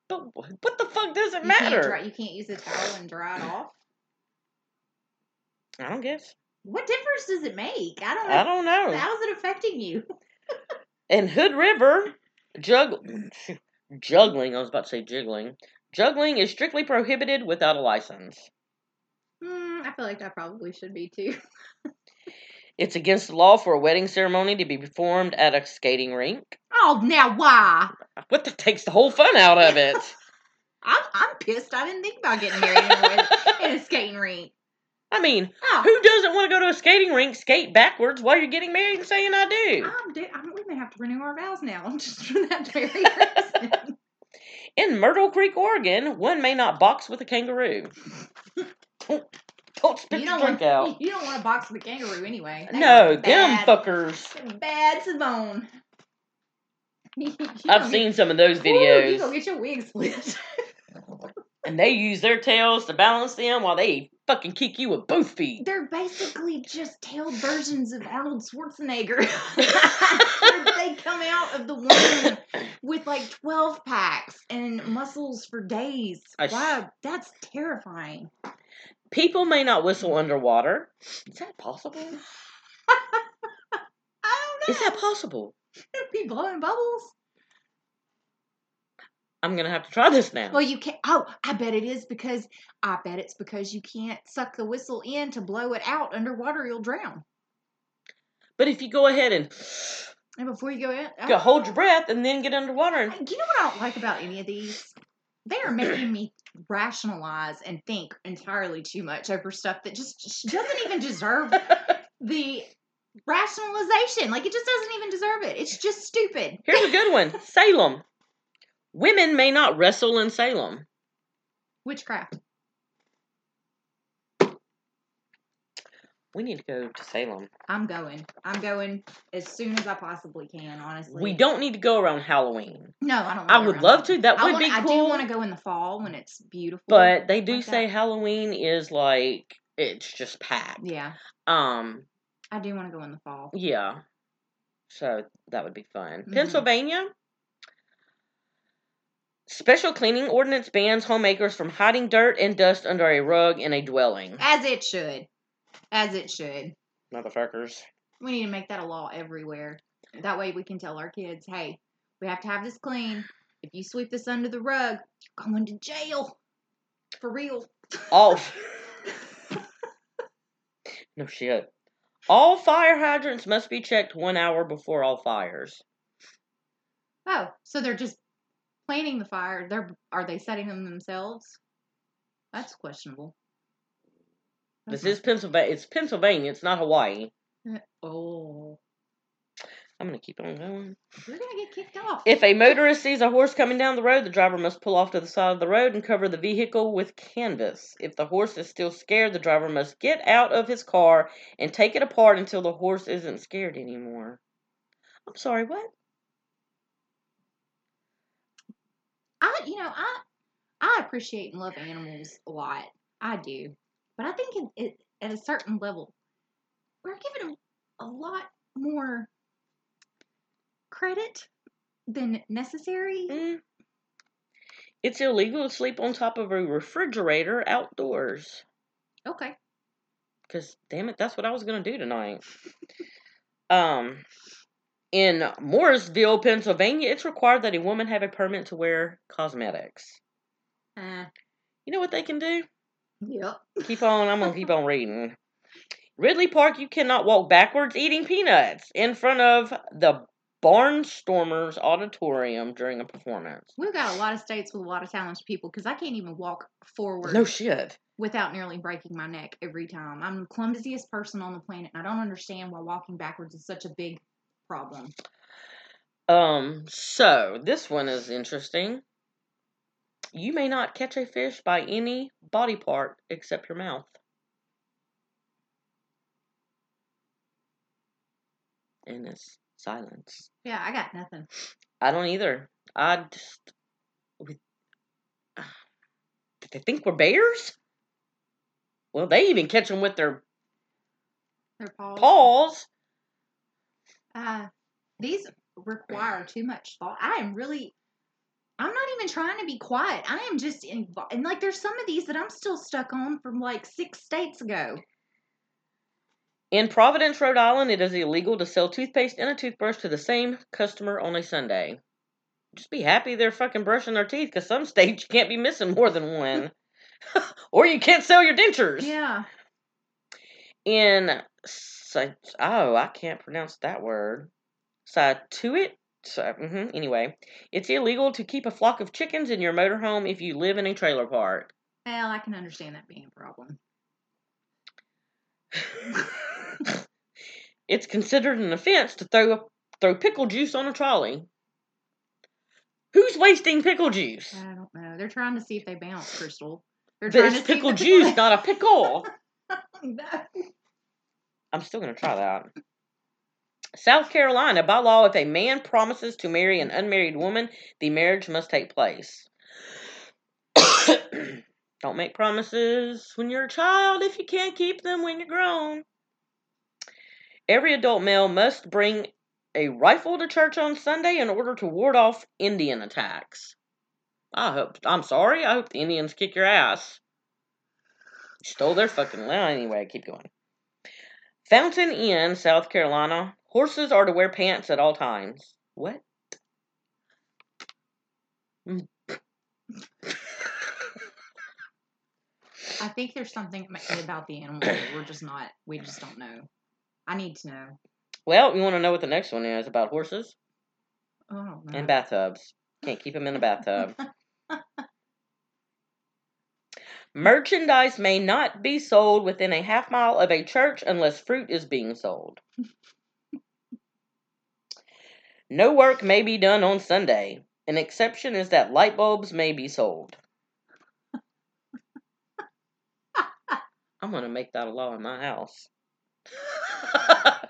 [0.09, 1.81] But what the fuck does it You can't, matter?
[1.89, 3.67] dry, you can't use a towel and dry it off.
[5.79, 6.33] I don't guess.
[6.63, 7.99] What difference does it make?
[8.01, 8.35] I don't know.
[8.35, 8.97] I don't know.
[8.97, 10.03] How's it affecting you?
[11.09, 12.13] and Hood River,
[12.59, 12.95] jug
[13.99, 14.55] juggling.
[14.55, 15.55] I was about to say jiggling.
[15.93, 18.37] Juggling is strictly prohibited without a license.
[19.43, 21.35] Hmm, I feel like that probably should be too.
[22.77, 26.43] It's against the law for a wedding ceremony to be performed at a skating rink.
[26.73, 27.89] Oh, now why?
[28.29, 29.95] What that takes the whole fun out of it.
[30.83, 31.73] I'm I'm pissed.
[31.73, 34.51] I didn't think about getting married in a, in a skating rink.
[35.13, 38.35] I mean, Oh, who doesn't want to go to a skating rink, skate backwards while
[38.35, 39.85] you're getting married and saying I do?
[39.85, 43.97] I'm, I'm, we may have to renew our vows now just for that very reason.
[44.75, 47.89] In Myrtle Creek, Oregon, one may not box with a kangaroo.
[49.07, 49.23] don't,
[49.75, 50.99] don't spit you don't drink want out.
[51.01, 52.67] you don't want to box with a kangaroo anyway.
[52.71, 54.25] They No, them fuckers.
[54.59, 55.67] bad to the bone.
[57.15, 57.35] You
[57.69, 60.39] I've seen some of those get, Woo, you videos, gonna get your wig split.
[61.65, 65.31] And they use their tails to balance them while they fucking kick you with both
[65.31, 65.65] feet.
[65.65, 69.19] They're basically just tailed versions of Arnold Schwarzenegger.
[70.75, 72.37] they come out of the womb
[72.81, 76.21] with like 12 packs and muscles for days.
[76.37, 78.29] I sh- wow, that's terrifying.
[79.11, 80.89] People may not whistle underwater.
[81.27, 82.01] Is that possible?
[82.89, 82.97] I
[84.23, 84.73] don't know.
[84.73, 85.53] Is that possible?
[86.11, 87.13] be blowing bubbles?
[89.43, 90.51] I'm gonna have to try this now.
[90.53, 90.97] Well, you can't.
[91.05, 92.47] Oh, I bet it is because
[92.81, 96.65] I bet it's because you can't suck the whistle in to blow it out underwater.
[96.65, 97.25] You'll drown.
[98.57, 99.51] But if you go ahead and
[100.37, 101.27] And before you go in, oh.
[101.27, 103.97] go hold your breath and then get underwater, and You know what I don't like
[103.97, 104.93] about any of these?
[105.45, 106.33] They are making me
[106.69, 111.51] rationalize and think entirely too much over stuff that just just doesn't even deserve
[112.21, 112.63] the
[113.27, 114.31] rationalization.
[114.31, 115.57] Like it just doesn't even deserve it.
[115.57, 116.59] It's just stupid.
[116.63, 118.03] here's a good one: Salem.
[118.93, 120.85] Women may not wrestle in Salem.
[121.85, 122.37] Witchcraft.
[126.35, 127.47] We need to go to Salem.
[127.69, 128.25] I'm going.
[128.43, 129.03] I'm going
[129.33, 130.79] as soon as I possibly can.
[130.79, 132.91] Honestly, We don't need to go around Halloween.
[133.01, 133.51] No, I don't.
[133.51, 134.17] I would love to.
[134.19, 134.79] That I would wanna- be cool.
[134.79, 136.85] I do want to go in the fall when it's beautiful.
[136.87, 137.91] But they do like say that.
[137.91, 140.79] Halloween is like it's just packed.
[140.83, 141.13] yeah,
[141.45, 142.05] Um,
[142.51, 143.51] I do want to go in the fall.
[143.53, 143.99] yeah.
[144.89, 146.23] So that would be fun.
[146.23, 146.33] Mhm.
[146.33, 147.05] Pennsylvania.
[149.53, 153.83] Special cleaning ordinance bans homemakers from hiding dirt and dust under a rug in a
[153.83, 154.35] dwelling.
[154.39, 155.27] As it should.
[155.91, 156.73] As it should.
[157.13, 157.79] Motherfuckers.
[158.19, 159.77] We need to make that a law everywhere.
[160.23, 161.77] That way we can tell our kids, hey,
[162.19, 163.23] we have to have this clean.
[163.61, 164.97] If you sweep this under the rug,
[165.37, 166.35] you're going to jail.
[167.21, 167.63] For real.
[168.11, 168.39] All.
[171.15, 171.71] no shit.
[172.27, 175.79] All fire hydrants must be checked one hour before all fires.
[177.27, 178.17] Oh, so they're just
[178.87, 179.67] planning the fire.
[179.69, 181.57] They're are they setting them themselves?
[182.51, 183.35] That's questionable.
[184.85, 185.73] This is Pennsylvania.
[185.73, 186.51] It's Pennsylvania.
[186.51, 187.29] It's not Hawaii.
[187.67, 188.79] Uh, oh,
[189.99, 190.95] I'm gonna keep on going.
[191.27, 192.23] we're gonna get kicked off.
[192.25, 195.11] If a motorist sees a horse coming down the road, the driver must pull off
[195.11, 197.95] to the side of the road and cover the vehicle with canvas.
[198.01, 201.71] If the horse is still scared, the driver must get out of his car and
[201.71, 204.41] take it apart until the horse isn't scared anymore.
[205.25, 205.85] I'm sorry, what?
[209.43, 210.17] I, you know, I,
[210.79, 212.85] I appreciate and love animals a lot.
[213.19, 213.75] I do,
[214.17, 216.13] but I think it, it, at a certain level,
[217.03, 217.57] we're giving them
[217.99, 218.43] a lot
[218.75, 219.27] more
[220.89, 221.47] credit
[222.07, 223.27] than necessary.
[223.29, 223.59] Mm.
[225.03, 228.63] It's illegal to sleep on top of a refrigerator outdoors.
[229.27, 229.51] Okay.
[230.47, 232.41] Because, damn it, that's what I was going to do tonight.
[233.69, 234.23] um,
[235.13, 240.19] in Morrisville, Pennsylvania, it's required that a woman have a permit to wear cosmetics.
[240.97, 241.25] Uh,
[241.85, 242.63] You know what they can do?
[243.21, 243.57] yep.
[243.85, 245.35] Keep on, I'm going to keep on reading.
[246.17, 250.25] Ridley Park, you cannot walk backwards eating peanuts in front of the
[250.63, 253.65] Barnstormers Auditorium during a performance.
[253.77, 256.15] We've got a lot of states with a lot of talented people because I can't
[256.15, 257.97] even walk forward No shit.
[258.17, 260.23] without nearly breaking my neck every time.
[260.23, 263.65] I'm the clumsiest person on the planet, and I don't understand why walking backwards is
[263.65, 264.19] such a big
[264.67, 265.09] problem.
[266.27, 269.01] Um, so this one is interesting.
[270.31, 274.05] You may not catch a fish by any body part except your mouth.
[279.05, 280.49] And it's silence.
[280.63, 281.45] Yeah, I got nothing.
[281.99, 282.69] I don't either.
[282.95, 283.59] I just.
[284.39, 284.57] We,
[286.61, 287.73] did they think we're bears?
[289.13, 290.41] Well, they even catch them with their
[291.79, 292.19] Their paws.
[292.19, 292.87] paws.
[294.35, 294.67] Uh,
[295.19, 297.17] these require too much thought.
[297.21, 297.93] I am really.
[298.79, 300.29] I'm not even trying to be quiet.
[300.29, 303.39] I am just in, and like there's some of these that I'm still stuck on
[303.39, 304.97] from like six states ago.
[306.71, 310.17] In Providence, Rhode Island, it is illegal to sell toothpaste and a toothbrush to the
[310.17, 311.99] same customer on a Sunday.
[312.75, 315.91] Just be happy they're fucking brushing their teeth, because some states you can't be missing
[315.91, 316.71] more than one.
[317.71, 319.03] or you can't sell your dentures.
[319.03, 319.43] Yeah.
[320.83, 321.43] In,
[322.13, 322.27] Sa-
[322.59, 324.51] oh, I can't pronounce that word.
[325.05, 325.93] Situate?
[326.25, 327.35] So, hmm anyway,
[327.71, 330.85] it's illegal to keep a flock of chickens in your motorhome if you live in
[330.85, 331.73] a trailer park.
[332.05, 333.79] Well, I can understand that being a problem.
[337.87, 339.67] it's considered an offense to throw
[339.99, 341.43] throw pickle juice on a trolley.
[343.13, 344.53] Who's wasting pickle juice?
[344.55, 345.17] I don't know.
[345.17, 346.83] They're trying to see if they bounce, Crystal.
[347.19, 349.25] They're But trying it's to pickle juice, not a pickle.
[350.03, 350.23] no.
[351.73, 352.67] I'm still gonna try that.
[353.95, 357.69] South Carolina, by law, if a man promises to marry an unmarried woman,
[357.99, 359.49] the marriage must take place.
[362.01, 366.03] Don't make promises when you're a child if you can't keep them when you're grown.
[367.67, 369.27] Every adult male must bring
[369.73, 373.75] a rifle to church on Sunday in order to ward off Indian attacks.
[374.53, 377.19] I hope I'm sorry, I hope the Indians kick your ass.
[378.63, 380.49] Stole their fucking well anyway, keep going.
[381.69, 383.55] Fountain Inn, South Carolina.
[383.65, 385.73] Horses are to wear pants at all times.
[385.95, 386.19] What?
[393.01, 393.87] I think there's something
[394.23, 395.69] about the animal that we're just not.
[395.85, 396.61] We just don't know.
[397.27, 397.87] I need to know.
[398.45, 400.55] Well, you want to know what the next one is about horses
[401.51, 402.73] Oh and bathtubs.
[403.03, 404.15] Can't keep them in a bathtub.
[407.35, 411.85] Merchandise may not be sold within a half mile of a church unless fruit is
[411.85, 412.59] being sold.
[415.69, 417.63] No work may be done on Sunday.
[417.87, 420.37] An exception is that light bulbs may be sold.
[424.21, 425.89] I'm going to make that a law in my house.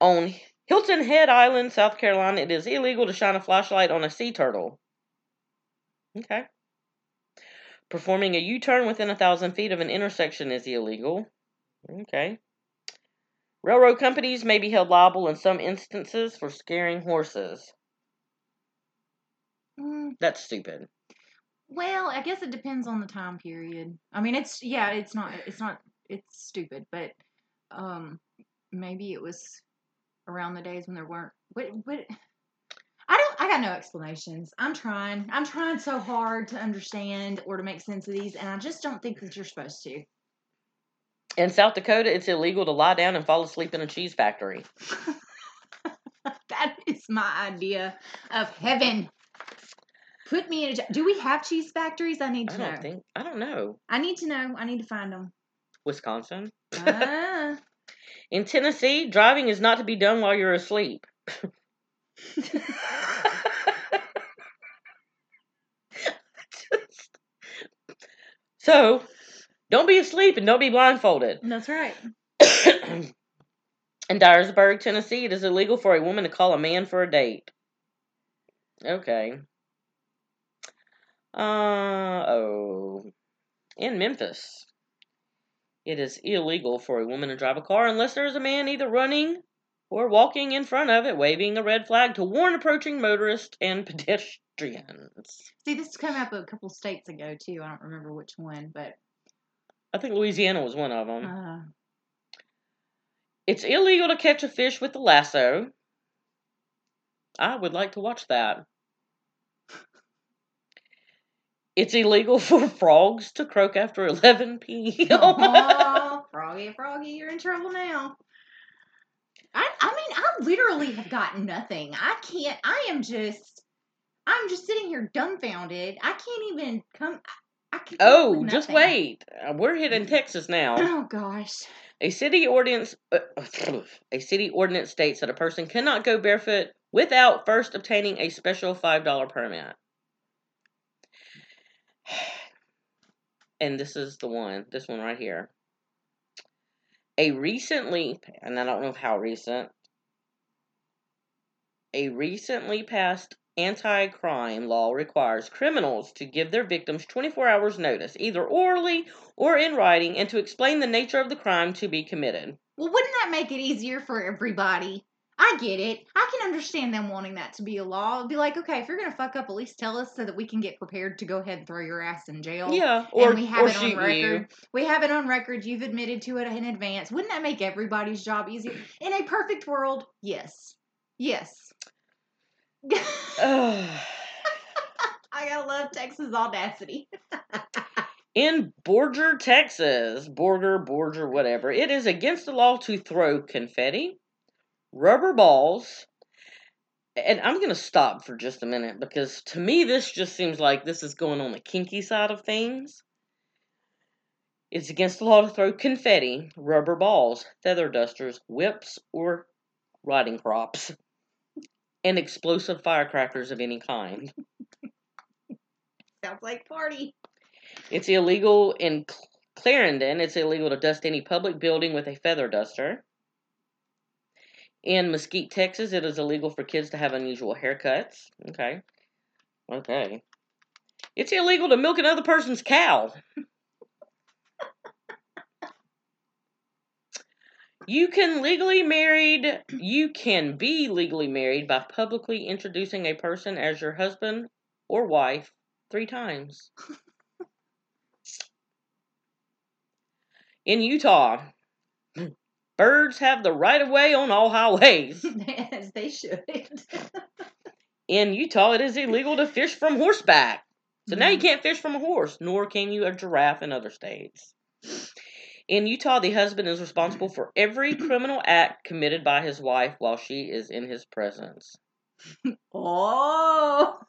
[0.00, 0.34] on
[0.64, 4.32] Hilton Head Island, South Carolina, it is illegal to shine a flashlight on a sea
[4.32, 4.80] turtle.
[6.16, 6.46] Okay.
[7.90, 11.26] Performing a U turn within a thousand feet of an intersection is illegal.
[12.02, 12.38] Okay.
[13.62, 17.72] Railroad companies may be held liable in some instances for scaring horses.
[19.78, 20.86] Mm, That's stupid.
[21.68, 23.98] well, I guess it depends on the time period.
[24.12, 25.32] I mean, it's yeah, it's not.
[25.46, 25.80] It's not.
[26.08, 27.12] It's stupid, but
[27.70, 28.18] um,
[28.72, 29.60] maybe it was
[30.28, 31.32] around the days when there weren't.
[31.52, 31.66] What?
[31.84, 32.00] What?
[33.40, 34.52] I got no explanations.
[34.58, 35.24] I'm trying.
[35.32, 38.82] I'm trying so hard to understand or to make sense of these, and I just
[38.82, 40.02] don't think that you're supposed to.
[41.38, 44.62] In South Dakota, it's illegal to lie down and fall asleep in a cheese factory.
[46.50, 47.96] that is my idea
[48.30, 49.08] of heaven.
[50.28, 50.92] Put me in a.
[50.92, 52.20] Do we have cheese factories?
[52.20, 52.70] I need I to know.
[52.72, 53.02] don't think.
[53.16, 53.78] I don't know.
[53.88, 54.54] I need to know.
[54.58, 55.32] I need to find them.
[55.86, 56.50] Wisconsin.
[56.76, 57.56] ah.
[58.30, 61.06] In Tennessee, driving is not to be done while you're asleep.
[68.60, 69.02] so,
[69.70, 71.40] don't be asleep and don't be blindfolded.
[71.42, 71.94] That's right.
[72.40, 77.10] In Dyersburg, Tennessee, it is illegal for a woman to call a man for a
[77.10, 77.50] date.
[78.84, 79.38] Okay.
[81.32, 83.12] Uh oh.
[83.76, 84.66] In Memphis,
[85.86, 88.68] it is illegal for a woman to drive a car unless there is a man
[88.68, 89.42] either running
[89.90, 93.84] or walking in front of it, waving a red flag to warn approaching motorists and
[93.86, 95.52] pedestrians.
[95.64, 97.60] See, this came up a couple states ago too.
[97.62, 98.94] I don't remember which one, but
[99.92, 101.24] I think Louisiana was one of them.
[101.26, 101.60] uh,
[103.46, 105.70] It's illegal to catch a fish with a lasso.
[107.38, 108.64] I would like to watch that.
[111.74, 115.18] It's illegal for frogs to croak after 11 p.m.
[115.20, 118.16] oh, froggy, froggy, you're in trouble now.
[119.54, 121.94] I, I mean, I literally have gotten nothing.
[121.94, 122.58] I can't.
[122.62, 123.62] I am just,
[124.26, 125.98] I'm just sitting here dumbfounded.
[126.02, 127.20] I can't even come.
[127.72, 127.98] I, I can.
[127.98, 129.24] come up oh, just wait.
[129.46, 130.76] Uh, We're hitting Texas now.
[130.78, 131.64] Oh gosh.
[132.00, 133.18] A city ordinance uh,
[134.12, 138.74] a city ordinance states that a person cannot go barefoot without first obtaining a special
[138.74, 139.74] $5 permit.
[143.62, 145.50] And this is the one, this one right here.
[147.20, 149.68] A recently, and I don't know how recent,
[151.92, 158.16] a recently passed anti crime law requires criminals to give their victims 24 hours notice,
[158.18, 159.06] either orally
[159.36, 162.56] or in writing, and to explain the nature of the crime to be committed.
[162.78, 165.04] Well, wouldn't that make it easier for everybody?
[165.42, 166.06] I get it.
[166.14, 168.18] I can understand them wanting that to be a law.
[168.18, 170.36] It'd be like, okay, if you're gonna fuck up, at least tell us so that
[170.36, 172.70] we can get prepared to go ahead and throw your ass in jail.
[172.70, 174.12] Yeah, or, and we have or it on record.
[174.12, 174.46] you.
[174.74, 175.64] We have it on record.
[175.64, 177.10] You've admitted to it in advance.
[177.10, 178.74] Wouldn't that make everybody's job easier?
[179.00, 180.74] In a perfect world, yes,
[181.16, 181.72] yes.
[183.42, 183.88] I
[185.32, 187.08] gotta love Texas audacity.
[188.34, 194.20] In Borger, Texas, Borger, Borger, whatever, it is against the law to throw confetti,
[194.92, 196.06] rubber balls,
[197.16, 200.60] and I'm going to stop for just a minute because to me this just seems
[200.60, 203.02] like this is going on the kinky side of things.
[204.70, 209.46] It's against the law to throw confetti, rubber balls, feather dusters, whips, or
[210.04, 210.92] riding crops,
[212.04, 214.32] and explosive firecrackers of any kind.
[216.24, 217.14] Sounds like party.
[217.90, 219.06] It's illegal in
[219.56, 220.20] Clarendon.
[220.20, 223.02] It's illegal to dust any public building with a feather duster.
[224.82, 228.30] In Mesquite, Texas, it is illegal for kids to have unusual haircuts.
[228.48, 228.80] Okay.
[229.70, 230.22] Okay.
[231.14, 233.12] It's illegal to milk another person's cow.
[237.86, 243.80] You can legally married you can be legally married by publicly introducing a person as
[243.80, 244.48] your husband
[244.88, 245.52] or wife
[245.90, 246.70] three times.
[250.66, 251.42] In Utah,
[252.80, 255.22] birds have the right of way on all highways.
[255.72, 256.42] As they should.
[258.08, 260.64] In Utah, it is illegal to fish from horseback.
[261.08, 261.42] So now you Mhm.
[261.42, 264.54] can't fish from a horse, nor can you a giraffe in other states.
[265.68, 270.16] In Utah, the husband is responsible for every criminal act committed by his wife while
[270.16, 271.76] she is in his presence.
[272.72, 274.00] Oh,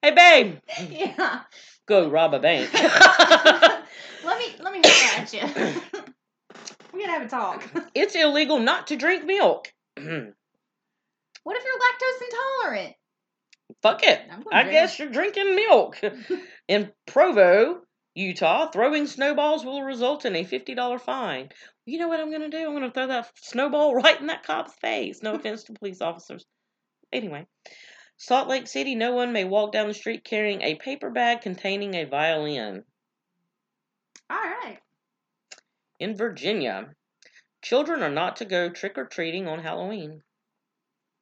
[0.00, 0.58] Hey, babe,
[0.90, 1.42] yeah.
[1.86, 2.72] go rob a bank.
[2.74, 6.02] let me let me holler at you.
[6.92, 7.64] we gotta have a talk.
[7.94, 9.72] it's illegal not to drink milk.
[11.44, 12.96] What if you're lactose intolerant?
[13.82, 14.22] Fuck it.
[14.50, 16.00] I guess you're drinking milk.
[16.68, 17.82] In Provo,
[18.14, 21.50] Utah, throwing snowballs will result in a $50 fine.
[21.84, 22.64] You know what I'm going to do?
[22.64, 25.22] I'm going to throw that snowball right in that cop's face.
[25.22, 26.46] No offense to police officers.
[27.12, 27.46] Anyway,
[28.16, 31.94] Salt Lake City, no one may walk down the street carrying a paper bag containing
[31.94, 32.84] a violin.
[34.30, 34.78] All right.
[35.98, 36.94] In Virginia,
[37.62, 40.22] children are not to go trick or treating on Halloween.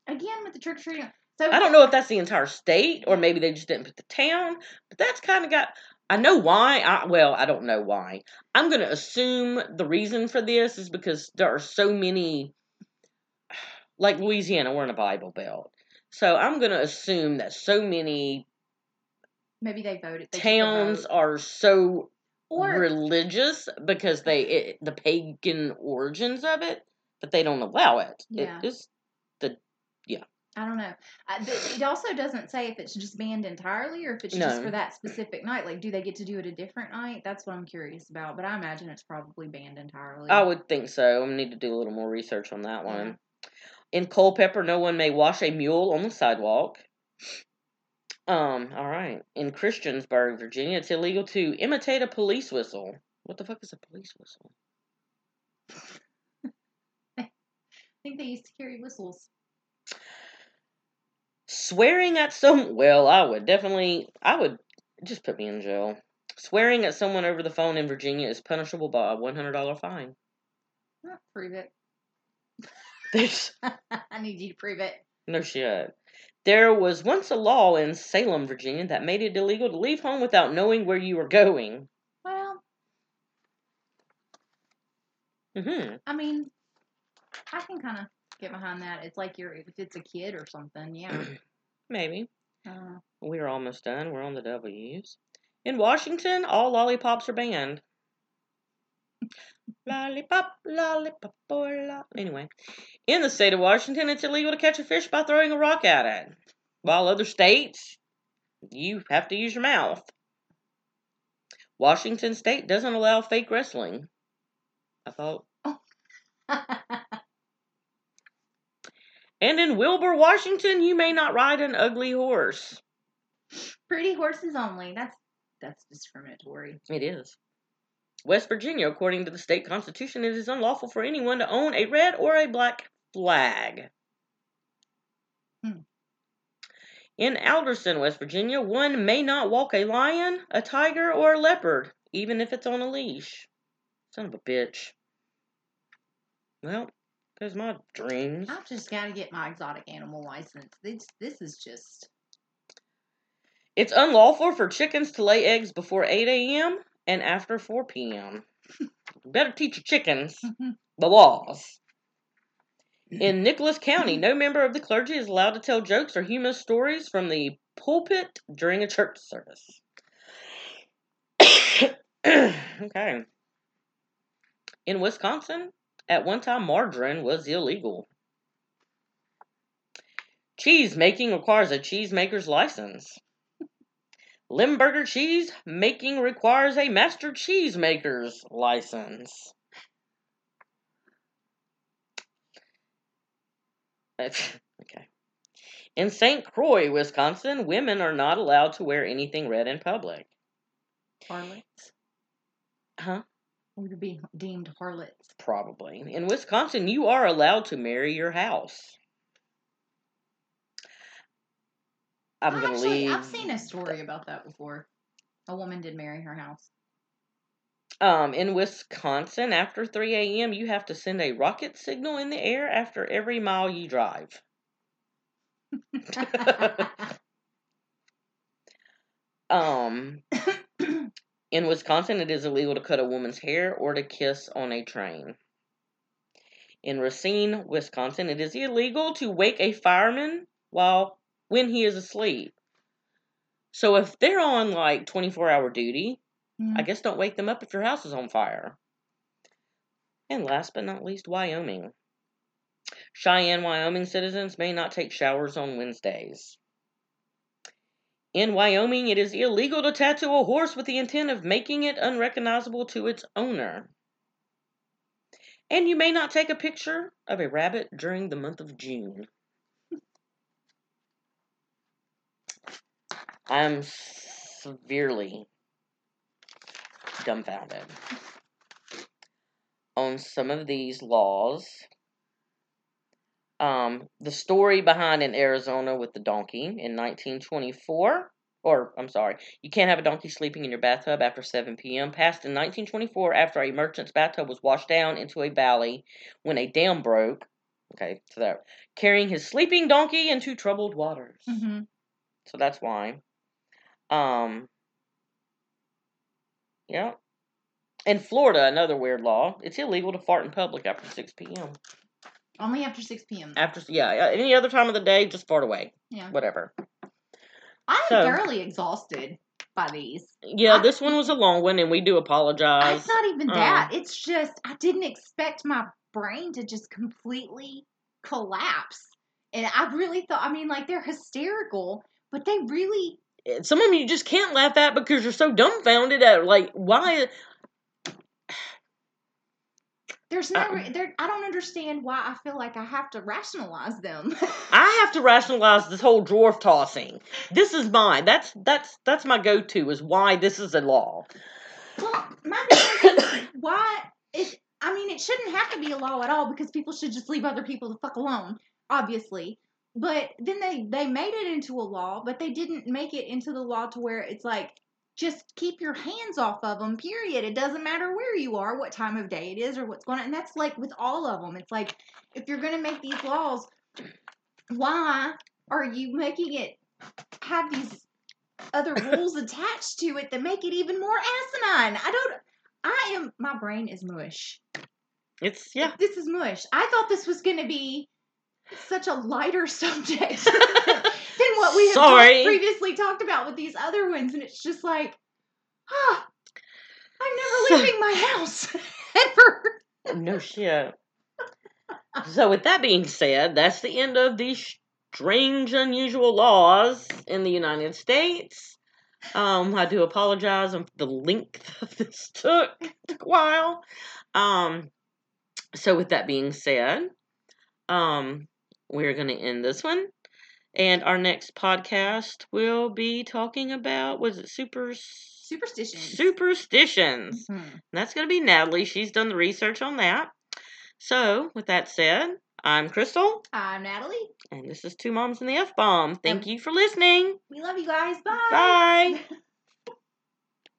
[0.06, 1.10] Again with the trick or treating.
[1.40, 3.96] So I don't know if that's the entire state or maybe they just didn't put
[3.96, 4.56] the town,
[4.88, 5.68] but that's kind of got.
[6.10, 6.80] I know why.
[6.80, 8.20] I, well, I don't know why.
[8.54, 12.52] I'm going to assume the reason for this is because there are so many.
[13.98, 15.70] Like Louisiana, we're in a Bible Belt.
[16.10, 18.48] So I'm going to assume that so many
[19.60, 20.28] maybe they voted.
[20.32, 21.10] They towns vote.
[21.10, 22.10] are so
[22.52, 22.80] or mm-hmm.
[22.80, 26.80] religious because they it, the pagan origins of it,
[27.20, 28.22] but they don't allow it.
[28.28, 28.58] Yeah.
[28.58, 28.88] It is
[29.40, 29.56] the
[30.06, 30.24] yeah.
[30.54, 30.92] I don't know.
[31.26, 34.70] I, it also doesn't say if it's just banned entirely or if it's just for
[34.70, 35.64] that specific night.
[35.64, 37.22] Like, do they get to do it a different night?
[37.24, 38.36] That's what I'm curious about.
[38.36, 40.28] But I imagine it's probably banned entirely.
[40.28, 41.24] I would think so.
[41.24, 43.16] I need to do a little more research on that one.
[43.92, 46.76] In Culpeper, no one may wash a mule on the sidewalk.
[48.28, 49.22] Um, all right.
[49.34, 52.96] In Christiansburg, Virginia, it's illegal to imitate a police whistle.
[53.24, 54.52] What the fuck is a police whistle?
[57.18, 57.28] I
[58.02, 59.28] think they used to carry whistles.
[61.46, 64.58] Swearing at some well, I would definitely I would
[65.04, 65.96] just put me in jail.
[66.36, 69.76] Swearing at someone over the phone in Virginia is punishable by a one hundred dollar
[69.76, 70.14] fine.
[71.06, 71.70] Oh, prove it.
[73.12, 74.94] There's I need you to prove it.
[75.28, 75.94] No shit.
[76.44, 80.20] There was once a law in Salem, Virginia, that made it illegal to leave home
[80.20, 81.88] without knowing where you were going.
[82.24, 82.62] Well,
[85.56, 86.50] hmm I mean,
[87.52, 88.06] I can kind of
[88.40, 89.04] get behind that.
[89.04, 90.94] It's like you're if it's a kid or something.
[90.94, 91.24] Yeah.
[91.90, 92.28] Maybe.
[92.66, 94.10] Uh, We're almost done.
[94.10, 95.16] We're on the W's.
[95.64, 97.80] In Washington, all lollipops are banned.
[99.86, 102.48] Lollipop, lollipop, boy, lo- Anyway,
[103.06, 105.84] in the state of Washington, it's illegal to catch a fish by throwing a rock
[105.84, 106.34] at it.
[106.82, 107.96] While other states,
[108.70, 110.02] you have to use your mouth.
[111.78, 114.08] Washington state doesn't allow fake wrestling.
[115.06, 115.44] I thought.
[115.64, 115.78] Oh.
[119.42, 122.80] And in Wilbur, Washington, you may not ride an ugly horse.
[123.88, 124.92] Pretty horses only.
[124.94, 125.16] That's
[125.60, 126.80] that's discriminatory.
[126.88, 127.36] It is.
[128.24, 131.86] West Virginia, according to the state constitution, it is unlawful for anyone to own a
[131.86, 133.88] red or a black flag.
[135.64, 135.80] Hmm.
[137.18, 141.92] In Alderson, West Virginia, one may not walk a lion, a tiger, or a leopard,
[142.12, 143.48] even if it's on a leash.
[144.10, 144.92] Son of a bitch.
[146.62, 146.90] Well,
[147.38, 148.48] there's my dreams.
[148.48, 150.72] I've just got to get my exotic animal license.
[150.82, 152.08] This this is just
[153.74, 156.78] It's unlawful for chickens to lay eggs before 8 a.m.
[157.06, 158.44] and after 4 p.m.
[159.24, 160.70] Better teach your chickens mm-hmm.
[160.98, 161.80] the laws.
[163.12, 163.22] Mm-hmm.
[163.22, 164.22] In Nicholas County, mm-hmm.
[164.22, 167.56] no member of the clergy is allowed to tell jokes or humorous stories from the
[167.76, 169.80] pulpit during a church service.
[172.26, 173.22] okay.
[174.86, 175.70] In Wisconsin,
[176.08, 178.08] at one time, margarine was illegal.
[180.58, 183.18] Cheese making requires a cheesemaker's license.
[184.52, 189.54] Limburger cheese making requires a master cheesemaker's license.
[194.20, 195.08] okay.
[195.96, 196.44] In St.
[196.44, 200.26] Croix, Wisconsin, women are not allowed to wear anything red in public.
[201.26, 201.92] harlots.
[203.00, 203.22] Huh?
[203.76, 205.28] Would be deemed harlots.
[205.38, 206.04] Probably.
[206.06, 208.98] In Wisconsin, you are allowed to marry your house.
[212.42, 213.10] I'm gonna Actually, leave.
[213.10, 214.88] I've seen a story about that before.
[215.48, 216.70] A woman did marry her house.
[218.00, 222.38] Um, in Wisconsin, after 3 a.m., you have to send a rocket signal in the
[222.38, 224.42] air after every mile you drive.
[229.52, 230.22] Um,
[231.50, 234.82] In Wisconsin, it is illegal to cut a woman's hair or to kiss on a
[234.82, 235.36] train.
[236.82, 241.18] In Racine, Wisconsin, it is illegal to wake a fireman while
[241.52, 242.52] when he is asleep.
[243.70, 246.18] So if they're on like 24 hour duty,
[246.62, 246.78] Mm.
[246.78, 248.76] I guess don't wake them up if your house is on fire.
[250.28, 251.92] And last but not least, Wyoming.
[253.12, 256.58] Cheyenne, Wyoming citizens may not take showers on Wednesdays.
[258.32, 261.98] In Wyoming, it is illegal to tattoo a horse with the intent of making it
[261.98, 263.90] unrecognizable to its owner.
[265.68, 269.26] And you may not take a picture of a rabbit during the month of June.
[273.52, 275.46] I'm severely
[277.26, 277.84] dumbfounded
[279.94, 281.68] on some of these laws.
[283.60, 288.30] Um, the story behind in Arizona with the donkey in 1924,
[288.62, 292.10] or I'm sorry, you can't have a donkey sleeping in your bathtub after 7 p.m.
[292.10, 296.06] Passed in 1924 after a merchant's bathtub was washed down into a valley
[296.42, 297.44] when a dam broke.
[297.96, 298.62] Okay, so that
[298.96, 301.42] carrying his sleeping donkey into troubled waters.
[301.46, 301.80] hmm
[302.46, 303.18] So that's why.
[304.12, 304.68] Um.
[306.88, 307.12] Yeah.
[308.04, 311.70] In Florida, another weird law: it's illegal to fart in public after 6 p.m.
[312.60, 313.54] Only after 6 p.m.
[313.56, 315.92] After yeah, any other time of the day, just fart away.
[316.10, 316.30] Yeah.
[316.30, 316.74] Whatever.
[317.88, 319.38] I'm So- thoroughly exhausted
[319.74, 320.26] by these.
[320.42, 322.98] Yeah, I- this one was a long one, and we do apologize.
[322.98, 323.90] It's not even um, that.
[323.94, 327.86] It's just I didn't expect my brain to just completely
[328.22, 329.08] collapse.
[329.54, 333.18] And I really thought I mean like they're hysterical, but they really
[333.62, 337.26] Some of them you just can't laugh at because you're so dumbfounded at like why.
[340.30, 343.98] there's no Uh, there I don't understand why I feel like I have to rationalize
[344.00, 344.36] them.
[344.72, 347.20] I have to rationalize this whole dwarf tossing.
[347.50, 348.24] This is mine.
[348.24, 349.90] That's that's that's my go-to.
[349.90, 351.26] Is why this is a law.
[351.98, 354.04] well, my is, why
[354.34, 357.12] it I mean it shouldn't have to be a law at all because people should
[357.12, 358.58] just leave other people the fuck alone,
[358.88, 359.58] obviously.
[359.94, 363.52] But then they they made it into a law, but they didn't make it into
[363.52, 364.70] the law to where it's like
[365.16, 366.96] just keep your hands off of them.
[366.96, 367.44] Period.
[367.44, 370.18] It doesn't matter where you are, what time of day it is, or what's going
[370.18, 370.24] on.
[370.26, 371.56] And that's like with all of them.
[371.56, 371.94] It's like
[372.34, 373.66] if you're gonna make these laws,
[374.68, 375.34] why
[375.70, 376.78] are you making it
[377.42, 378.06] have these
[378.72, 382.00] other rules attached to it that make it even more asinine?
[382.02, 382.34] I don't.
[382.84, 383.32] I am.
[383.38, 384.58] My brain is mush.
[385.42, 385.92] It's yeah.
[385.98, 386.64] This is mush.
[386.72, 388.08] I thought this was going to be
[388.88, 392.44] such a lighter subject than what we have Sorry.
[392.44, 395.14] previously talked about with these other ones, and it's just like,
[395.90, 396.26] ah,
[397.20, 398.74] I'm never leaving my house
[399.16, 399.62] ever.
[400.16, 400.94] No shit.
[402.32, 404.76] So, with that being said, that's the end of these
[405.14, 408.78] strange, unusual laws in the United States.
[409.34, 412.70] Um, I do apologize for the length of this took,
[413.06, 413.82] took a while.
[414.34, 414.90] Um,
[415.74, 417.08] so, with that being said,
[417.88, 418.48] um,
[418.92, 420.06] we're going to end this one.
[420.74, 426.16] And our next podcast will be talking about, was it super Superstitions.
[426.16, 427.46] superstitions?
[427.50, 427.56] Mhm.
[427.72, 428.84] And that's going to be Natalie.
[428.86, 430.30] She's done the research on that.
[430.98, 432.30] So, with that said,
[432.64, 434.28] I'm Crystal, I'm Natalie.
[434.52, 436.14] and this is Two Moms and the F Bomb.
[436.14, 437.36] Thank you for listening.
[437.50, 438.16] We love you guys.
[438.24, 438.48] Bye.
[438.50, 439.20] Bye.